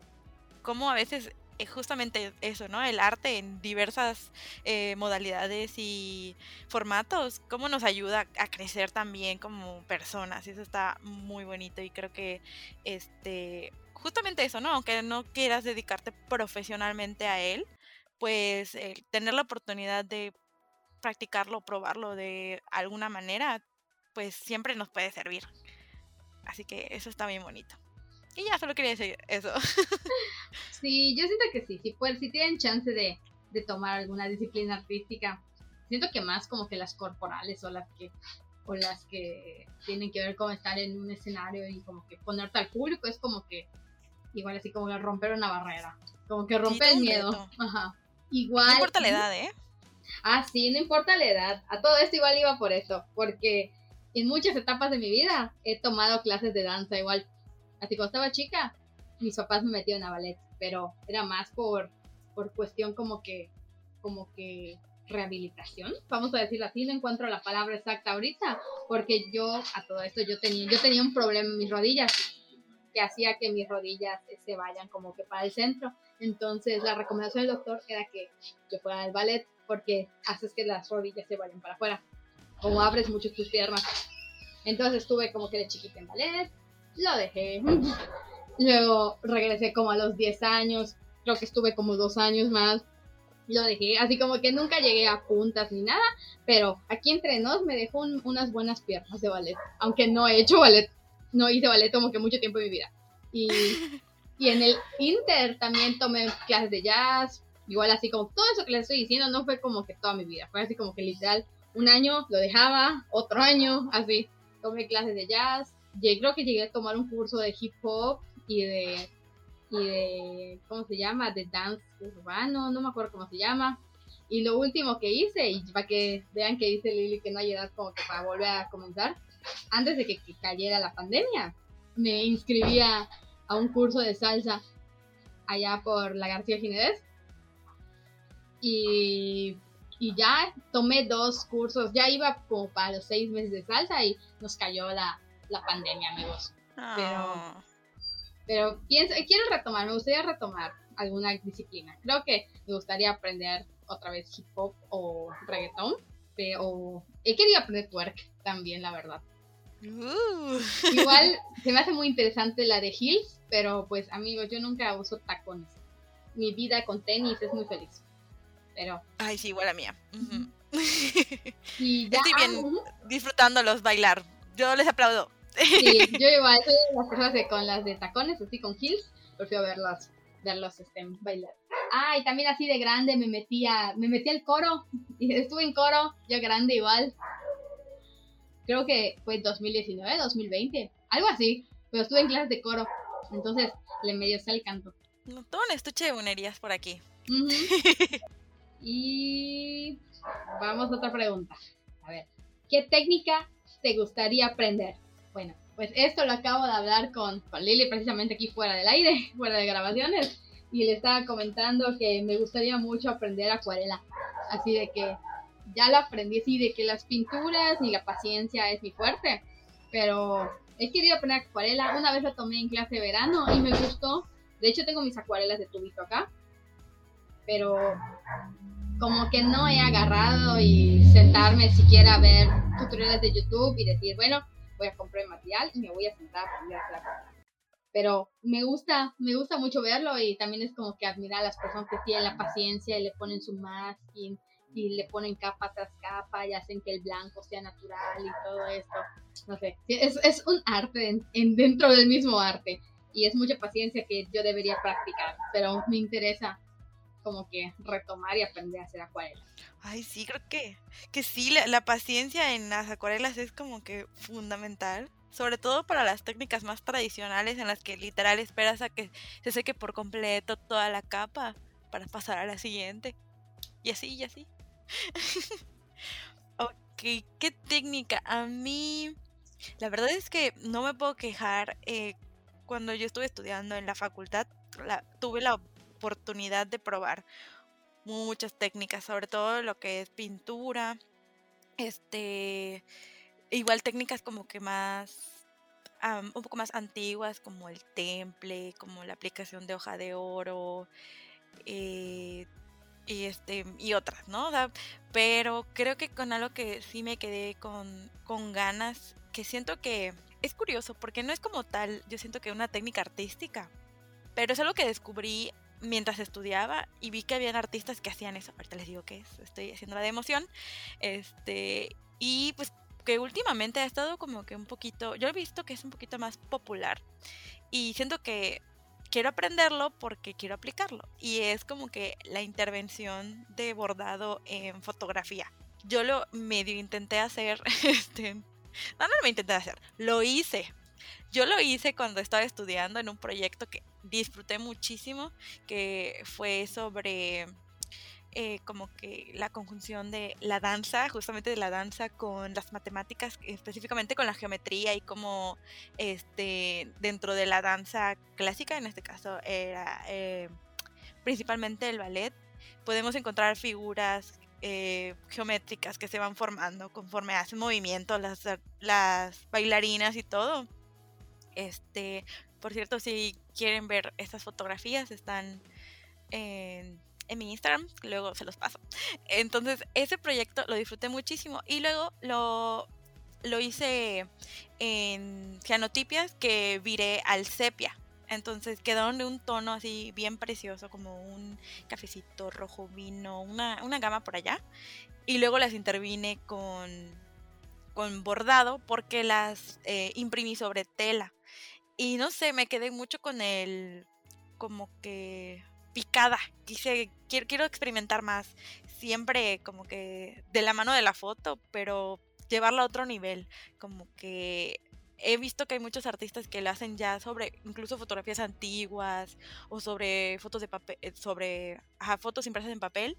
como 0.62 0.90
a 0.90 0.94
veces 0.94 1.30
es 1.58 1.70
justamente 1.70 2.32
eso, 2.40 2.66
¿no? 2.66 2.82
El 2.82 2.98
arte 2.98 3.38
en 3.38 3.62
diversas 3.62 4.32
eh, 4.64 4.96
modalidades 4.96 5.74
y 5.76 6.36
formatos, 6.66 7.40
cómo 7.48 7.68
nos 7.68 7.84
ayuda 7.84 8.26
a 8.36 8.48
crecer 8.48 8.90
también 8.90 9.38
como 9.38 9.84
personas. 9.86 10.48
Eso 10.48 10.60
está 10.60 10.98
muy 11.02 11.44
bonito 11.44 11.80
y 11.82 11.90
creo 11.90 12.12
que 12.12 12.42
este 12.82 13.72
justamente 13.92 14.44
eso, 14.44 14.60
¿no? 14.60 14.70
Aunque 14.70 15.00
no 15.04 15.22
quieras 15.22 15.62
dedicarte 15.62 16.10
profesionalmente 16.10 17.28
a 17.28 17.40
él, 17.40 17.64
pues 18.18 18.76
tener 19.12 19.34
la 19.34 19.42
oportunidad 19.42 20.04
de 20.04 20.32
practicarlo, 21.00 21.60
probarlo 21.60 22.16
de 22.16 22.60
alguna 22.72 23.08
manera, 23.08 23.62
pues 24.14 24.34
siempre 24.34 24.74
nos 24.74 24.88
puede 24.88 25.12
servir. 25.12 25.44
Así 26.44 26.64
que 26.64 26.88
eso 26.90 27.10
está 27.10 27.26
bien 27.26 27.42
bonito. 27.42 27.76
Y 28.34 28.44
ya 28.44 28.58
solo 28.58 28.74
quería 28.74 28.92
decir 28.92 29.16
eso. 29.28 29.52
sí, 30.70 31.14
yo 31.16 31.26
siento 31.26 31.44
que 31.52 31.66
sí, 31.66 31.78
si, 31.82 31.92
pues, 31.92 32.18
si 32.18 32.30
tienen 32.30 32.58
chance 32.58 32.90
de, 32.90 33.18
de 33.50 33.62
tomar 33.62 33.98
alguna 33.98 34.28
disciplina 34.28 34.76
artística, 34.76 35.42
siento 35.88 36.08
que 36.12 36.22
más 36.22 36.48
como 36.48 36.68
que 36.68 36.76
las 36.76 36.94
corporales 36.94 37.62
o 37.64 37.70
las 37.70 37.88
que 37.98 38.10
o 38.64 38.74
las 38.74 39.04
que 39.06 39.66
tienen 39.84 40.10
que 40.12 40.20
ver 40.20 40.36
con 40.36 40.52
estar 40.52 40.78
en 40.78 40.98
un 40.98 41.10
escenario 41.10 41.68
y 41.68 41.80
como 41.80 42.06
que 42.06 42.16
ponerte 42.18 42.60
al 42.60 42.68
público 42.68 43.08
es 43.08 43.18
como 43.18 43.44
que 43.48 43.66
igual 44.34 44.56
así 44.56 44.70
como 44.70 44.86
que 44.86 44.98
romper 44.98 45.32
una 45.32 45.50
barrera, 45.50 45.96
como 46.28 46.46
que 46.46 46.58
romper 46.58 46.94
el 46.94 47.00
miedo. 47.00 47.48
Ajá. 47.58 47.94
Igual. 48.30 48.66
No 48.66 48.72
importa 48.74 49.00
la 49.00 49.08
edad, 49.08 49.34
¿eh? 49.36 49.52
Ah, 50.22 50.46
sí, 50.50 50.70
no 50.70 50.78
importa 50.78 51.16
la 51.16 51.24
edad. 51.26 51.62
A 51.68 51.80
todo 51.80 51.96
esto 51.98 52.16
igual 52.16 52.38
iba 52.38 52.58
por 52.58 52.72
eso, 52.72 53.04
porque 53.14 53.72
en 54.14 54.28
muchas 54.28 54.56
etapas 54.56 54.90
de 54.90 54.98
mi 54.98 55.10
vida 55.10 55.54
he 55.64 55.80
tomado 55.80 56.22
clases 56.22 56.54
de 56.54 56.62
danza 56.62 56.98
igual. 56.98 57.26
Así 57.80 57.96
cuando 57.96 58.08
estaba 58.08 58.32
chica, 58.32 58.74
mis 59.20 59.36
papás 59.36 59.62
me 59.62 59.70
metieron 59.70 60.04
a 60.04 60.10
ballet, 60.10 60.36
pero 60.58 60.92
era 61.08 61.24
más 61.24 61.50
por, 61.50 61.90
por 62.34 62.52
cuestión 62.52 62.94
como 62.94 63.22
que, 63.22 63.50
como 64.00 64.32
que 64.34 64.78
rehabilitación, 65.08 65.92
vamos 66.08 66.34
a 66.34 66.38
decirlo 66.38 66.66
así, 66.66 66.86
no 66.86 66.92
encuentro 66.92 67.26
la 67.26 67.42
palabra 67.42 67.76
exacta 67.76 68.12
ahorita, 68.12 68.60
porque 68.88 69.30
yo 69.32 69.52
a 69.54 69.86
todo 69.86 70.00
esto 70.02 70.22
yo 70.22 70.38
tenía, 70.38 70.70
yo 70.70 70.80
tenía 70.80 71.02
un 71.02 71.12
problema 71.12 71.48
en 71.48 71.58
mis 71.58 71.70
rodillas 71.70 72.12
que 72.94 73.00
hacía 73.00 73.36
que 73.38 73.50
mis 73.50 73.68
rodillas 73.68 74.20
se 74.44 74.56
vayan 74.56 74.88
como 74.88 75.14
que 75.14 75.24
para 75.24 75.44
el 75.44 75.50
centro. 75.50 75.92
Entonces 76.20 76.82
la 76.82 76.94
recomendación 76.94 77.46
del 77.46 77.56
doctor 77.56 77.80
era 77.88 78.06
que 78.12 78.28
yo 78.70 78.78
fuera 78.80 79.02
al 79.02 79.12
ballet 79.12 79.46
porque 79.66 80.08
haces 80.26 80.52
que 80.54 80.64
las 80.64 80.88
rodillas 80.90 81.26
se 81.26 81.36
vayan 81.36 81.60
para 81.60 81.74
afuera 81.74 82.02
como 82.62 82.80
abres 82.80 83.10
mucho 83.10 83.30
tus 83.32 83.48
piernas. 83.48 83.82
Entonces 84.64 85.02
estuve 85.02 85.32
como 85.32 85.50
que 85.50 85.58
de 85.58 85.68
chiquita 85.68 85.98
en 85.98 86.06
ballet, 86.06 86.50
lo 86.96 87.16
dejé. 87.16 87.62
Luego 88.58 89.18
regresé 89.22 89.72
como 89.72 89.90
a 89.90 89.96
los 89.96 90.16
10 90.16 90.42
años, 90.42 90.96
creo 91.24 91.36
que 91.36 91.44
estuve 91.44 91.74
como 91.74 91.96
dos 91.96 92.18
años 92.18 92.50
más, 92.50 92.84
lo 93.48 93.62
dejé. 93.62 93.98
Así 93.98 94.18
como 94.18 94.40
que 94.40 94.52
nunca 94.52 94.80
llegué 94.80 95.08
a 95.08 95.24
puntas 95.26 95.72
ni 95.72 95.82
nada, 95.82 96.02
pero 96.46 96.80
aquí 96.88 97.10
entre 97.10 97.40
nos 97.40 97.62
me 97.62 97.76
dejó 97.76 98.00
unas 98.00 98.52
buenas 98.52 98.82
piernas 98.82 99.20
de 99.20 99.28
ballet, 99.28 99.56
aunque 99.78 100.08
no 100.08 100.28
he 100.28 100.40
hecho 100.40 100.60
ballet. 100.60 100.90
no 101.32 101.48
hice 101.48 101.66
ballet 101.66 101.92
como 101.92 102.12
que 102.12 102.18
mucho 102.18 102.38
tiempo 102.40 102.58
en 102.58 102.64
mi 102.64 102.70
vida. 102.70 102.92
Y, 103.32 103.48
y 104.38 104.48
en 104.48 104.62
el 104.62 104.76
Inter 104.98 105.58
también 105.58 105.98
tomé 105.98 106.28
clases 106.46 106.70
de 106.70 106.82
jazz, 106.82 107.42
igual 107.66 107.90
así 107.90 108.10
como 108.10 108.28
todo 108.28 108.44
eso 108.52 108.64
que 108.64 108.72
les 108.72 108.82
estoy 108.82 108.98
diciendo 108.98 109.30
no 109.30 109.44
fue 109.44 109.60
como 109.60 109.84
que 109.84 109.94
toda 109.94 110.14
mi 110.14 110.24
vida, 110.24 110.48
fue 110.50 110.62
así 110.62 110.74
como 110.76 110.94
que 110.94 111.02
literal 111.02 111.46
un 111.74 111.88
año 111.88 112.26
lo 112.28 112.38
dejaba, 112.38 113.06
otro 113.10 113.40
año, 113.40 113.88
así, 113.92 114.28
tomé 114.62 114.86
clases 114.86 115.14
de 115.14 115.26
jazz, 115.26 115.74
Llegué, 116.00 116.20
creo 116.20 116.34
que 116.34 116.44
llegué 116.44 116.62
a 116.62 116.72
tomar 116.72 116.96
un 116.96 117.08
curso 117.08 117.38
de 117.38 117.54
hip 117.58 117.74
hop 117.82 118.20
y 118.46 118.64
de, 118.64 119.08
y 119.70 119.76
de, 119.76 120.60
¿cómo 120.68 120.84
se 120.84 120.96
llama? 120.96 121.32
De 121.32 121.44
dance 121.44 121.82
urbano, 122.00 122.70
no 122.70 122.80
me 122.80 122.88
acuerdo 122.88 123.12
cómo 123.12 123.28
se 123.28 123.36
llama. 123.36 123.78
Y 124.28 124.42
lo 124.42 124.58
último 124.58 124.98
que 124.98 125.12
hice, 125.12 125.50
y 125.50 125.60
para 125.72 125.86
que 125.86 126.24
vean 126.32 126.56
que 126.58 126.66
dice 126.66 126.94
Lili 126.94 127.20
que 127.20 127.30
no 127.30 127.40
hay 127.40 127.52
edad 127.52 127.70
como 127.76 127.92
que 127.92 128.02
para 128.08 128.22
volver 128.22 128.48
a 128.48 128.70
comenzar, 128.70 129.16
antes 129.70 129.96
de 129.96 130.06
que, 130.06 130.18
cayera 130.40 130.80
la 130.80 130.94
pandemia, 130.94 131.54
me 131.96 132.24
inscribía 132.24 133.08
a 133.48 133.56
un 133.56 133.68
curso 133.68 133.98
de 133.98 134.14
salsa 134.14 134.62
allá 135.46 135.82
por 135.84 136.16
la 136.16 136.28
García 136.28 136.58
Ginebres. 136.58 137.02
Y, 138.62 139.56
y 140.02 140.16
ya 140.16 140.52
tomé 140.72 141.04
dos 141.06 141.44
cursos, 141.44 141.92
ya 141.94 142.10
iba 142.10 142.42
como 142.48 142.68
para 142.70 142.96
los 142.96 143.04
seis 143.04 143.30
meses 143.30 143.52
de 143.52 143.62
salsa 143.62 144.04
y 144.04 144.16
nos 144.40 144.56
cayó 144.56 144.90
la, 144.90 145.20
la 145.48 145.64
pandemia, 145.64 146.10
amigos. 146.10 146.52
Pero, 146.74 147.06
ah. 147.06 147.62
pero 148.44 148.80
pienso, 148.88 149.14
quiero 149.28 149.44
retomar, 149.48 149.86
me 149.86 149.92
gustaría 149.92 150.22
retomar 150.22 150.72
alguna 150.96 151.30
disciplina. 151.44 151.96
Creo 152.02 152.24
que 152.24 152.48
me 152.66 152.74
gustaría 152.74 153.12
aprender 153.12 153.64
otra 153.86 154.10
vez 154.10 154.36
hip 154.36 154.46
hop 154.56 154.74
o 154.88 155.30
reggaetón. 155.46 155.94
Pero 156.34 157.04
he 157.22 157.36
querido 157.36 157.60
aprender 157.60 157.88
twerk 157.88 158.16
también, 158.42 158.82
la 158.82 158.90
verdad. 158.90 159.20
Uh. 159.82 160.58
Igual 160.94 161.38
se 161.62 161.70
me 161.70 161.78
hace 161.78 161.92
muy 161.92 162.08
interesante 162.08 162.66
la 162.66 162.80
de 162.80 162.88
heels, 162.88 163.40
pero 163.50 163.86
pues 163.88 164.10
amigos, 164.10 164.48
yo 164.50 164.58
nunca 164.58 164.96
uso 164.96 165.18
tacones. 165.18 165.68
Mi 166.34 166.52
vida 166.52 166.84
con 166.84 167.02
tenis 167.02 167.40
es 167.40 167.54
muy 167.54 167.66
feliz. 167.66 168.02
Pero. 168.74 169.00
Ay, 169.18 169.38
sí, 169.38 169.48
igual 169.48 169.66
la 169.66 169.74
mía. 169.74 169.94
y 171.78 172.08
ya, 172.08 172.18
Estoy 172.18 172.32
bien 172.36 172.74
disfrutándolos 173.06 173.82
bailar. 173.82 174.22
Yo 174.56 174.74
les 174.76 174.86
aplaudo. 174.86 175.30
Sí, 175.56 175.98
yo 176.20 176.28
igual 176.28 176.58
soy 176.64 176.74
de 176.74 176.96
las 176.96 177.08
personas 177.08 177.32
que 177.32 177.48
con 177.48 177.66
las 177.66 177.84
de 177.84 177.94
tacones, 177.96 178.40
así 178.40 178.60
con 178.60 178.76
heels, 178.80 179.10
prefiero 179.36 179.62
verlos, 179.62 180.08
verlos 180.42 180.80
este, 180.80 181.06
bailar. 181.20 181.52
Ah, 181.92 182.16
y 182.18 182.24
también 182.24 182.48
así 182.48 182.66
de 182.66 182.78
grande 182.78 183.16
me 183.16 183.26
metía, 183.26 183.94
me 183.96 184.08
metí 184.08 184.30
al 184.30 184.42
coro, 184.44 184.86
estuve 185.18 185.64
en 185.64 185.74
coro, 185.74 186.14
yo 186.28 186.40
grande 186.40 186.74
igual. 186.74 187.14
Creo 188.66 188.86
que 188.86 189.16
fue 189.24 189.40
2019, 189.40 190.16
2020, 190.18 190.90
algo 191.10 191.28
así, 191.28 191.66
pero 191.90 192.04
estuve 192.04 192.20
en 192.20 192.28
clases 192.28 192.48
de 192.48 192.62
coro, 192.62 192.86
entonces 193.32 193.70
le 194.04 194.14
medio 194.14 194.38
sé 194.38 194.52
el 194.52 194.62
canto. 194.62 194.94
Todo 195.50 195.60
un 195.68 195.74
estuche 195.74 196.06
de 196.06 196.12
bunerías 196.12 196.58
por 196.58 196.72
aquí. 196.72 197.00
y 198.82 199.98
vamos 200.60 200.90
a 200.90 200.96
otra 200.96 201.12
pregunta. 201.12 201.54
A 202.02 202.10
ver, 202.10 202.26
¿qué 202.68 202.82
técnica 202.82 203.48
te 203.80 203.96
gustaría 203.96 204.46
aprender? 204.46 204.96
Bueno, 205.32 205.54
pues 205.76 205.90
esto 205.94 206.26
lo 206.26 206.32
acabo 206.32 206.66
de 206.66 206.72
hablar 206.72 207.12
con, 207.12 207.40
con 207.40 207.64
Lili 207.64 207.88
precisamente 207.88 208.34
aquí 208.34 208.48
fuera 208.48 208.74
del 208.74 208.88
aire, 208.88 209.32
fuera 209.36 209.56
de 209.56 209.66
grabaciones, 209.66 210.40
y 210.70 210.84
le 210.84 210.92
estaba 210.92 211.24
comentando 211.24 211.96
que 211.98 212.22
me 212.22 212.36
gustaría 212.36 212.76
mucho 212.78 213.10
aprender 213.10 213.50
acuarela. 213.50 214.02
Así 214.50 214.74
de 214.74 214.90
que 214.90 215.16
ya 215.74 215.88
lo 215.88 215.96
aprendí, 215.96 216.40
así 216.40 216.58
de 216.58 216.74
que 216.74 216.84
las 216.84 217.04
pinturas 217.04 217.80
ni 217.80 217.90
la 217.90 218.04
paciencia 218.04 218.70
es 218.70 218.82
mi 218.82 218.90
fuerte, 218.90 219.42
pero 219.90 220.50
he 220.78 220.90
querido 220.90 221.16
aprender 221.16 221.42
acuarela. 221.42 221.96
Una 221.96 222.12
vez 222.12 222.22
la 222.22 222.34
tomé 222.34 222.58
en 222.58 222.68
clase 222.68 222.96
de 222.96 223.00
verano 223.00 223.46
y 223.54 223.60
me 223.60 223.70
gustó. 223.70 224.26
De 224.60 224.68
hecho, 224.68 224.84
tengo 224.84 225.02
mis 225.02 225.16
acuarelas 225.16 225.58
de 225.58 225.66
tubito 225.66 226.02
acá, 226.02 226.30
pero 227.46 227.76
como 228.98 229.30
que 229.30 229.42
no 229.42 229.68
he 229.68 229.80
agarrado 229.80 230.60
y 230.60 231.04
sentarme 231.12 231.70
siquiera 231.70 232.14
a 232.14 232.20
ver 232.20 232.48
tutoriales 232.78 233.20
de 233.20 233.32
YouTube 233.32 233.76
y 233.78 233.84
decir, 233.84 234.16
bueno, 234.16 234.40
voy 234.78 234.88
a 234.88 234.96
comprar 234.96 235.24
el 235.24 235.30
material 235.30 235.70
y 235.74 235.80
me 235.80 235.90
voy 235.90 236.06
a 236.06 236.16
sentar 236.16 236.46
aprender 236.46 236.78
a 236.78 236.96
hacer 236.96 237.02
Pero 237.92 238.30
me 238.42 238.64
gusta, 238.64 239.14
me 239.18 239.34
gusta 239.34 239.58
mucho 239.58 239.82
verlo 239.82 240.18
y 240.18 240.36
también 240.36 240.62
es 240.62 240.74
como 240.74 240.96
que 240.96 241.06
admirar 241.06 241.40
a 241.40 241.44
las 241.44 241.56
personas 241.56 241.86
que 241.90 241.98
tienen 242.04 242.24
la 242.24 242.36
paciencia 242.36 242.98
y 242.98 243.02
le 243.02 243.12
ponen 243.18 243.40
su 243.40 243.54
masking 243.54 244.38
y 244.74 244.96
le 244.96 245.04
ponen 245.04 245.34
capa 245.34 245.72
tras 245.74 245.90
capa 246.00 246.46
y 246.46 246.54
hacen 246.54 246.80
que 246.80 246.94
el 246.94 247.02
blanco 247.02 247.42
sea 247.42 247.60
natural 247.60 248.24
y 248.24 248.30
todo 248.44 248.66
esto. 248.66 248.98
No 249.46 249.56
sé, 249.58 249.76
es, 249.88 250.18
es 250.24 250.46
un 250.46 250.62
arte 250.66 251.20
en, 251.32 251.56
dentro 251.56 251.90
del 251.90 252.06
mismo 252.06 252.38
arte 252.40 252.80
y 253.12 253.26
es 253.26 253.34
mucha 253.34 253.58
paciencia 253.58 254.04
que 254.08 254.26
yo 254.32 254.42
debería 254.42 254.76
practicar, 254.82 255.36
pero 255.52 255.82
me 255.86 255.98
interesa 255.98 256.58
como 257.22 257.48
que 257.48 257.72
retomar 257.78 258.36
y 258.36 258.42
aprender 258.42 258.80
a 258.80 258.84
hacer 258.84 259.00
acuarelas. 259.00 259.42
Ay, 259.82 260.02
sí, 260.02 260.26
creo 260.26 260.40
que, 260.48 260.76
que 261.10 261.22
sí, 261.22 261.50
la, 261.66 261.84
paciencia 261.84 262.54
en 262.54 262.70
las 262.70 262.88
acuarelas 262.90 263.36
es 263.36 263.52
como 263.52 263.82
que 263.82 264.06
fundamental. 264.14 265.10
Sobre 265.30 265.56
todo 265.56 265.86
para 265.86 266.04
las 266.04 266.24
técnicas 266.24 266.62
más 266.62 266.82
tradicionales 266.82 267.58
en 267.58 267.66
las 267.66 267.82
que 267.82 267.96
literal 267.96 268.38
esperas 268.38 268.82
a 268.82 268.90
que 268.90 269.10
se 269.42 269.50
seque 269.50 269.72
por 269.72 269.94
completo 269.94 270.58
toda 270.58 270.90
la 270.90 271.00
capa 271.00 271.54
para 271.90 272.06
pasar 272.06 272.36
a 272.36 272.44
la 272.44 272.58
siguiente. 272.58 273.14
Y 273.82 273.90
así, 273.90 274.14
y 274.14 274.24
así. 274.24 274.46
ok, 276.58 277.24
¿qué 277.38 277.50
técnica? 277.66 278.20
A 278.26 278.44
mí, 278.44 279.16
la 279.78 279.88
verdad 279.88 280.10
es 280.10 280.28
que 280.28 280.52
no 280.58 280.82
me 280.82 280.92
puedo 280.92 281.16
quejar. 281.16 281.78
Eh, 281.86 282.14
cuando 282.66 282.94
yo 282.94 283.06
estuve 283.06 283.24
estudiando 283.24 283.74
en 283.74 283.86
la 283.86 283.94
facultad, 283.94 284.46
tuve 285.18 285.40
la 285.40 285.60
oportunidad 286.02 286.66
de 286.66 286.80
probar 286.80 287.24
muchas 288.04 288.52
técnicas, 288.52 289.04
sobre 289.04 289.28
todo 289.28 289.62
lo 289.62 289.78
que 289.78 290.00
es 290.00 290.10
pintura, 290.10 290.98
este, 291.76 292.82
igual 293.50 293.84
técnicas 293.84 294.20
como 294.20 294.48
que 294.48 294.58
más, 294.58 295.16
un 296.34 296.42
poco 296.42 296.56
más 296.56 296.74
antiguas, 296.74 297.38
como 297.38 297.68
el 297.68 297.80
temple, 297.94 298.74
como 298.78 299.04
la 299.04 299.12
aplicación 299.12 299.68
de 299.68 299.74
hoja 299.74 299.96
de 299.96 300.14
oro, 300.14 300.88
eh, 301.66 302.46
y 303.06 303.24
este 303.24 303.64
y 303.78 303.94
otras, 303.94 304.26
¿no? 304.28 304.50
pero 305.12 305.66
creo 305.74 305.96
que 305.96 306.08
con 306.08 306.32
algo 306.32 306.50
que 306.50 306.82
sí 306.82 307.02
me 307.02 307.16
quedé 307.16 307.54
con, 307.56 308.10
con 308.24 308.52
ganas, 308.52 309.14
que 309.32 309.44
siento 309.44 309.80
que 309.80 310.14
es 310.40 310.54
curioso, 310.54 310.94
porque 310.94 311.22
no 311.22 311.32
es 311.32 311.38
como 311.38 311.62
tal, 311.62 312.02
yo 312.08 312.18
siento 312.18 312.40
que 312.40 312.50
una 312.50 312.68
técnica 312.68 313.02
artística, 313.02 313.70
pero 314.34 314.52
es 314.52 314.60
algo 314.60 314.74
que 314.74 314.86
descubrí 314.86 315.52
mientras 315.82 316.18
estudiaba 316.18 316.88
y 317.00 317.10
vi 317.10 317.22
que 317.22 317.34
habían 317.34 317.56
artistas 317.56 318.00
que 318.00 318.10
hacían 318.10 318.36
eso. 318.36 318.52
Ahorita 318.52 318.76
les 318.76 318.86
digo 318.86 319.04
que 319.04 319.18
es, 319.18 319.38
estoy 319.40 319.72
haciendo 319.72 319.94
la 319.94 320.02
de 320.02 320.08
emoción. 320.08 320.46
Este, 321.00 321.96
y 322.18 322.54
pues 322.54 322.72
que 323.04 323.18
últimamente 323.18 323.80
ha 323.80 323.84
estado 323.84 324.16
como 324.16 324.44
que 324.44 324.56
un 324.56 324.66
poquito, 324.66 325.16
yo 325.16 325.28
he 325.28 325.32
visto 325.32 325.64
que 325.64 325.74
es 325.74 325.84
un 325.84 325.90
poquito 325.90 326.18
más 326.18 326.36
popular 326.36 327.02
y 327.70 327.94
siento 327.94 328.22
que 328.22 328.62
quiero 329.10 329.30
aprenderlo 329.30 329.90
porque 329.90 330.34
quiero 330.34 330.54
aplicarlo 330.54 331.08
y 331.18 331.40
es 331.40 331.64
como 331.64 331.88
que 331.88 332.16
la 332.24 332.42
intervención 332.42 333.44
de 333.56 333.74
bordado 333.74 334.40
en 334.44 334.82
fotografía. 334.82 335.52
Yo 335.84 336.04
lo 336.04 336.26
medio 336.30 336.76
intenté 336.76 337.18
hacer, 337.18 337.60
este, 337.84 338.34
no, 338.34 338.42
no 338.98 339.14
lo 339.20 339.28
intenté 339.28 339.52
hacer, 339.52 339.80
lo 339.98 340.22
hice. 340.22 340.72
Yo 341.32 341.46
lo 341.46 341.60
hice 341.60 341.94
cuando 341.94 342.20
estaba 342.20 342.44
estudiando 342.44 343.00
en 343.00 343.08
un 343.08 343.16
proyecto 343.16 343.68
que 343.68 343.82
disfruté 344.02 344.58
muchísimo, 344.58 345.32
que 345.66 346.22
fue 346.24 346.66
sobre 346.66 347.46
eh, 348.34 348.60
como 348.64 348.88
que 348.96 349.30
la 349.34 349.50
conjunción 349.50 350.10
de 350.10 350.36
la 350.40 350.58
danza, 350.58 351.08
justamente 351.10 351.50
de 351.50 351.56
la 351.56 351.68
danza 351.68 352.08
con 352.08 352.54
las 352.54 352.72
matemáticas, 352.72 353.38
específicamente 353.46 354.14
con 354.14 354.24
la 354.24 354.32
geometría 354.32 354.94
y 354.94 355.02
como 355.02 355.58
este, 355.98 356.90
dentro 357.00 357.34
de 357.34 357.44
la 357.44 357.60
danza 357.60 358.16
clásica, 358.36 358.78
en 358.78 358.86
este 358.86 359.02
caso 359.02 359.38
era 359.44 360.02
eh, 360.08 360.48
principalmente 361.24 361.90
el 361.90 361.98
ballet, 361.98 362.32
podemos 362.86 363.14
encontrar 363.16 363.56
figuras 363.56 364.38
eh, 364.62 365.14
geométricas 365.28 365.98
que 365.98 366.08
se 366.08 366.18
van 366.18 366.34
formando 366.34 366.90
conforme 366.90 367.34
hacen 367.34 367.58
movimiento 367.58 368.18
las, 368.18 368.48
las 368.80 369.46
bailarinas 369.50 370.16
y 370.16 370.22
todo. 370.22 370.66
Este, 371.54 372.24
por 372.62 372.72
cierto, 372.72 373.00
si 373.00 373.36
quieren 373.56 373.88
ver 373.88 374.14
estas 374.16 374.44
fotografías, 374.44 375.10
están 375.10 375.60
en, 376.30 376.98
mi 377.36 377.50
Instagram, 377.50 377.86
luego 378.02 378.34
se 378.34 378.44
los 378.44 378.56
paso. 378.56 378.78
Entonces, 379.26 379.84
ese 379.94 380.16
proyecto 380.16 380.64
lo 380.68 380.76
disfruté 380.76 381.08
muchísimo 381.08 381.60
y 381.66 381.80
luego 381.80 382.12
lo, 382.22 382.86
lo 383.42 383.58
hice 383.58 384.26
en 384.78 385.58
cianotipias 385.64 386.34
que 386.38 386.80
viré 386.82 387.20
al 387.26 387.46
sepia. 387.46 387.98
Entonces 388.28 388.80
quedaron 388.80 389.18
de 389.18 389.26
un 389.26 389.40
tono 389.40 389.72
así 389.72 390.12
bien 390.14 390.38
precioso, 390.38 390.88
como 390.88 391.20
un 391.20 391.58
cafecito 391.88 392.50
rojo 392.50 392.88
vino, 392.88 393.42
una, 393.42 393.82
una 393.82 393.98
gama 393.98 394.20
por 394.20 394.36
allá. 394.36 394.62
Y 395.26 395.38
luego 395.38 395.58
las 395.58 395.72
intervine 395.72 396.38
con 396.46 397.12
con 397.94 398.24
bordado 398.24 398.78
porque 398.78 399.24
las 399.24 399.78
eh, 399.84 400.12
imprimí 400.14 400.56
sobre 400.56 400.84
tela. 400.84 401.32
Y 401.96 402.16
no 402.16 402.30
sé, 402.30 402.52
me 402.52 402.66
quedé 402.66 402.90
mucho 402.90 403.20
con 403.20 403.40
el 403.40 404.06
como 404.58 404.88
que 405.02 405.64
picada. 405.92 406.38
Quise, 406.64 407.10
quiero, 407.28 407.46
quiero 407.46 407.64
experimentar 407.64 408.22
más. 408.22 408.48
Siempre 408.98 409.60
como 409.62 409.84
que 409.84 410.44
de 410.52 410.62
la 410.62 410.72
mano 410.72 410.92
de 410.92 411.02
la 411.02 411.14
foto, 411.14 411.58
pero 411.70 412.20
llevarla 412.48 412.82
a 412.82 412.86
otro 412.86 413.06
nivel. 413.06 413.48
Como 413.78 414.06
que 414.16 414.80
he 415.18 415.36
visto 415.36 415.66
que 415.66 415.74
hay 415.74 415.80
muchos 415.80 416.06
artistas 416.06 416.48
que 416.48 416.60
lo 416.60 416.70
hacen 416.70 416.96
ya 416.96 417.20
sobre 417.20 417.52
incluso 417.64 417.98
fotografías 417.98 418.40
antiguas 418.40 419.38
o 419.68 419.80
sobre 419.80 420.38
fotos 420.40 420.60
de 420.60 420.68
papel, 420.68 420.98
eh, 421.00 421.12
sobre 421.14 421.80
fotos 422.20 422.46
impresas 422.46 422.70
en 422.70 422.80
papel. 422.80 423.16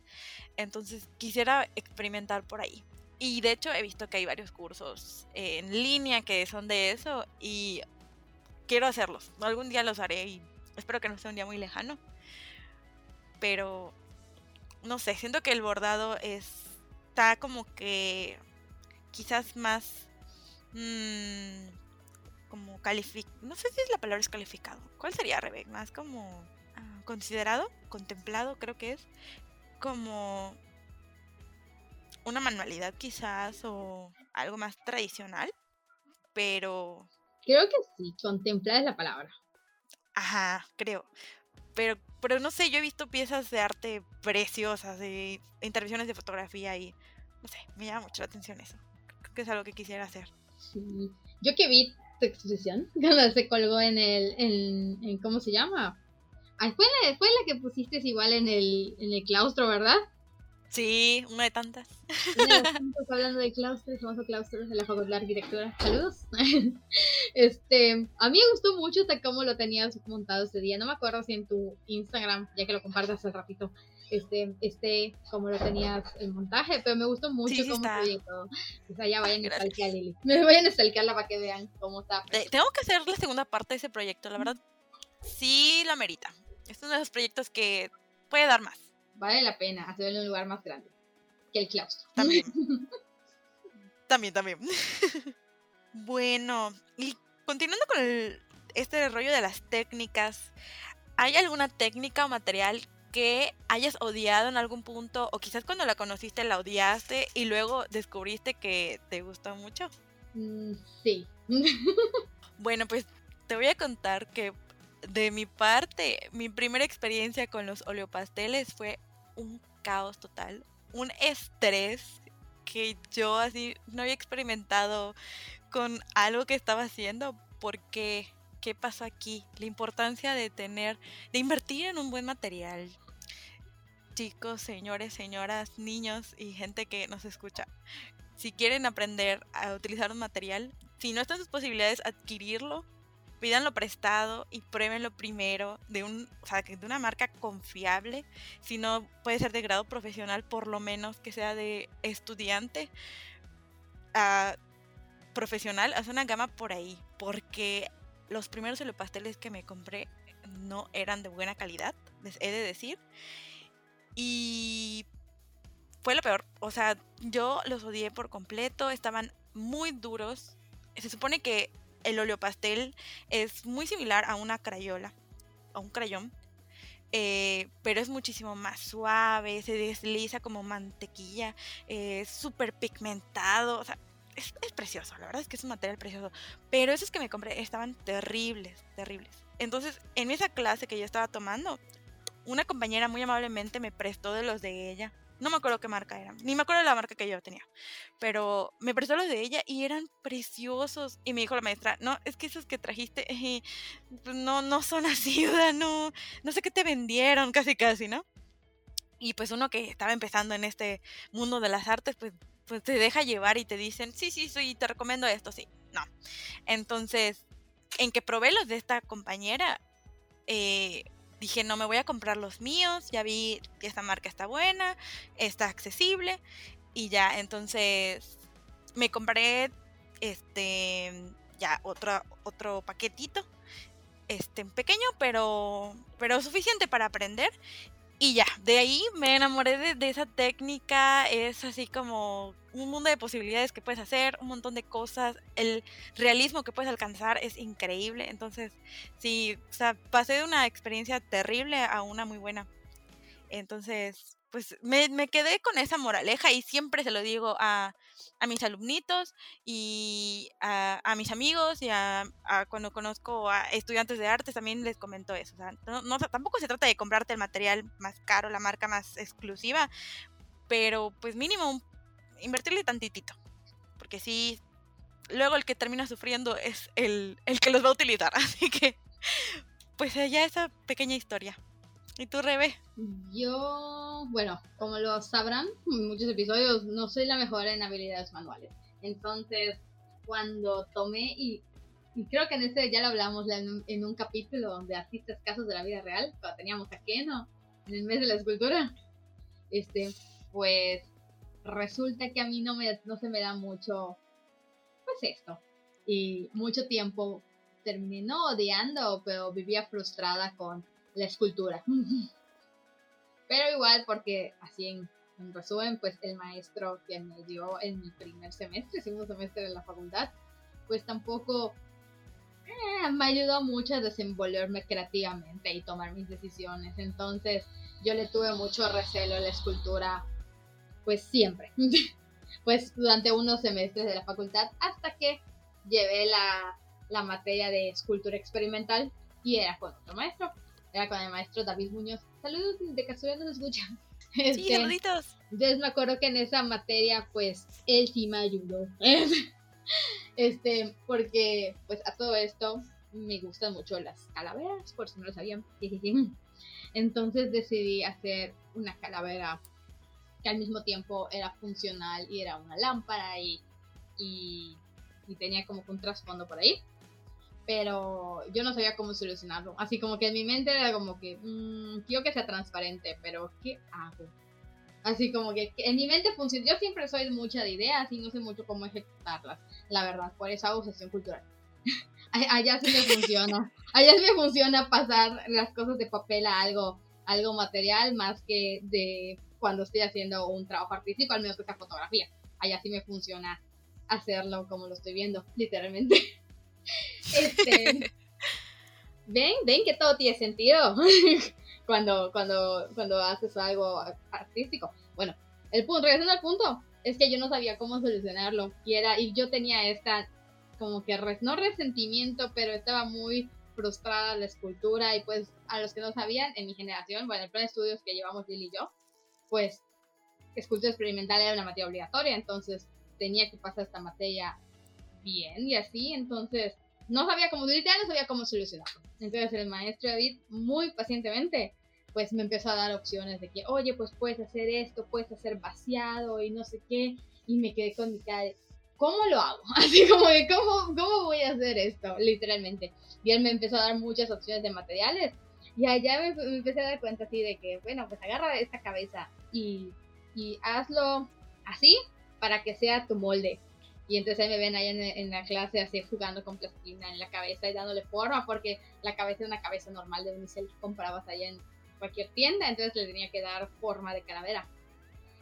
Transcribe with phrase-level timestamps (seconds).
[0.57, 2.83] Entonces quisiera experimentar por ahí.
[3.19, 7.25] Y de hecho he visto que hay varios cursos en línea que son de eso
[7.39, 7.81] y
[8.67, 9.31] quiero hacerlos.
[9.41, 10.41] Algún día los haré y
[10.75, 11.97] espero que no sea un día muy lejano.
[13.39, 13.93] Pero
[14.83, 18.37] no sé, siento que el bordado está como que
[19.11, 20.07] quizás más
[20.73, 21.67] mmm,
[22.49, 24.79] como calificado, no sé si es la palabra es calificado.
[24.97, 25.69] ¿Cuál sería, Rebeca?
[25.69, 26.43] Más como
[26.75, 29.07] ah, considerado, contemplado, creo que es
[29.79, 30.55] como
[32.25, 35.51] una manualidad quizás o algo más tradicional,
[36.33, 37.07] pero...
[37.45, 39.29] Creo que sí, contemplar es la palabra.
[40.15, 41.05] Ajá, creo.
[41.75, 46.77] Pero, pero no sé, yo he visto piezas de arte preciosas, de intervenciones de fotografía
[46.77, 46.93] y
[47.41, 48.77] no sé, me llama mucho la atención eso.
[49.21, 50.27] Creo que es algo que quisiera hacer.
[50.57, 51.11] Sí.
[51.41, 55.99] Yo que vi tu exposición, cuando se colgó en el, en, ¿cómo se llama?
[56.77, 59.97] fue la, fue la que pusiste igual en el, en el claustro, ¿verdad?
[60.73, 61.87] Sí, una de tantas.
[63.09, 65.77] hablando de claustros, famoso claustro de la Facultad de Arquitectura.
[65.79, 66.25] Saludos.
[67.35, 70.79] este, a mí me gustó mucho hasta cómo lo tenías montado ese día.
[70.79, 73.71] No me acuerdo si en tu Instagram, ya que lo compartas hace ratito,
[74.09, 77.99] este, este, como lo tenías el montaje, pero me gustó mucho cómo está.
[77.99, 78.49] proyecto.
[78.89, 80.15] O sea, ya vayan a stalkear Lili.
[80.23, 82.25] Me vayan a stalkearla para que vean cómo está.
[82.49, 84.57] tengo que hacer la segunda parte de ese proyecto, la verdad.
[85.21, 86.33] Sí lo amerita.
[86.67, 87.91] Es uno de los proyectos que
[88.27, 88.82] puede dar más
[89.15, 90.89] vale la pena hacerlo en un lugar más grande
[91.53, 92.09] que el claustro.
[92.15, 92.45] También.
[94.07, 94.59] también, también.
[95.93, 98.03] bueno, y continuando con
[98.73, 100.51] este rollo de las técnicas,
[101.15, 105.95] ¿hay alguna técnica o material que hayas odiado en algún punto o quizás cuando la
[105.95, 109.87] conociste la odiaste y luego descubriste que te gustó mucho?
[110.33, 111.27] Mm, sí.
[112.57, 113.05] bueno, pues
[113.47, 114.51] te voy a contar que
[115.09, 118.99] de mi parte, mi primera experiencia con los oleopasteles fue
[119.35, 122.21] un caos total, un estrés
[122.65, 125.15] que yo así no había experimentado
[125.71, 128.27] con algo que estaba haciendo porque
[128.63, 129.43] ¿qué pasó aquí?
[129.57, 130.97] La importancia de tener,
[131.33, 132.89] de invertir en un buen material.
[134.15, 137.67] Chicos, señores, señoras, niños y gente que nos escucha.
[138.37, 142.85] Si quieren aprender a utilizar un material, si no están sus posibilidades adquirirlo,
[143.43, 148.23] pídanlo prestado y pruébenlo primero de, un, de una marca confiable.
[148.61, 152.89] Si no puede ser de grado profesional, por lo menos que sea de estudiante
[154.13, 154.55] a
[155.33, 155.91] profesional.
[155.93, 157.91] Haz una gama por ahí, porque
[158.29, 160.07] los primeros pasteles que me compré
[160.61, 162.97] no eran de buena calidad, les he de decir.
[164.15, 165.05] Y
[166.01, 166.45] fue lo peor.
[166.61, 168.89] O sea, yo los odié por completo.
[168.89, 170.55] Estaban muy duros.
[170.95, 171.71] Se supone que
[172.03, 172.95] el oleopastel
[173.29, 175.13] es muy similar a una crayola,
[175.73, 176.31] a un crayón,
[177.11, 181.55] eh, pero es muchísimo más suave, se desliza como mantequilla,
[181.87, 183.97] es súper pigmentado, o sea,
[184.35, 186.31] es, es, precioso, la verdad es que es un material precioso,
[186.71, 189.29] pero esos que me compré estaban terribles, terribles.
[189.59, 191.79] Entonces, en esa clase que yo estaba tomando,
[192.45, 196.19] una compañera muy amablemente me prestó de los de ella no me acuerdo qué marca
[196.19, 197.67] eran, ni me acuerdo la marca que yo tenía,
[198.19, 201.19] pero me prestó los de ella y eran preciosos.
[201.23, 203.61] Y me dijo la maestra, no, es que esos que trajiste eh,
[204.33, 206.11] no, no son así, no,
[206.43, 208.25] no sé qué te vendieron, casi casi, ¿no?
[209.19, 212.33] Y pues uno que estaba empezando en este mundo de las artes, pues,
[212.65, 215.67] pues te deja llevar y te dicen, sí, sí, sí, te recomiendo esto, sí.
[215.93, 216.01] No.
[216.65, 217.45] Entonces,
[217.99, 219.79] en que probé los de esta compañera,
[220.47, 221.05] eh,
[221.43, 224.97] dije, no me voy a comprar los míos, ya vi que esta marca está buena,
[225.35, 226.39] está accesible
[226.93, 228.37] y ya, entonces
[228.95, 229.71] me compré
[230.21, 231.11] este
[231.59, 233.45] ya otro otro paquetito
[234.27, 237.51] este pequeño pero pero suficiente para aprender
[238.23, 243.17] y ya, de ahí me enamoré de, esa técnica, es así como un mundo de
[243.17, 245.83] posibilidades que puedes hacer, un montón de cosas, el
[246.15, 248.71] realismo que puedes alcanzar es increíble, entonces
[249.17, 252.65] sí, o sea, pasé de una experiencia terrible a una muy buena.
[253.49, 257.95] Entonces, pues me, quedé con esa moraleja y siempre se lo digo a,
[258.39, 259.33] a mis alumnitos
[259.65, 262.23] y a, mis amigos y a,
[262.69, 265.55] cuando conozco a estudiantes de artes también les comento eso.
[265.55, 265.71] O sea,
[266.03, 269.89] no, tampoco se trata de comprarte el material más caro, la marca más exclusiva,
[270.67, 271.81] pero pues mínimo
[272.39, 273.33] invertirle tantitito
[273.97, 274.59] porque sí,
[275.29, 278.31] luego el que termina sufriendo es el, el que los va a utilizar.
[278.35, 278.97] Así que,
[279.97, 281.57] pues allá esa pequeña historia.
[282.17, 282.75] ¿Y tú, Rebe?
[283.31, 288.71] Yo, bueno, como lo sabrán, muchos episodios no soy la mejor en habilidades manuales.
[289.01, 289.79] Entonces,
[290.25, 291.63] cuando tomé y,
[292.29, 295.83] creo que en este ya lo hablamos en, un capítulo de artistas casos de la
[295.83, 297.47] vida real, cuando teníamos a Keno
[297.87, 298.93] en el mes de la escultura,
[299.71, 300.13] este,
[300.51, 301.01] pues
[301.65, 304.17] resulta que a mí no, me, no se me da mucho,
[305.03, 305.59] pues esto.
[306.05, 307.41] Y mucho tiempo
[307.83, 310.85] terminé no odiando, pero vivía frustrada con
[311.15, 311.83] la escultura.
[313.47, 315.09] Pero igual, porque así en,
[315.53, 319.83] resumen, pues el maestro que me dio en mi primer semestre, segundo semestre de la
[319.83, 320.29] facultad,
[320.87, 321.73] pues tampoco
[322.65, 326.97] eh, me ayudó mucho a desenvolverme creativamente y tomar mis decisiones.
[326.97, 327.63] Entonces
[328.05, 330.25] yo le tuve mucho recelo a la escultura,
[331.03, 331.71] pues siempre.
[332.63, 335.41] pues durante unos semestres de la facultad hasta que
[335.89, 339.11] llevé la, la materia de escultura experimental
[339.43, 340.51] y era con otro maestro
[340.93, 342.21] era con el maestro David Muñoz.
[342.41, 343.81] Saludos, de casualidad no nos escucha.
[344.33, 345.35] sí, este, saluditos.
[345.51, 348.87] Entonces me acuerdo que en esa materia, pues, él sí me ayudó.
[350.37, 352.81] este, porque, pues, a todo esto
[353.11, 355.65] me gustan mucho las calaveras, por si no lo sabían.
[356.93, 359.61] Entonces decidí hacer una calavera
[360.43, 363.61] que al mismo tiempo era funcional y era una lámpara y,
[364.17, 364.77] y,
[365.27, 366.81] y tenía como un trasfondo por ahí
[367.65, 369.75] pero yo no sabía cómo solucionarlo.
[369.77, 373.51] Así como que en mi mente era como que, mmm, quiero que sea transparente, pero
[373.63, 374.27] ¿qué hago?
[375.03, 376.65] Así como que en mi mente funciona.
[376.65, 379.59] Yo siempre soy mucha de ideas y no sé mucho cómo ejecutarlas,
[379.89, 380.31] la verdad.
[380.37, 381.43] Por eso hago gestión cultural.
[382.31, 383.71] Allá sí me funciona.
[383.93, 388.79] Allá sí me funciona pasar las cosas de papel a algo, algo material más que
[388.83, 392.27] de cuando estoy haciendo un trabajo artístico, al menos que sea fotografía.
[392.59, 393.61] Allá sí me funciona
[394.07, 396.15] hacerlo como lo estoy viendo, literalmente.
[397.35, 398.11] Este,
[399.27, 400.95] ven, ven que todo tiene sentido
[401.85, 404.91] cuando, cuando, cuando haces algo artístico.
[405.15, 405.35] Bueno,
[405.71, 408.71] el punto, regresando al punto, es que yo no sabía cómo solucionarlo.
[408.85, 410.29] Y era, y yo tenía esta,
[410.79, 415.15] como que no resentimiento, pero estaba muy frustrada la escultura.
[415.15, 418.01] Y pues, a los que no sabían, en mi generación, bueno, el plan de estudios
[418.03, 418.91] que llevamos Lili y yo,
[419.49, 419.81] pues,
[420.55, 424.57] escultura experimental era una materia obligatoria, entonces tenía que pasar esta materia
[425.23, 426.73] bien y así, entonces
[427.09, 429.01] no sabía cómo, literal no sabía cómo solucionarlo.
[429.19, 431.73] Entonces el maestro David muy pacientemente
[432.13, 435.57] pues me empezó a dar opciones de que, oye, pues puedes hacer esto, puedes hacer
[435.57, 437.17] vaciado y no sé qué,
[437.47, 438.51] y me quedé con mi cara
[438.97, 439.61] ¿cómo lo hago?
[439.75, 442.15] Así como de, ¿cómo, ¿cómo voy a hacer esto?
[442.19, 442.93] Literalmente.
[443.23, 445.33] Y él me empezó a dar muchas opciones de materiales.
[445.75, 448.81] Y allá me, me empecé a dar cuenta así de que, bueno, pues agarra esta
[448.81, 449.89] cabeza y,
[450.35, 451.27] y hazlo
[451.65, 451.97] así
[452.39, 453.59] para que sea tu molde.
[454.07, 457.29] Y entonces ahí me ven ahí en, la clase así jugando con plastilina en la
[457.29, 461.27] cabeza y dándole forma, porque la cabeza es una cabeza normal de unicel que comprabas
[461.27, 461.61] allá en
[461.99, 464.67] cualquier tienda, entonces le tenía que dar forma de calavera.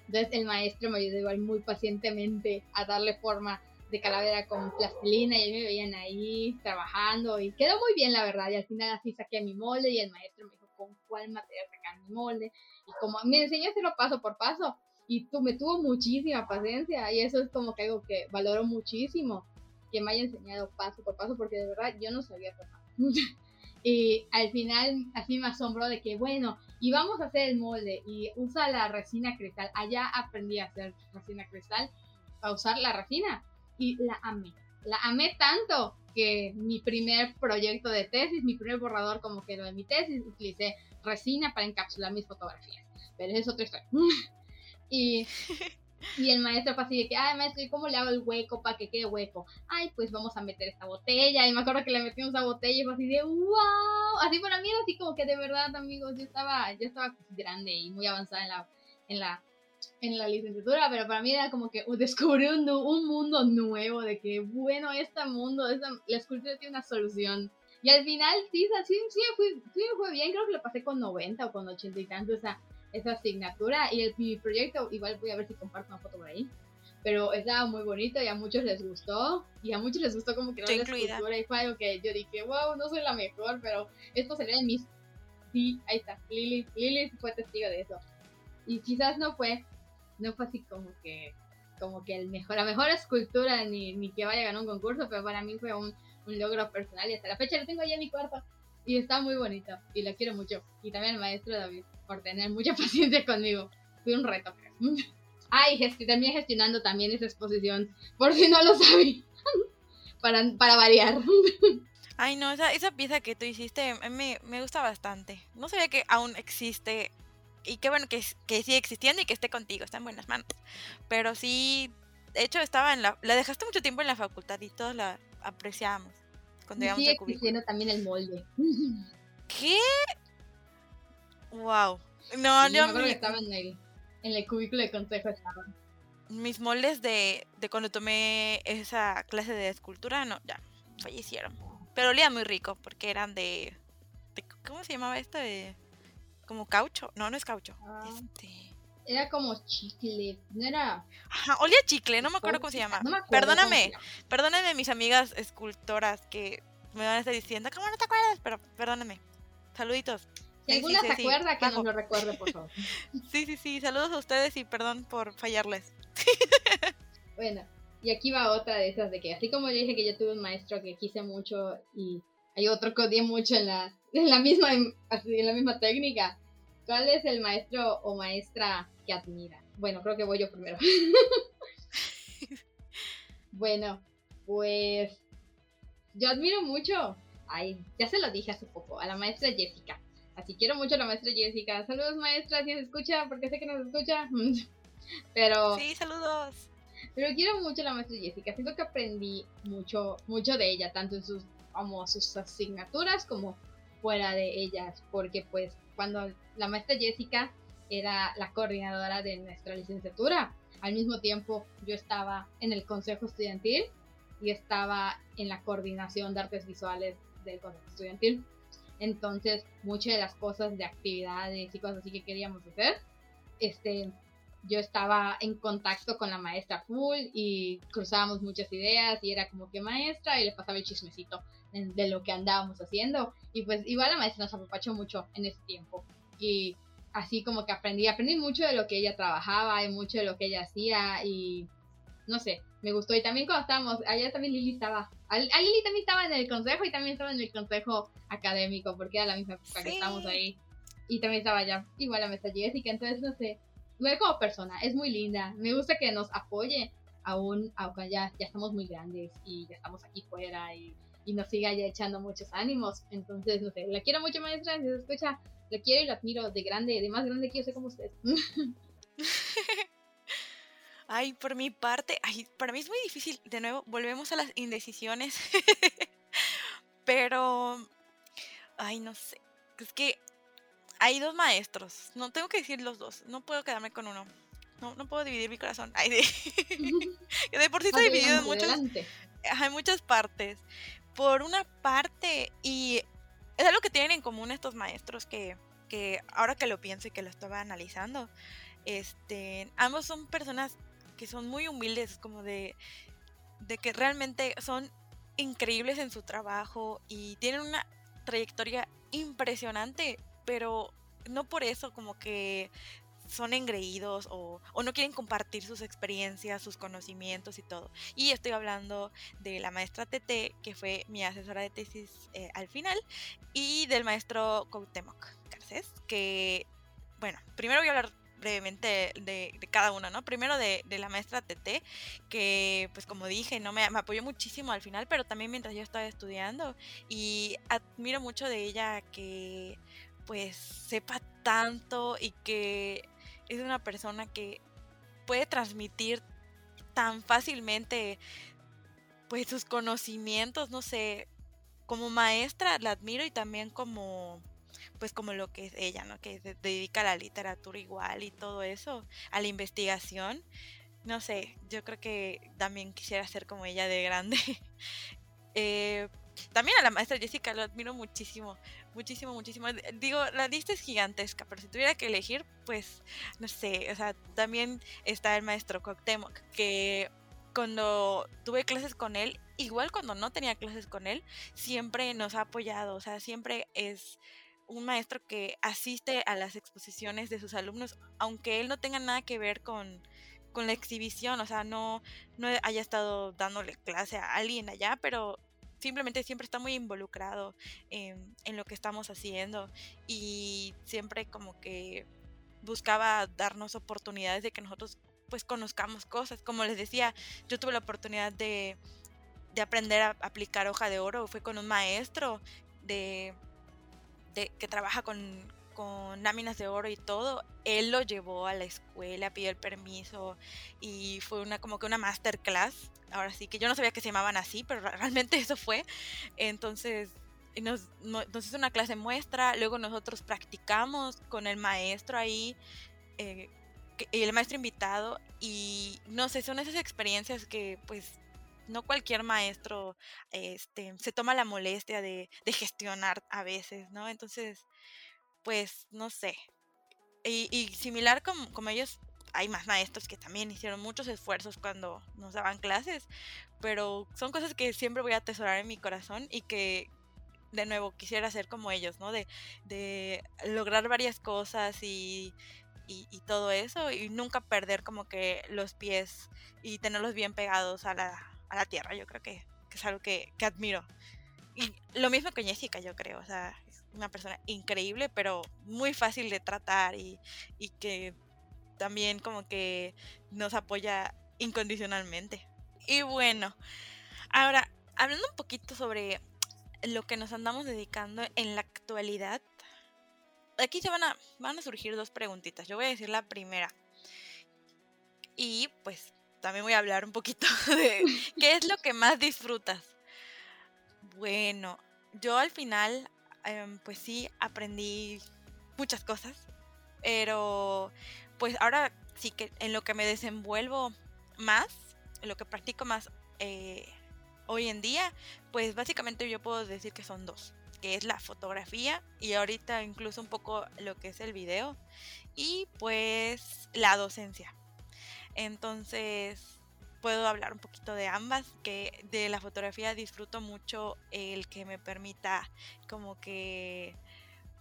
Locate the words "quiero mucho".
100.15-100.63, 190.55-190.95, 197.35-197.83, 264.01-264.41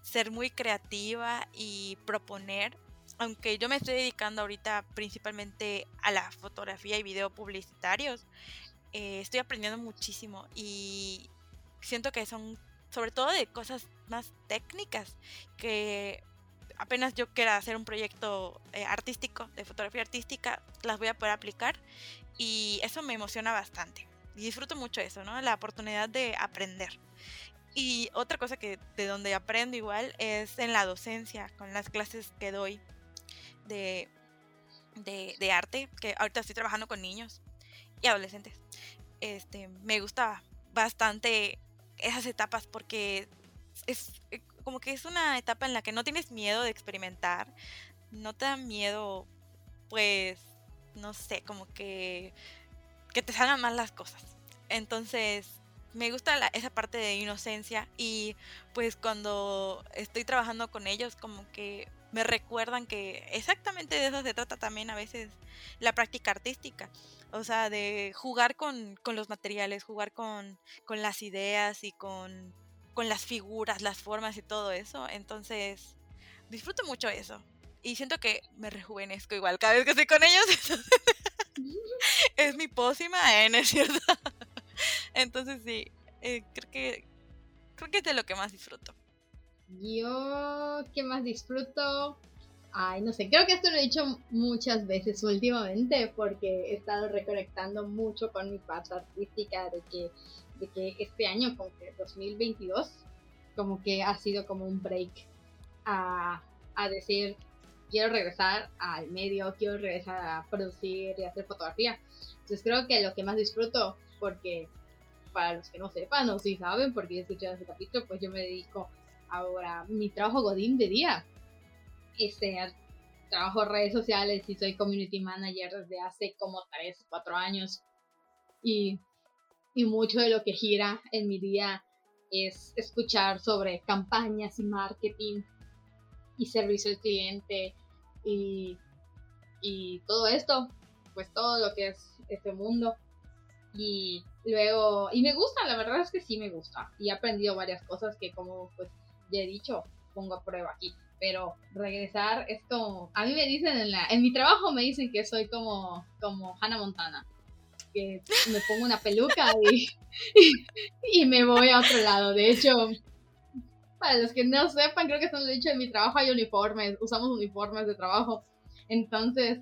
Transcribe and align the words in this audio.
ser 0.03 0.31
muy 0.31 0.51
creativa 0.51 1.49
y 1.55 1.97
proponer, 2.05 2.76
aunque 3.21 3.59
yo 3.59 3.68
me 3.68 3.77
estoy 3.77 3.95
dedicando 3.95 4.41
ahorita 4.41 4.83
principalmente 4.95 5.87
a 6.03 6.11
la 6.11 6.33
fotografía 6.33 6.97
y 6.97 7.03
video 7.03 7.29
publicitarios, 7.29 8.27
eh, 8.95 9.21
estoy 9.21 9.41
aprendiendo 9.41 9.77
muchísimo 9.77 10.47
y 10.55 11.29
siento 11.83 12.12
que 12.12 12.25
son 12.25 12.59
sobre 12.89 13.11
todo 13.11 13.31
de 13.31 13.47
cosas 13.47 13.89
más 14.09 14.33
técnicas 14.49 15.16
que 15.59 16.25
apenas 16.79 17.12
yo 17.12 17.29
quiera 17.29 17.59
hacer 17.59 17.77
un 17.77 17.85
proyecto 17.85 18.59
eh, 18.73 18.87
artístico, 18.87 19.49
de 19.55 19.66
fotografía 19.66 20.01
artística, 20.01 20.62
las 20.83 20.99
voy 20.99 21.09
a 21.09 21.14
poder 21.18 21.35
aplicar 21.35 21.79
y 22.39 22.81
eso 22.83 23.03
me 23.03 23.12
emociona 23.12 23.53
bastante. 23.53 24.09
Y 24.35 24.41
disfruto 24.41 24.77
mucho 24.77 25.03
eso, 25.03 25.25
¿no? 25.25 25.39
La 25.43 25.53
oportunidad 25.53 26.09
de 26.09 26.35
aprender. 26.41 26.99
Y 27.75 28.09
otra 28.14 28.39
cosa 28.39 28.57
que 28.57 28.79
de 28.97 29.07
donde 29.07 29.35
aprendo 29.35 29.77
igual 29.77 30.14
es 30.16 30.59
en 30.59 30.73
la 30.73 30.87
docencia, 30.87 31.51
con 31.59 31.75
las 31.75 31.91
clases 31.91 32.33
que 32.41 32.51
doy 32.51 32.81
de, 33.67 34.09
de, 34.97 35.53
arte, 35.53 35.89
que 36.01 36.15
ahorita 36.19 36.41
estoy 36.41 36.55
trabajando 36.55 36.87
con 36.87 37.01
niños 37.01 37.41
y 38.03 38.07
adolescentes. 38.07 38.55
Este, 39.21 39.69
me 39.69 40.01
gusta 40.01 40.43
bastante 40.73 41.59
esas 41.99 42.27
etapas 42.27 42.67
porque 42.67 43.29
es 43.87 44.13
eh, 44.31 44.41
como 44.65 44.81
que 44.81 44.93
es 44.93 45.05
una 45.05 45.39
etapa 45.39 45.67
en 45.67 45.75
la 45.75 45.83
que 45.83 45.93
no 45.93 46.05
tienes 46.05 46.31
miedo 46.31 46.63
de 46.63 46.71
experimentar, 46.71 47.55
no 48.11 48.33
te 48.33 48.45
da 48.45 48.57
miedo 48.57 49.27
pues 49.89 50.39
no 50.95 51.13
sé, 51.13 51.43
como 51.43 51.67
que, 51.75 52.33
que 53.13 53.23
te 53.23 53.33
salgan 53.33 53.61
mal 53.61 53.77
las 53.77 53.93
cosas. 53.93 54.23
Entonces, 54.69 55.49
me 55.93 56.11
gusta 56.11 56.39
esa 56.53 56.71
parte 56.71 56.99
de 56.99 57.17
inocencia 57.17 57.89
y 57.97 58.37
pues 58.73 58.97
cuando 58.97 59.85
estoy 59.95 60.25
trabajando 60.25 60.71
con 60.71 60.87
ellos 60.87 61.17
como 61.17 61.51
que 61.51 61.89
me 62.13 62.25
recuerdan 62.25 62.87
que 62.87 63.27
exactamente 63.33 63.97
de 63.97 64.09
eso 64.09 64.23
se 64.23 64.35
trata 64.35 64.57
también 64.57 64.91
a 64.91 64.95
veces 64.95 65.31
la 65.79 65.93
práctica 65.93 66.31
artística. 66.31 66.91
O 67.33 67.45
sea, 67.45 67.71
de 67.71 68.13
jugar 68.15 68.57
con, 68.57 68.99
los 69.05 69.29
materiales, 69.29 69.85
jugar 69.85 70.13
con, 70.13 70.59
con 70.85 71.01
las 71.01 71.23
ideas 71.23 71.85
y 71.85 71.93
con, 71.93 72.53
con 72.95 73.09
las 73.09 73.25
figuras, 73.25 73.83
las 73.83 73.99
formas 73.99 74.37
y 74.37 74.43
todo 74.43 74.73
eso. 74.73 75.09
Entonces, 75.09 75.95
disfruto 76.49 76.85
mucho 76.85 77.09
eso 77.09 77.41
y 77.83 77.97
siento 77.97 78.19
que 78.19 78.43
me 78.57 78.71
rejuvenezco 78.71 79.35
igual 79.35 79.59
cada 79.59 79.75
vez 79.75 79.85
que 79.85 79.91
estoy 79.91 80.07
con 80.07 80.23
ellos. 80.23 80.45
es 82.37 82.57
mi 82.57 82.69
pócima, 82.69 83.19
¿eh? 83.43 83.49
¿No 83.49 83.59
es 83.59 83.69
cierto? 83.69 83.99
Entonces 85.15 85.63
sí, 85.65 85.91
eh, 86.21 86.43
creo 86.55 86.71
que 86.71 87.05
creo 87.77 87.91
que 87.91 87.99
es 87.99 88.05
de 88.05 88.15
lo 88.15 88.25
que 88.25 88.35
más 88.35 88.53
disfruto. 88.53 88.95
Yo, 89.79 90.85
¿qué 90.95 91.03
más 91.03 91.23
disfruto? 91.23 92.16
Ay, 92.73 93.03
no 93.03 93.12
sé, 93.12 93.29
creo 93.29 93.47
que 93.47 93.55
esto 93.55 93.71
lo 93.71 93.77
he 93.77 93.83
dicho 93.83 94.18
muchas 94.31 94.87
veces 94.87 95.23
últimamente 95.23 96.12
porque 96.14 96.71
he 96.71 96.75
estado 96.75 97.09
reconectando 97.09 97.87
mucho 97.87 98.33
con 98.33 98.51
mi 98.51 98.59
parte 98.59 98.95
artística 98.95 99.71
de 99.71 99.83
que, 99.91 100.11
de 100.61 100.68
que 100.68 100.97
este 100.99 101.27
año, 101.27 101.57
como 101.57 101.71
que 101.79 101.93
2022, 101.99 102.91
como 103.57 103.83
que 103.83 104.03
ha 104.03 104.16
sido 104.16 104.47
como 104.47 104.66
un 104.66 104.83
break 104.83 105.11
a, 105.85 106.43
a 106.75 106.89
decir, 106.89 107.37
quiero 107.91 108.12
regresar 108.12 108.71
al 108.79 109.11
medio, 109.11 109.55
quiero 109.59 109.79
regresar 109.79 110.25
a 110.25 110.47
producir 110.49 111.14
y 111.18 111.25
hacer 111.25 111.45
fotografía. 111.45 111.99
Entonces 112.33 112.62
creo 112.62 112.87
que 112.87 113.03
lo 113.03 113.14
que 113.14 113.25
más 113.25 113.37
disfruto, 113.37 113.97
porque 114.18 114.68
para 115.33 115.55
los 115.55 115.68
que 115.71 115.79
no 115.79 115.91
sepan 115.91 116.29
o 116.31 116.39
si 116.39 116.57
saben, 116.57 116.93
porque 116.95 117.16
ya 117.16 117.21
escuchado 117.23 117.55
ese 117.55 117.64
capítulo, 117.64 118.07
pues 118.07 118.21
yo 118.21 118.31
me 118.31 118.41
dedico 118.41 118.89
ahora 119.31 119.85
mi 119.89 120.11
trabajo 120.11 120.43
godín 120.43 120.78
de 120.78 120.89
día. 120.89 121.24
Este, 122.18 122.59
trabajo 123.31 123.64
redes 123.64 123.93
sociales 123.93 124.43
y 124.49 124.55
soy 124.57 124.74
community 124.74 125.20
manager 125.20 125.70
desde 125.70 126.01
hace 126.01 126.35
como 126.39 126.62
3 126.72 127.01
o 127.03 127.07
4 127.09 127.37
años. 127.37 127.83
Y, 128.62 129.01
y 129.74 129.85
mucho 129.87 130.20
de 130.20 130.28
lo 130.28 130.43
que 130.43 130.53
gira 130.53 131.01
en 131.12 131.28
mi 131.28 131.39
día 131.39 131.83
es 132.31 132.74
escuchar 132.76 133.41
sobre 133.41 133.81
campañas 133.87 134.59
y 134.59 134.64
marketing 134.64 135.43
y 136.37 136.47
servicio 136.47 136.91
al 136.91 136.99
cliente 136.99 137.74
y, 138.24 138.76
y 139.62 140.01
todo 140.07 140.26
esto, 140.26 140.68
pues 141.14 141.33
todo 141.33 141.59
lo 141.59 141.74
que 141.74 141.89
es 141.89 142.18
este 142.28 142.53
mundo. 142.53 142.95
Y 143.72 144.24
luego, 144.45 145.11
y 145.12 145.22
me 145.22 145.35
gusta, 145.35 145.66
la 145.66 145.76
verdad 145.76 146.01
es 146.01 146.11
que 146.11 146.20
sí 146.20 146.39
me 146.39 146.51
gusta. 146.51 146.93
Y 146.99 147.09
he 147.09 147.12
aprendido 147.12 147.55
varias 147.55 147.83
cosas 147.85 148.16
que 148.16 148.33
como 148.33 148.70
pues 148.76 148.91
ya 149.31 149.41
he 149.41 149.47
dicho, 149.47 149.85
pongo 150.14 150.35
a 150.35 150.45
prueba 150.45 150.72
aquí. 150.74 150.93
Pero 151.18 151.55
regresar 151.74 152.47
es 152.49 152.62
como, 152.68 153.11
a 153.14 153.26
mí 153.26 153.35
me 153.35 153.47
dicen 153.47 153.76
en 153.78 153.91
la, 153.91 154.07
en 154.09 154.22
mi 154.22 154.33
trabajo 154.33 154.72
me 154.72 154.83
dicen 154.83 155.11
que 155.12 155.24
soy 155.24 155.49
como, 155.49 156.05
como 156.20 156.57
Hannah 156.61 156.78
Montana. 156.78 157.26
Que 157.93 158.22
me 158.51 158.61
pongo 158.68 158.85
una 158.85 159.01
peluca 159.01 159.53
y, 159.70 159.89
y 161.12 161.26
me 161.26 161.45
voy 161.45 161.70
a 161.70 161.81
otro 161.81 161.99
lado. 161.99 162.33
De 162.33 162.51
hecho, 162.51 162.70
para 163.99 164.18
los 164.18 164.33
que 164.33 164.45
no 164.45 164.68
sepan, 164.68 165.07
creo 165.07 165.20
que 165.20 165.28
son 165.28 165.45
lo 165.45 165.53
dicho 165.53 165.68
en 165.68 165.78
mi 165.78 165.91
trabajo 165.91 166.18
hay 166.18 166.31
uniformes, 166.31 166.97
usamos 167.01 167.28
uniformes 167.28 167.87
de 167.87 167.95
trabajo. 167.95 168.45
Entonces, 168.89 169.59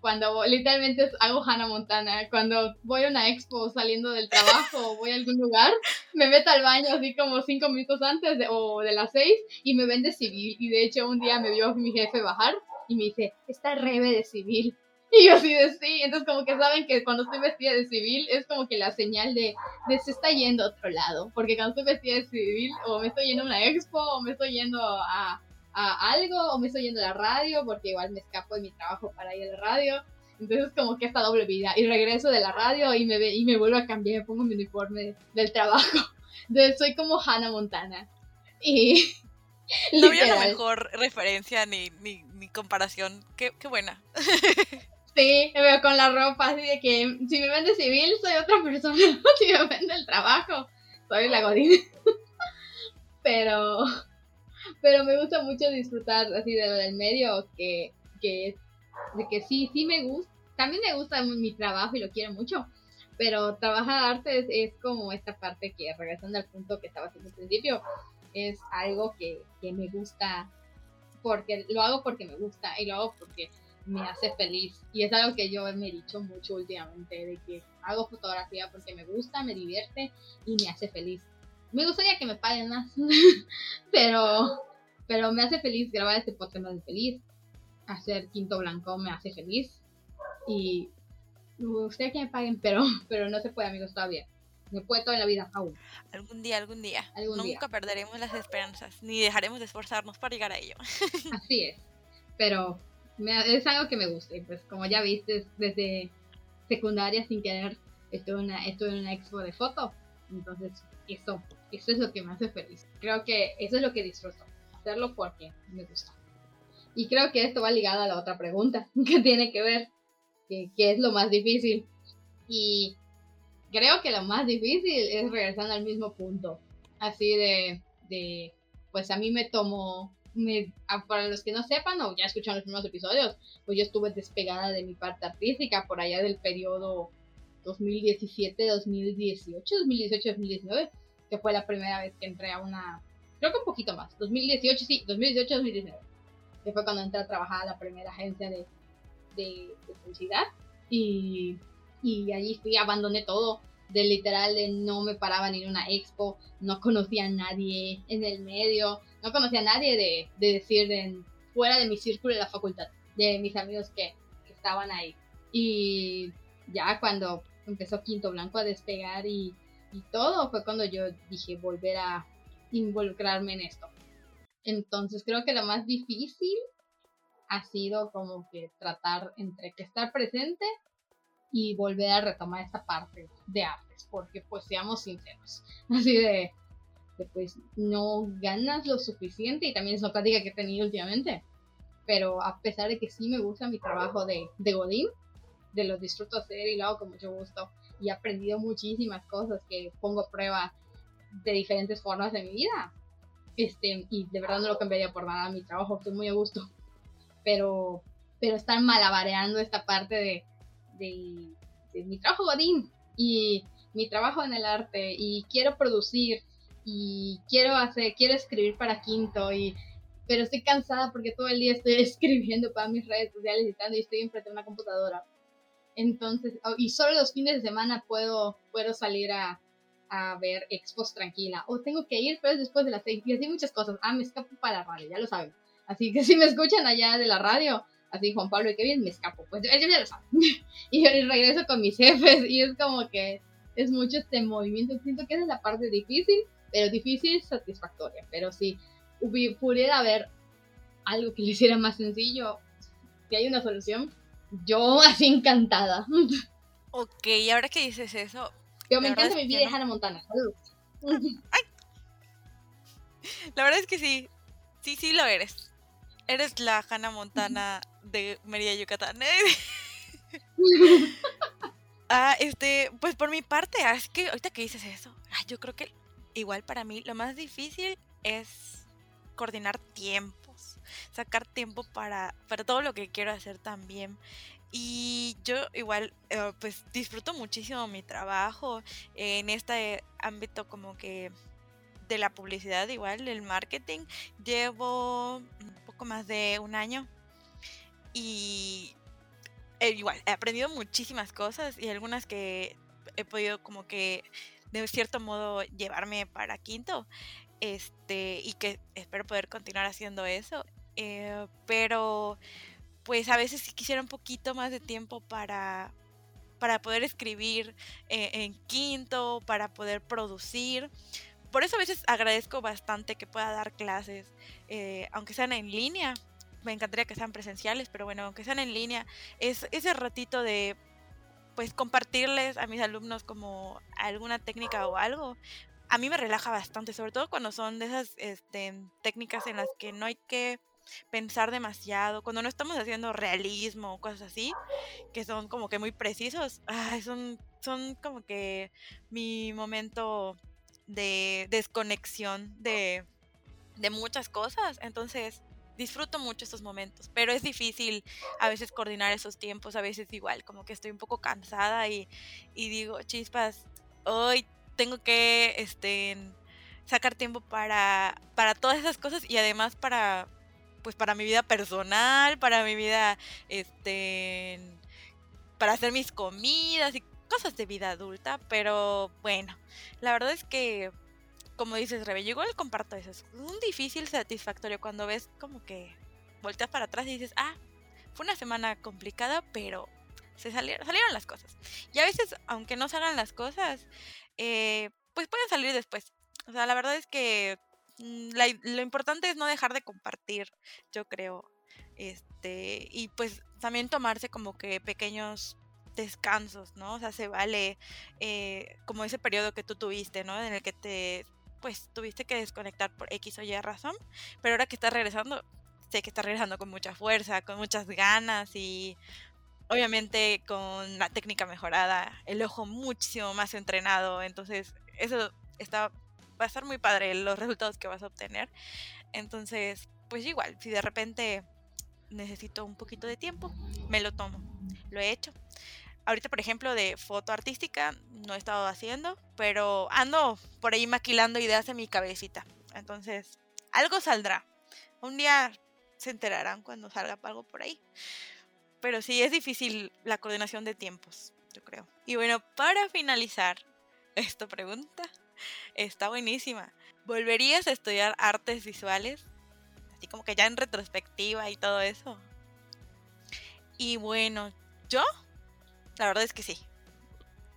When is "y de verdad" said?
204.10-204.60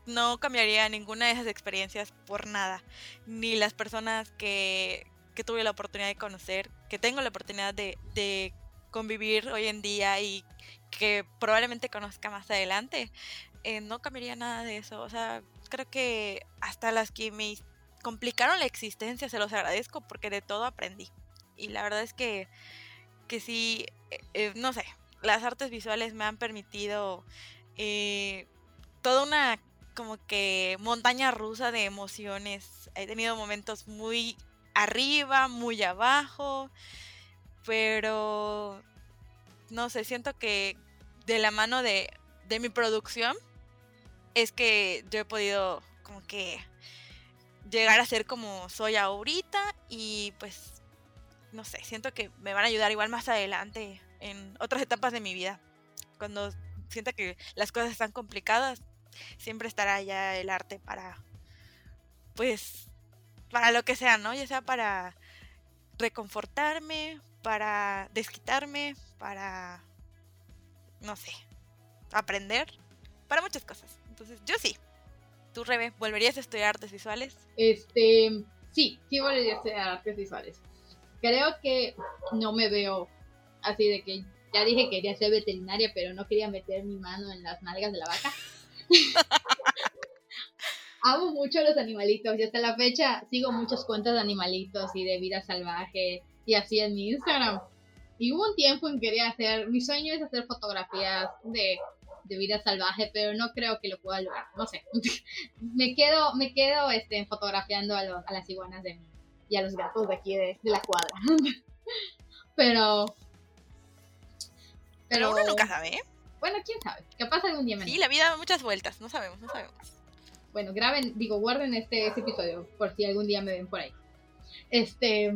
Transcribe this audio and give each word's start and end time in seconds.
No 0.05 0.39
cambiaría 0.39 0.87
ninguna 0.89 1.27
de 1.27 1.31
esas 1.33 1.47
experiencias 1.47 2.13
por 2.25 2.47
nada. 2.47 2.83
Ni 3.25 3.55
las 3.55 3.73
personas 3.73 4.31
que, 4.31 5.07
que 5.35 5.43
tuve 5.43 5.63
la 5.63 5.71
oportunidad 5.71 6.09
de 6.09 6.15
conocer, 6.15 6.69
que 6.89 6.99
tengo 6.99 7.21
la 7.21 7.29
oportunidad 7.29 7.73
de, 7.73 7.97
de 8.13 8.53
convivir 8.91 9.49
hoy 9.49 9.67
en 9.67 9.81
día 9.81 10.19
y 10.21 10.45
que 10.91 11.25
probablemente 11.39 11.89
conozca 11.89 12.29
más 12.29 12.49
adelante. 12.49 13.11
Eh, 13.63 13.81
no 13.81 14.01
cambiaría 14.01 14.35
nada 14.35 14.63
de 14.63 14.77
eso. 14.77 15.01
O 15.01 15.09
sea, 15.09 15.41
creo 15.69 15.89
que 15.89 16.45
hasta 16.61 16.91
las 16.91 17.11
que 17.11 17.31
me 17.31 17.57
complicaron 18.03 18.59
la 18.59 18.65
existencia, 18.65 19.29
se 19.29 19.39
los 19.39 19.51
agradezco 19.51 20.01
porque 20.01 20.29
de 20.29 20.43
todo 20.43 20.65
aprendí. 20.65 21.09
Y 21.57 21.69
la 21.69 21.81
verdad 21.81 22.03
es 22.03 22.13
que, 22.13 22.47
que 23.27 23.39
sí, 23.39 23.87
eh, 24.11 24.19
eh, 24.35 24.53
no 24.55 24.73
sé, 24.73 24.85
las 25.23 25.43
artes 25.43 25.71
visuales 25.71 26.13
me 26.13 26.25
han 26.25 26.37
permitido 26.37 27.23
eh, 27.77 28.47
toda 29.01 29.23
una 29.23 29.59
como 29.95 30.23
que 30.27 30.77
montaña 30.79 31.31
rusa 31.31 31.71
de 31.71 31.85
emociones. 31.85 32.91
He 32.95 33.07
tenido 33.07 33.35
momentos 33.35 33.87
muy 33.87 34.37
arriba, 34.75 35.47
muy 35.47 35.81
abajo, 35.81 36.69
pero 37.65 38.81
no 39.69 39.89
sé, 39.89 40.03
siento 40.03 40.37
que 40.37 40.77
de 41.25 41.39
la 41.39 41.51
mano 41.51 41.83
de, 41.83 42.11
de 42.47 42.59
mi 42.59 42.69
producción 42.69 43.35
es 44.35 44.51
que 44.51 45.05
yo 45.09 45.19
he 45.19 45.25
podido 45.25 45.81
como 46.03 46.21
que 46.25 46.59
llegar 47.79 47.99
a 47.99 48.05
ser 48.05 48.25
como 48.25 48.69
soy 48.69 48.95
ahorita 48.95 49.75
y 49.89 50.33
pues 50.39 50.81
no 51.51 51.63
sé, 51.63 51.83
siento 51.83 52.13
que 52.13 52.29
me 52.39 52.53
van 52.53 52.65
a 52.65 52.67
ayudar 52.67 52.91
igual 52.91 53.09
más 53.09 53.29
adelante 53.29 54.01
en 54.19 54.57
otras 54.59 54.81
etapas 54.81 55.13
de 55.13 55.21
mi 55.21 55.33
vida. 55.33 55.59
Cuando 56.17 56.51
sienta 56.89 57.13
que 57.13 57.37
las 57.55 57.71
cosas 57.71 57.91
están 57.91 58.11
complicadas, 58.11 58.81
siempre 59.37 59.67
estará 59.67 60.01
ya 60.01 60.35
el 60.37 60.49
arte 60.49 60.79
para 60.79 61.17
pues 62.35 62.89
para 63.51 63.71
lo 63.71 63.83
que 63.83 63.95
sea, 63.95 64.17
¿no? 64.17 64.33
Ya 64.33 64.47
sea 64.47 64.61
para 64.61 65.15
reconfortarme, 65.99 67.21
para 67.43 68.09
desquitarme, 68.13 68.95
para 69.19 69.83
no 71.01 71.15
sé, 71.15 71.31
aprender, 72.11 72.67
para 73.27 73.41
muchas 73.41 73.63
cosas. 73.63 73.99
Entonces, 74.09 74.39
yo 74.45 74.55
sí, 74.59 74.77
¿Tú, 75.53 75.63
Rebe, 75.63 75.93
volverías 75.99 76.37
a 76.37 76.39
estudiar 76.39 76.69
artes 76.69 76.91
visuales? 76.91 77.37
Este, 77.57 78.43
sí, 78.71 78.99
sí 79.09 79.19
volvería 79.19 79.53
a 79.53 79.57
estudiar 79.57 79.87
artes 79.89 80.17
visuales. 80.17 80.59
Creo 81.21 81.55
que 81.61 81.95
no 82.31 82.53
me 82.53 82.69
veo 82.69 83.07
así 83.61 83.87
de 83.87 84.03
que 84.03 84.23
ya 84.53 84.65
dije 84.65 84.85
que 84.85 84.97
quería 84.97 85.15
ser 85.15 85.31
veterinaria, 85.31 85.91
pero 85.93 86.13
no 86.13 86.27
quería 86.27 86.49
meter 86.49 86.83
mi 86.83 86.97
mano 86.97 87.31
en 87.31 87.43
las 87.43 87.61
nalgas 87.61 87.91
de 87.91 87.97
la 87.99 88.05
vaca. 88.05 88.33
Amo 91.03 91.31
mucho 91.31 91.59
a 91.59 91.63
los 91.63 91.77
animalitos 91.77 92.37
y 92.39 92.43
hasta 92.43 92.59
la 92.59 92.75
fecha 92.75 93.25
sigo 93.29 93.51
muchas 93.51 93.83
cuentas 93.85 94.13
de 94.13 94.21
animalitos 94.21 94.91
y 94.95 95.03
de 95.03 95.19
vida 95.19 95.41
salvaje 95.41 96.23
y 96.45 96.53
así 96.55 96.79
en 96.79 96.95
mi 96.95 97.09
Instagram. 97.09 97.61
Y 98.17 98.31
hubo 98.31 98.49
un 98.49 98.55
tiempo 98.55 98.87
en 98.87 98.99
que 98.99 99.07
quería 99.07 99.29
hacer, 99.29 99.69
mi 99.69 99.81
sueño 99.81 100.13
es 100.13 100.21
hacer 100.21 100.45
fotografías 100.45 101.29
de 101.43 101.77
de 102.25 102.37
vida 102.37 102.61
salvaje, 102.63 103.09
pero 103.13 103.33
no 103.33 103.51
creo 103.53 103.79
que 103.81 103.89
lo 103.89 103.99
pueda 103.99 104.21
lograr, 104.21 104.45
no 104.55 104.65
sé. 104.65 104.83
me 105.61 105.95
quedo, 105.95 106.33
me 106.35 106.53
quedo 106.53 106.91
este, 106.91 107.25
fotografiando 107.25 107.95
a, 107.95 107.99
a 107.99 108.33
las 108.33 108.49
iguanas 108.49 108.83
de 108.83 108.95
mí 108.95 109.05
y 109.49 109.57
a 109.57 109.61
los 109.61 109.75
gatos 109.75 110.07
de 110.07 110.15
aquí 110.15 110.35
de, 110.35 110.57
la 110.63 110.81
cuadra. 110.81 111.15
pero, 112.55 113.05
pero... 115.09 115.31
uno 115.31 115.43
nunca 115.47 115.67
sabe, 115.67 115.95
¿eh? 115.95 116.01
Bueno, 116.39 116.57
quién 116.65 116.81
sabe. 116.81 117.03
Capaz 117.17 117.43
algún 117.45 117.65
día 117.65 117.77
me 117.77 117.85
Sí, 117.85 117.97
la 117.97 118.07
vida 118.07 118.31
da 118.31 118.37
muchas 118.37 118.63
vueltas, 118.63 118.99
no 118.99 119.09
sabemos, 119.09 119.39
no 119.39 119.47
sabemos. 119.47 119.93
Bueno, 120.51 120.73
graben, 120.73 121.17
digo, 121.17 121.39
guarden 121.39 121.73
este, 121.73 122.07
este 122.07 122.21
episodio 122.21 122.67
por 122.77 122.95
si 122.95 123.05
algún 123.05 123.27
día 123.27 123.41
me 123.41 123.53
ven 123.53 123.67
por 123.67 123.79
ahí. 123.79 123.91
Este, 124.69 125.33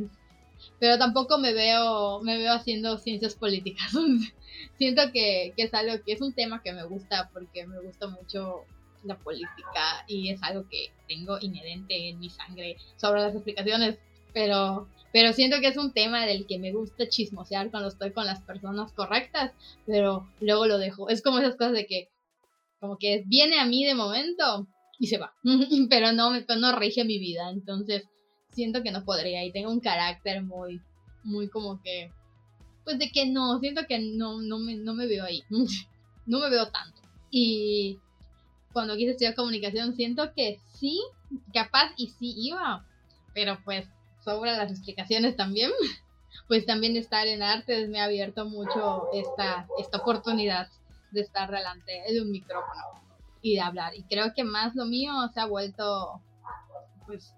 pero 0.79 0.97
tampoco 0.97 1.37
me 1.37 1.53
veo, 1.53 2.21
me 2.21 2.37
veo 2.37 2.53
haciendo 2.53 2.97
ciencias 2.97 3.35
políticas. 3.35 3.91
Siento 4.77 5.11
que, 5.11 5.53
que 5.55 5.63
es 5.63 5.73
algo 5.73 6.03
que 6.03 6.13
es 6.13 6.21
un 6.21 6.33
tema 6.33 6.61
que 6.61 6.73
me 6.73 6.83
gusta 6.83 7.29
porque 7.33 7.65
me 7.65 7.79
gusta 7.81 8.07
mucho 8.07 8.65
la 9.03 9.17
política 9.17 10.03
y 10.07 10.29
es 10.29 10.41
algo 10.43 10.67
que 10.69 10.91
tengo 11.07 11.37
inherente 11.39 12.09
en 12.09 12.19
mi 12.19 12.29
sangre 12.29 12.77
sobre 12.97 13.21
las 13.21 13.33
explicaciones, 13.33 13.97
pero 14.33 14.87
pero 15.13 15.33
siento 15.33 15.59
que 15.61 15.67
es 15.67 15.77
un 15.77 15.93
tema 15.93 16.25
del 16.25 16.45
que 16.45 16.59
me 16.59 16.73
gusta 16.73 17.07
chismosear 17.07 17.71
cuando 17.71 17.89
estoy 17.89 18.11
con 18.11 18.25
las 18.25 18.41
personas 18.41 18.91
correctas, 18.91 19.53
pero 19.85 20.27
luego 20.41 20.67
lo 20.67 20.77
dejo. 20.77 21.09
Es 21.09 21.21
como 21.21 21.39
esas 21.39 21.55
cosas 21.55 21.73
de 21.73 21.87
que 21.87 22.09
como 22.79 22.97
que 22.97 23.23
viene 23.25 23.59
a 23.59 23.65
mí 23.65 23.85
de 23.85 23.95
momento 23.95 24.67
y 24.99 25.07
se 25.07 25.17
va, 25.17 25.33
pero 25.89 26.11
no 26.11 26.31
me 26.31 26.45
no 26.59 26.77
rige 26.77 27.03
mi 27.03 27.19
vida, 27.19 27.49
entonces 27.49 28.03
siento 28.51 28.83
que 28.83 28.91
no 28.91 29.05
podría 29.05 29.43
y 29.43 29.51
tengo 29.51 29.71
un 29.71 29.79
carácter 29.79 30.43
muy 30.43 30.81
muy 31.23 31.49
como 31.49 31.81
que 31.81 32.11
pues 32.87 32.99
de 32.99 33.11
que 33.11 33.25
no, 33.25 33.59
siento 33.59 33.85
que 33.85 33.99
no 33.99 34.39
no 34.39 34.59
me 34.59 34.75
no 34.75 34.93
me 34.93 35.07
veo 35.07 35.25
ahí. 35.25 35.43
no 36.25 36.39
me 36.39 36.49
veo 36.49 36.69
tanto. 36.69 37.01
Y 37.29 37.99
cuando 38.71 38.95
quise 38.95 39.11
estudiar 39.11 39.35
comunicación, 39.35 39.93
siento 39.93 40.31
que 40.33 40.61
sí, 40.79 40.97
capaz 41.53 41.91
y 41.97 42.07
sí 42.07 42.33
iba, 42.37 42.85
pero 43.33 43.59
pues 43.65 43.85
sobra 44.23 44.55
las 44.55 44.71
explicaciones 44.71 45.35
también. 45.35 45.71
Pues 46.47 46.65
también 46.65 46.95
estar 46.95 47.27
en 47.27 47.41
artes 47.41 47.89
me 47.89 47.99
ha 47.99 48.05
abierto 48.05 48.45
mucho 48.45 49.07
esta, 49.11 49.67
esta 49.79 49.97
oportunidad 49.97 50.69
de 51.11 51.21
estar 51.21 51.51
delante 51.51 52.03
de 52.09 52.21
un 52.21 52.31
micrófono 52.31 52.83
y 53.41 53.55
de 53.55 53.61
hablar. 53.61 53.95
Y 53.95 54.03
creo 54.03 54.33
que 54.33 54.45
más 54.45 54.73
lo 54.75 54.85
mío 54.85 55.11
se 55.33 55.41
ha 55.41 55.45
vuelto 55.45 56.21
pues 57.05 57.33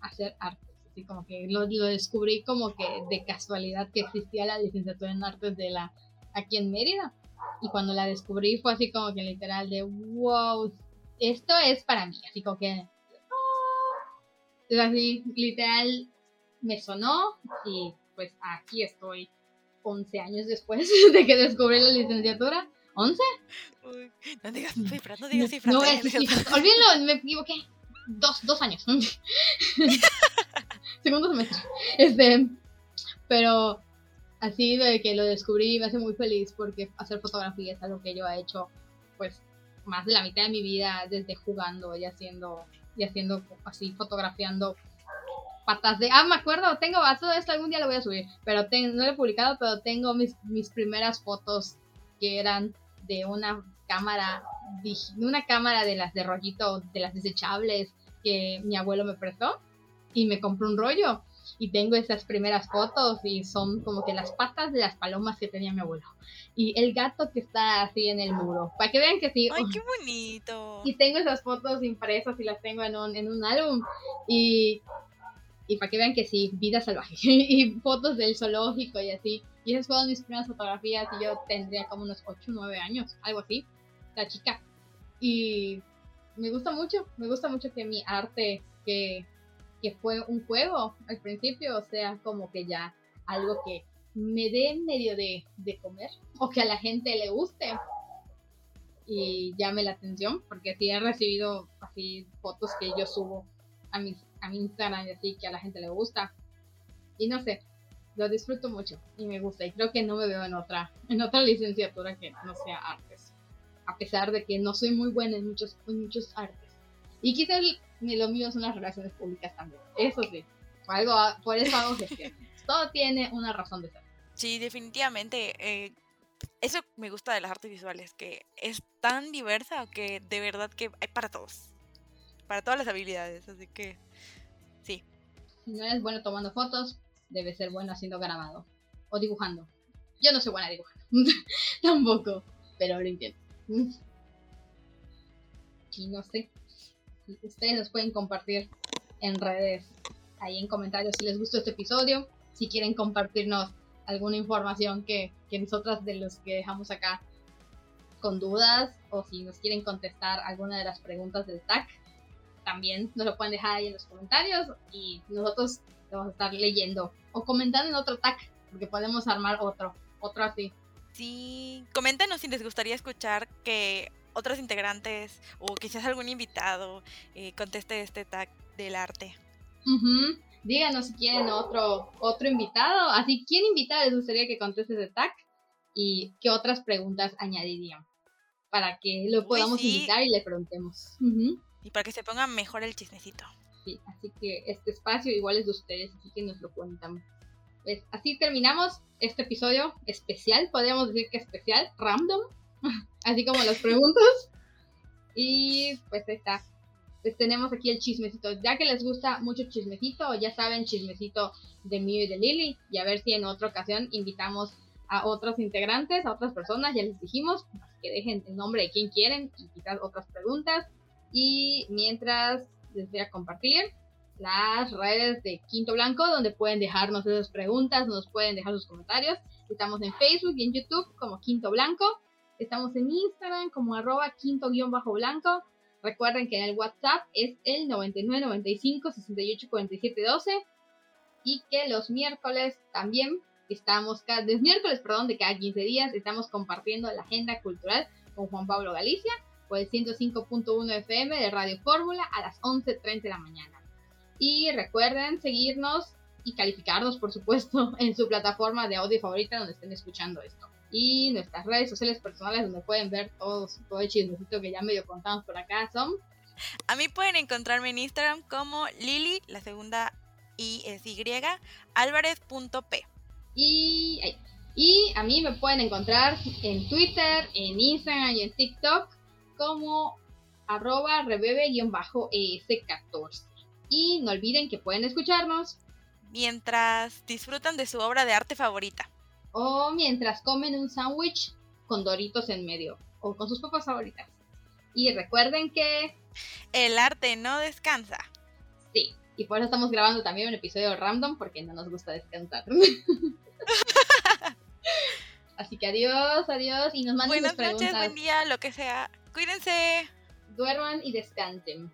hacer 0.00 0.36
artes. 0.38 0.65
Así 0.96 1.04
como 1.04 1.26
que 1.26 1.46
lo, 1.50 1.66
lo 1.66 1.84
descubrí 1.84 2.42
como 2.42 2.74
que 2.74 2.86
de 3.10 3.22
casualidad 3.26 3.90
que 3.92 4.00
existía 4.00 4.46
la 4.46 4.58
licenciatura 4.58 5.12
en 5.12 5.22
artes 5.22 5.54
de 5.54 5.68
la 5.68 5.92
aquí 6.32 6.56
en 6.56 6.70
Mérida 6.70 7.12
y 7.60 7.68
cuando 7.68 7.92
la 7.92 8.06
descubrí 8.06 8.56
fue 8.62 8.72
así 8.72 8.90
como 8.90 9.12
que 9.12 9.22
literal 9.22 9.68
de, 9.68 9.82
wow, 9.82 10.72
esto 11.20 11.52
es 11.66 11.84
para 11.84 12.06
mí. 12.06 12.18
Así 12.26 12.42
como 12.42 12.58
que, 12.58 12.88
oh". 13.30 14.80
así, 14.80 15.22
literal, 15.34 16.08
me 16.62 16.80
sonó 16.80 17.36
y 17.66 17.92
pues 18.14 18.32
aquí 18.40 18.82
estoy 18.82 19.28
11 19.82 20.18
años 20.18 20.46
después 20.46 20.88
de 21.12 21.26
que 21.26 21.36
descubrí 21.36 21.78
la 21.78 21.90
licenciatura. 21.90 22.70
¿11? 22.94 23.18
no 24.42 24.50
digas 24.50 24.72
cifras, 24.72 25.20
no 25.20 25.28
digas 25.28 25.50
cifras. 25.50 25.74
No, 25.74 25.82
no 25.82 25.86
Olvídenlo, 26.56 27.04
me 27.04 27.12
equivoqué. 27.12 27.52
Dos, 28.06 28.38
dos 28.44 28.62
años. 28.62 28.86
Segundo 31.06 31.28
semestre. 31.28 31.62
Este, 31.98 32.48
pero 33.28 33.80
así 34.40 34.76
de 34.76 35.00
que 35.00 35.14
lo 35.14 35.22
descubrí 35.22 35.78
me 35.78 35.86
hace 35.86 36.00
muy 36.00 36.14
feliz 36.14 36.52
porque 36.52 36.90
hacer 36.96 37.20
fotografía 37.20 37.74
es 37.74 37.82
algo 37.84 38.02
que 38.02 38.12
yo 38.12 38.26
he 38.26 38.40
hecho 38.40 38.66
pues 39.16 39.40
más 39.84 40.04
de 40.04 40.12
la 40.12 40.24
mitad 40.24 40.42
de 40.42 40.48
mi 40.48 40.62
vida 40.62 41.04
desde 41.08 41.36
jugando 41.36 41.96
y 41.96 42.06
haciendo 42.06 42.64
y 42.96 43.04
haciendo 43.04 43.44
así 43.64 43.92
fotografiando 43.92 44.74
patas 45.64 46.00
de 46.00 46.10
ah 46.10 46.24
me 46.24 46.34
acuerdo 46.34 46.76
tengo 46.78 46.98
a 46.98 47.16
todo 47.20 47.30
esto 47.32 47.52
algún 47.52 47.70
día 47.70 47.78
lo 47.78 47.86
voy 47.86 47.96
a 47.96 48.02
subir 48.02 48.26
pero 48.44 48.62
no 48.64 49.04
lo 49.04 49.12
he 49.12 49.16
publicado 49.16 49.56
pero 49.60 49.78
tengo 49.82 50.12
mis, 50.12 50.34
mis 50.42 50.70
primeras 50.70 51.20
fotos 51.20 51.76
que 52.18 52.40
eran 52.40 52.74
de 53.06 53.26
una 53.26 53.64
cámara 53.86 54.42
de 54.82 54.92
una 55.24 55.46
cámara 55.46 55.84
de 55.84 55.94
las 55.94 56.12
de 56.14 56.24
rollito 56.24 56.80
de 56.80 56.98
las 56.98 57.14
desechables 57.14 57.94
que 58.24 58.60
mi 58.64 58.76
abuelo 58.76 59.04
me 59.04 59.14
prestó 59.14 59.60
y 60.16 60.26
me 60.26 60.40
compró 60.40 60.68
un 60.68 60.78
rollo. 60.78 61.20
Y 61.58 61.70
tengo 61.70 61.94
esas 61.94 62.24
primeras 62.24 62.68
fotos 62.68 63.20
y 63.22 63.44
son 63.44 63.82
como 63.82 64.04
que 64.04 64.14
las 64.14 64.32
patas 64.32 64.72
de 64.72 64.80
las 64.80 64.96
palomas 64.96 65.38
que 65.38 65.46
tenía 65.46 65.72
mi 65.72 65.80
abuelo. 65.80 66.06
Y 66.56 66.72
el 66.80 66.94
gato 66.94 67.30
que 67.30 67.40
está 67.40 67.82
así 67.82 68.08
en 68.08 68.18
el 68.18 68.32
muro. 68.32 68.72
Para 68.78 68.90
que 68.90 68.98
vean 68.98 69.20
que 69.20 69.30
sí. 69.30 69.50
Ay 69.52 69.64
qué 69.72 69.80
bonito. 69.80 70.82
Y 70.84 70.96
tengo 70.96 71.18
esas 71.18 71.42
fotos 71.42 71.82
impresas 71.82 72.40
y 72.40 72.44
las 72.44 72.60
tengo 72.62 72.82
en 72.82 72.96
un, 72.96 73.14
en 73.14 73.30
un 73.30 73.44
álbum. 73.44 73.82
Y 74.26 74.82
y 75.68 75.76
para 75.76 75.90
que 75.90 75.98
vean 75.98 76.14
que 76.14 76.24
sí 76.24 76.50
vida 76.54 76.80
salvaje. 76.80 77.14
Y 77.22 77.72
fotos 77.82 78.16
del 78.16 78.36
zoológico 78.36 79.00
y 79.00 79.10
así. 79.10 79.42
Y 79.64 79.74
esas 79.74 79.86
fueron 79.86 80.06
mis 80.06 80.22
primeras 80.22 80.46
fotografías 80.46 81.08
y 81.18 81.24
yo 81.24 81.38
tendría 81.46 81.84
como 81.88 82.04
unos 82.04 82.22
8 82.24 82.38
o 82.48 82.54
9 82.54 82.78
años 82.78 83.16
algo 83.22 83.40
así 83.40 83.66
la 84.16 84.26
chica. 84.26 84.60
Y 85.20 85.82
me 86.36 86.50
gusta 86.50 86.72
mucho 86.72 87.06
me 87.18 87.28
gusta 87.28 87.48
mucho 87.48 87.72
que 87.72 87.84
mi 87.84 88.02
arte 88.06 88.62
que 88.84 89.26
que 89.82 89.92
fue 89.96 90.20
un 90.26 90.44
juego 90.46 90.96
al 91.08 91.18
principio, 91.18 91.78
o 91.78 91.82
sea, 91.82 92.18
como 92.22 92.50
que 92.50 92.66
ya 92.66 92.94
algo 93.26 93.58
que 93.64 93.84
me 94.14 94.48
dé 94.50 94.80
medio 94.84 95.16
de, 95.16 95.44
comer 95.82 96.10
o 96.38 96.48
que 96.48 96.62
a 96.62 96.64
la 96.64 96.78
gente 96.78 97.16
le 97.16 97.30
guste 97.30 97.72
y 99.06 99.54
llame 99.56 99.84
la 99.84 99.92
atención, 99.92 100.42
porque 100.48 100.74
sí 100.76 100.90
he 100.90 100.98
recibido 100.98 101.68
así 101.80 102.26
fotos 102.40 102.72
que 102.80 102.90
yo 102.98 103.06
subo 103.06 103.44
a 103.92 104.00
mi, 104.00 104.16
a 104.40 104.48
mi 104.48 104.58
Instagram 104.58 105.06
y 105.06 105.10
así 105.10 105.36
que 105.40 105.46
a 105.46 105.52
la 105.52 105.60
gente 105.60 105.80
le 105.80 105.88
gusta. 105.90 106.34
Y 107.16 107.28
no 107.28 107.40
sé, 107.40 107.62
lo 108.16 108.28
disfruto 108.28 108.68
mucho 108.68 108.98
y 109.16 109.26
me 109.26 109.38
gusta 109.38 109.64
y 109.64 109.72
creo 109.72 109.92
que 109.92 110.02
no 110.02 110.16
me 110.16 110.26
veo 110.26 110.42
en 110.42 110.54
otra, 110.54 110.90
en 111.08 111.22
otra 111.22 111.42
licenciatura 111.42 112.16
que 112.16 112.32
no 112.44 112.54
sea 112.64 112.78
artes. 112.78 113.32
A 113.86 113.96
pesar 113.96 114.32
de 114.32 114.44
que 114.44 114.58
no 114.58 114.74
soy 114.74 114.90
muy 114.90 115.12
buena 115.12 115.36
en 115.36 115.46
muchos, 115.46 115.76
en 115.86 116.02
muchos 116.02 116.32
artes. 116.36 116.70
Y 117.22 117.34
quizás 117.34 117.60
lo 118.00 118.28
mío 118.28 118.50
son 118.52 118.62
las 118.62 118.74
relaciones 118.74 119.12
públicas 119.12 119.54
también. 119.56 119.80
Eso 119.96 120.22
sí. 120.24 120.44
Por, 120.84 120.94
algo, 120.94 121.14
por 121.42 121.56
eso 121.56 121.76
hago 121.76 121.96
gestión. 121.96 122.32
Todo 122.66 122.90
tiene 122.90 123.30
una 123.32 123.52
razón 123.52 123.82
de 123.82 123.90
ser. 123.90 124.02
Sí, 124.34 124.58
definitivamente. 124.58 125.54
Eh, 125.58 125.94
eso 126.60 126.80
me 126.96 127.10
gusta 127.10 127.32
de 127.32 127.40
las 127.40 127.50
artes 127.50 127.70
visuales, 127.70 128.12
que 128.14 128.44
es 128.56 128.82
tan 129.00 129.32
diversa 129.32 129.86
que 129.86 130.20
de 130.20 130.40
verdad 130.40 130.70
que 130.70 130.90
hay 131.00 131.08
para 131.08 131.30
todos. 131.30 131.70
Para 132.46 132.62
todas 132.62 132.78
las 132.78 132.88
habilidades. 132.88 133.48
Así 133.48 133.66
que, 133.68 133.96
sí. 134.82 135.02
Si 135.64 135.72
no 135.72 135.84
eres 135.84 136.02
bueno 136.02 136.22
tomando 136.22 136.52
fotos, 136.52 136.98
debe 137.30 137.54
ser 137.54 137.70
bueno 137.70 137.92
haciendo 137.92 138.18
grabado. 138.18 138.66
O 139.08 139.18
dibujando. 139.18 139.66
Yo 140.20 140.32
no 140.32 140.40
soy 140.40 140.52
buena 140.52 140.68
dibujando. 140.68 141.04
Tampoco. 141.82 142.44
Pero 142.78 143.00
lo 143.00 143.08
intento. 143.08 143.38
Y 145.92 146.08
no 146.08 146.22
sé 146.22 146.50
ustedes 147.42 147.78
nos 147.78 147.90
pueden 147.90 148.10
compartir 148.10 148.68
en 149.20 149.36
redes, 149.36 149.84
ahí 150.38 150.58
en 150.58 150.66
comentarios 150.66 151.14
si 151.18 151.24
les 151.24 151.38
gustó 151.38 151.58
este 151.58 151.70
episodio, 151.70 152.28
si 152.52 152.68
quieren 152.68 152.94
compartirnos 152.94 153.70
alguna 154.06 154.36
información 154.36 155.02
que, 155.02 155.32
que 155.50 155.58
nosotras 155.58 156.04
de 156.04 156.16
los 156.16 156.36
que 156.36 156.54
dejamos 156.54 156.90
acá 156.90 157.20
con 158.20 158.40
dudas 158.40 158.94
o 159.10 159.24
si 159.24 159.42
nos 159.42 159.58
quieren 159.58 159.82
contestar 159.82 160.40
alguna 160.40 160.78
de 160.78 160.84
las 160.84 161.00
preguntas 161.00 161.46
del 161.46 161.60
tag, 161.60 161.86
también 162.64 163.10
nos 163.14 163.26
lo 163.26 163.36
pueden 163.36 163.52
dejar 163.52 163.76
ahí 163.76 163.86
en 163.88 163.92
los 163.94 164.06
comentarios 164.06 164.68
y 164.92 165.22
nosotros 165.28 165.80
lo 166.10 166.18
vamos 166.18 166.30
a 166.30 166.32
estar 166.32 166.54
leyendo 166.54 167.12
o 167.32 167.44
comentando 167.44 167.90
en 167.90 167.94
otro 167.94 168.18
tag, 168.18 168.36
porque 168.70 168.86
podemos 168.86 169.28
armar 169.28 169.58
otro, 169.60 169.94
otro 170.20 170.44
así. 170.44 170.72
Sí, 171.12 171.84
coméntanos 171.94 172.40
si 172.40 172.48
les 172.48 172.62
gustaría 172.62 172.94
escuchar 172.94 173.48
que 173.64 174.12
otros 174.36 174.58
integrantes 174.58 175.40
o 175.58 175.74
quizás 175.74 176.04
algún 176.04 176.28
invitado 176.28 177.02
eh, 177.34 177.52
conteste 177.56 178.02
este 178.02 178.24
tag 178.24 178.48
del 178.76 178.94
arte. 178.94 179.34
Díganos 180.62 181.06
si 181.06 181.14
quieren 181.14 181.48
otro, 181.48 182.12
otro 182.20 182.48
invitado. 182.48 183.10
Así, 183.10 183.44
¿quién 183.48 183.64
invitado 183.64 184.04
les 184.04 184.14
gustaría 184.14 184.46
que 184.46 184.58
conteste 184.58 184.94
ese 184.94 185.08
tag? 185.08 185.32
Y 185.94 186.34
qué 186.40 186.50
otras 186.50 186.82
preguntas 186.82 187.34
añadirían 187.38 188.04
para 188.68 188.98
que 189.00 189.28
lo 189.30 189.46
podamos 189.46 189.82
invitar 189.82 190.22
y 190.22 190.28
le 190.28 190.42
preguntemos. 190.42 191.16
Y 191.82 191.90
para 191.90 192.04
que 192.04 192.12
se 192.12 192.22
ponga 192.22 192.46
mejor 192.46 192.82
el 192.82 192.94
chismecito. 192.94 193.44
Sí, 193.84 193.98
así 194.06 194.30
que 194.40 194.64
este 194.66 194.90
espacio 194.90 195.32
igual 195.32 195.56
es 195.56 195.64
de 195.64 195.70
ustedes, 195.70 196.10
así 196.18 196.30
que 196.34 196.42
nos 196.42 196.60
lo 196.60 196.70
cuentan. 196.72 197.24
Pues 197.84 198.02
así 198.10 198.36
terminamos 198.38 199.00
este 199.20 199.42
episodio 199.42 199.94
especial, 200.06 200.68
podríamos 200.72 201.08
decir 201.08 201.28
que 201.30 201.38
especial, 201.38 201.88
random, 201.96 202.40
así 203.24 203.44
como 203.44 203.62
las 203.64 203.78
preguntas. 203.78 204.50
Y 205.34 205.96
pues 206.08 206.28
está. 206.28 206.64
Pues 207.22 207.36
tenemos 207.36 207.72
aquí 207.72 207.90
el 207.90 207.98
chismecito. 207.98 208.52
Ya 208.62 208.76
que 208.76 208.84
les 208.84 209.02
gusta 209.02 209.40
mucho 209.40 209.64
chismecito, 209.68 210.34
ya 210.34 210.54
saben, 210.54 210.84
chismecito 210.84 211.52
de 211.84 212.00
mí 212.00 212.22
y 212.22 212.28
de 212.28 212.38
Lily. 212.38 212.78
Y 212.90 212.98
a 212.98 213.04
ver 213.04 213.20
si 213.20 213.32
en 213.32 213.44
otra 213.44 213.68
ocasión 213.68 214.08
invitamos 214.12 214.72
a 215.08 215.26
otros 215.26 215.58
integrantes, 215.58 216.24
a 216.26 216.32
otras 216.32 216.52
personas, 216.52 216.94
ya 216.94 217.02
les 217.02 217.20
dijimos, 217.20 217.64
que 218.02 218.10
dejen 218.10 218.44
el 218.46 218.56
nombre 218.56 218.82
de 218.82 218.90
quien 218.90 219.08
quieren 219.08 219.52
y 219.56 219.68
quizás 219.68 219.98
otras 220.02 220.26
preguntas. 220.32 220.86
Y 221.32 221.86
mientras 221.90 222.64
les 222.94 223.10
voy 223.10 223.20
a 223.20 223.30
compartir 223.30 223.92
las 224.38 224.92
redes 224.92 225.42
de 225.42 225.60
Quinto 225.68 225.94
Blanco, 225.94 226.26
donde 226.26 226.50
pueden 226.50 226.80
dejarnos 226.80 227.26
esas 227.26 227.50
preguntas, 227.50 228.06
nos 228.06 228.28
pueden 228.28 228.56
dejar 228.56 228.74
sus 228.74 228.86
comentarios. 228.86 229.38
Estamos 229.68 230.00
en 230.02 230.12
Facebook 230.14 230.54
y 230.56 230.64
en 230.64 230.72
YouTube 230.72 231.14
como 231.16 231.40
Quinto 231.40 231.70
Blanco. 231.70 232.04
Estamos 232.58 232.96
en 232.96 233.10
Instagram 233.10 233.70
como 233.70 233.94
arroba 233.94 234.34
quinto-blanco. 234.38 235.62
Recuerden 236.02 236.48
que 236.48 236.58
en 236.58 236.64
el 236.64 236.76
WhatsApp 236.76 237.26
es 237.34 237.58
el 237.64 237.88
9995 237.88 239.12
68 239.12 239.68
12. 239.70 240.50
y 241.44 241.62
que 241.70 241.88
los 241.88 242.10
miércoles 242.10 242.78
también 242.92 243.40
estamos, 243.68 244.22
cada, 244.22 244.42
los 244.42 244.60
miércoles, 244.60 245.00
perdón, 245.00 245.26
de 245.26 245.36
cada 245.36 245.58
15 245.58 245.80
días 245.80 246.14
estamos 246.14 246.48
compartiendo 246.48 247.12
la 247.12 247.22
agenda 247.22 247.60
cultural 247.60 248.08
con 248.34 248.46
Juan 248.46 248.66
Pablo 248.66 248.92
Galicia 248.92 249.32
por 249.68 249.78
el 249.78 249.90
105.1 249.90 250.90
FM 250.92 251.38
de 251.38 251.50
Radio 251.50 251.78
Fórmula 251.82 252.22
a 252.32 252.40
las 252.40 252.60
11.30 252.62 253.22
de 253.22 253.28
la 253.28 253.38
mañana. 253.38 253.82
Y 254.38 254.70
recuerden 254.72 255.40
seguirnos 255.40 256.14
y 256.44 256.54
calificarnos, 256.54 257.18
por 257.18 257.32
supuesto, 257.32 257.92
en 257.98 258.14
su 258.14 258.28
plataforma 258.28 258.88
de 258.88 258.96
audio 258.96 259.20
favorita 259.20 259.58
donde 259.58 259.72
estén 259.72 259.92
escuchando 259.92 260.40
esto. 260.40 260.68
Y 260.90 261.32
nuestras 261.32 261.66
redes 261.66 261.90
sociales 261.90 262.20
personales 262.20 262.62
donde 262.62 262.80
pueden 262.80 263.10
ver 263.10 263.30
todos, 263.38 263.78
todo 263.88 264.00
el 264.00 264.08
chismecito 264.08 264.60
que 264.60 264.70
ya 264.70 264.82
medio 264.82 265.04
contamos 265.04 265.44
por 265.44 265.58
acá 265.58 265.90
son. 265.92 266.12
A 266.86 266.96
mí 266.96 267.08
pueden 267.08 267.36
encontrarme 267.36 267.90
en 267.90 267.98
Instagram 267.98 268.42
como 268.42 268.86
Lili, 269.00 269.42
la 269.46 269.60
segunda 269.60 270.14
I 270.56 270.82
es 270.86 271.04
Y, 271.06 271.24
álvarez.p. 271.94 273.06
Y, 273.54 274.20
y 274.74 275.12
a 275.16 275.22
mí 275.22 275.42
me 275.42 275.52
pueden 275.52 275.80
encontrar 275.80 276.38
en 276.62 276.88
Twitter, 276.88 277.48
en 277.54 277.80
Instagram 277.80 278.30
y 278.30 278.42
en 278.42 278.52
TikTok 278.54 279.08
como 279.56 280.18
arroba 280.66 281.22
rebebe-es14. 281.24 283.42
Y 283.88 284.20
no 284.22 284.32
olviden 284.32 284.68
que 284.68 284.78
pueden 284.78 285.04
escucharnos 285.04 285.78
mientras 286.32 287.24
disfrutan 287.26 287.76
de 287.76 287.86
su 287.86 287.98
obra 287.98 288.24
de 288.24 288.32
arte 288.32 288.56
favorita. 288.56 289.10
O 289.52 289.92
mientras 289.92 290.42
comen 290.42 290.74
un 290.74 290.90
sándwich 290.90 291.54
con 291.86 292.04
doritos 292.04 292.48
en 292.48 292.66
medio. 292.66 292.98
O 293.20 293.36
con 293.36 293.48
sus 293.48 293.60
papas 293.60 293.84
favoritas. 293.84 294.28
Y 294.94 295.12
recuerden 295.14 295.70
que... 295.70 296.16
El 296.72 296.98
arte 296.98 297.36
no 297.36 297.58
descansa. 297.58 298.18
Sí. 298.92 299.14
Y 299.36 299.44
por 299.44 299.58
eso 299.58 299.66
estamos 299.66 299.90
grabando 299.90 300.22
también 300.22 300.48
un 300.48 300.54
episodio 300.54 300.96
random 300.96 301.36
porque 301.36 301.62
no 301.62 301.74
nos 301.74 301.90
gusta 301.90 302.12
descansar. 302.12 302.64
Así 305.56 305.78
que 305.78 305.86
adiós, 305.86 306.48
adiós 306.48 306.90
y 306.94 307.04
nos 307.04 307.16
manden 307.16 307.28
Buenas 307.28 307.50
sus 307.52 307.56
preguntas. 307.56 307.92
noches, 307.92 307.98
buen 307.98 308.14
día, 308.14 308.44
lo 308.46 308.58
que 308.58 308.72
sea. 308.72 309.10
Cuídense. 309.32 310.08
Duerman 310.56 311.00
y 311.02 311.12
descansen. 311.12 311.90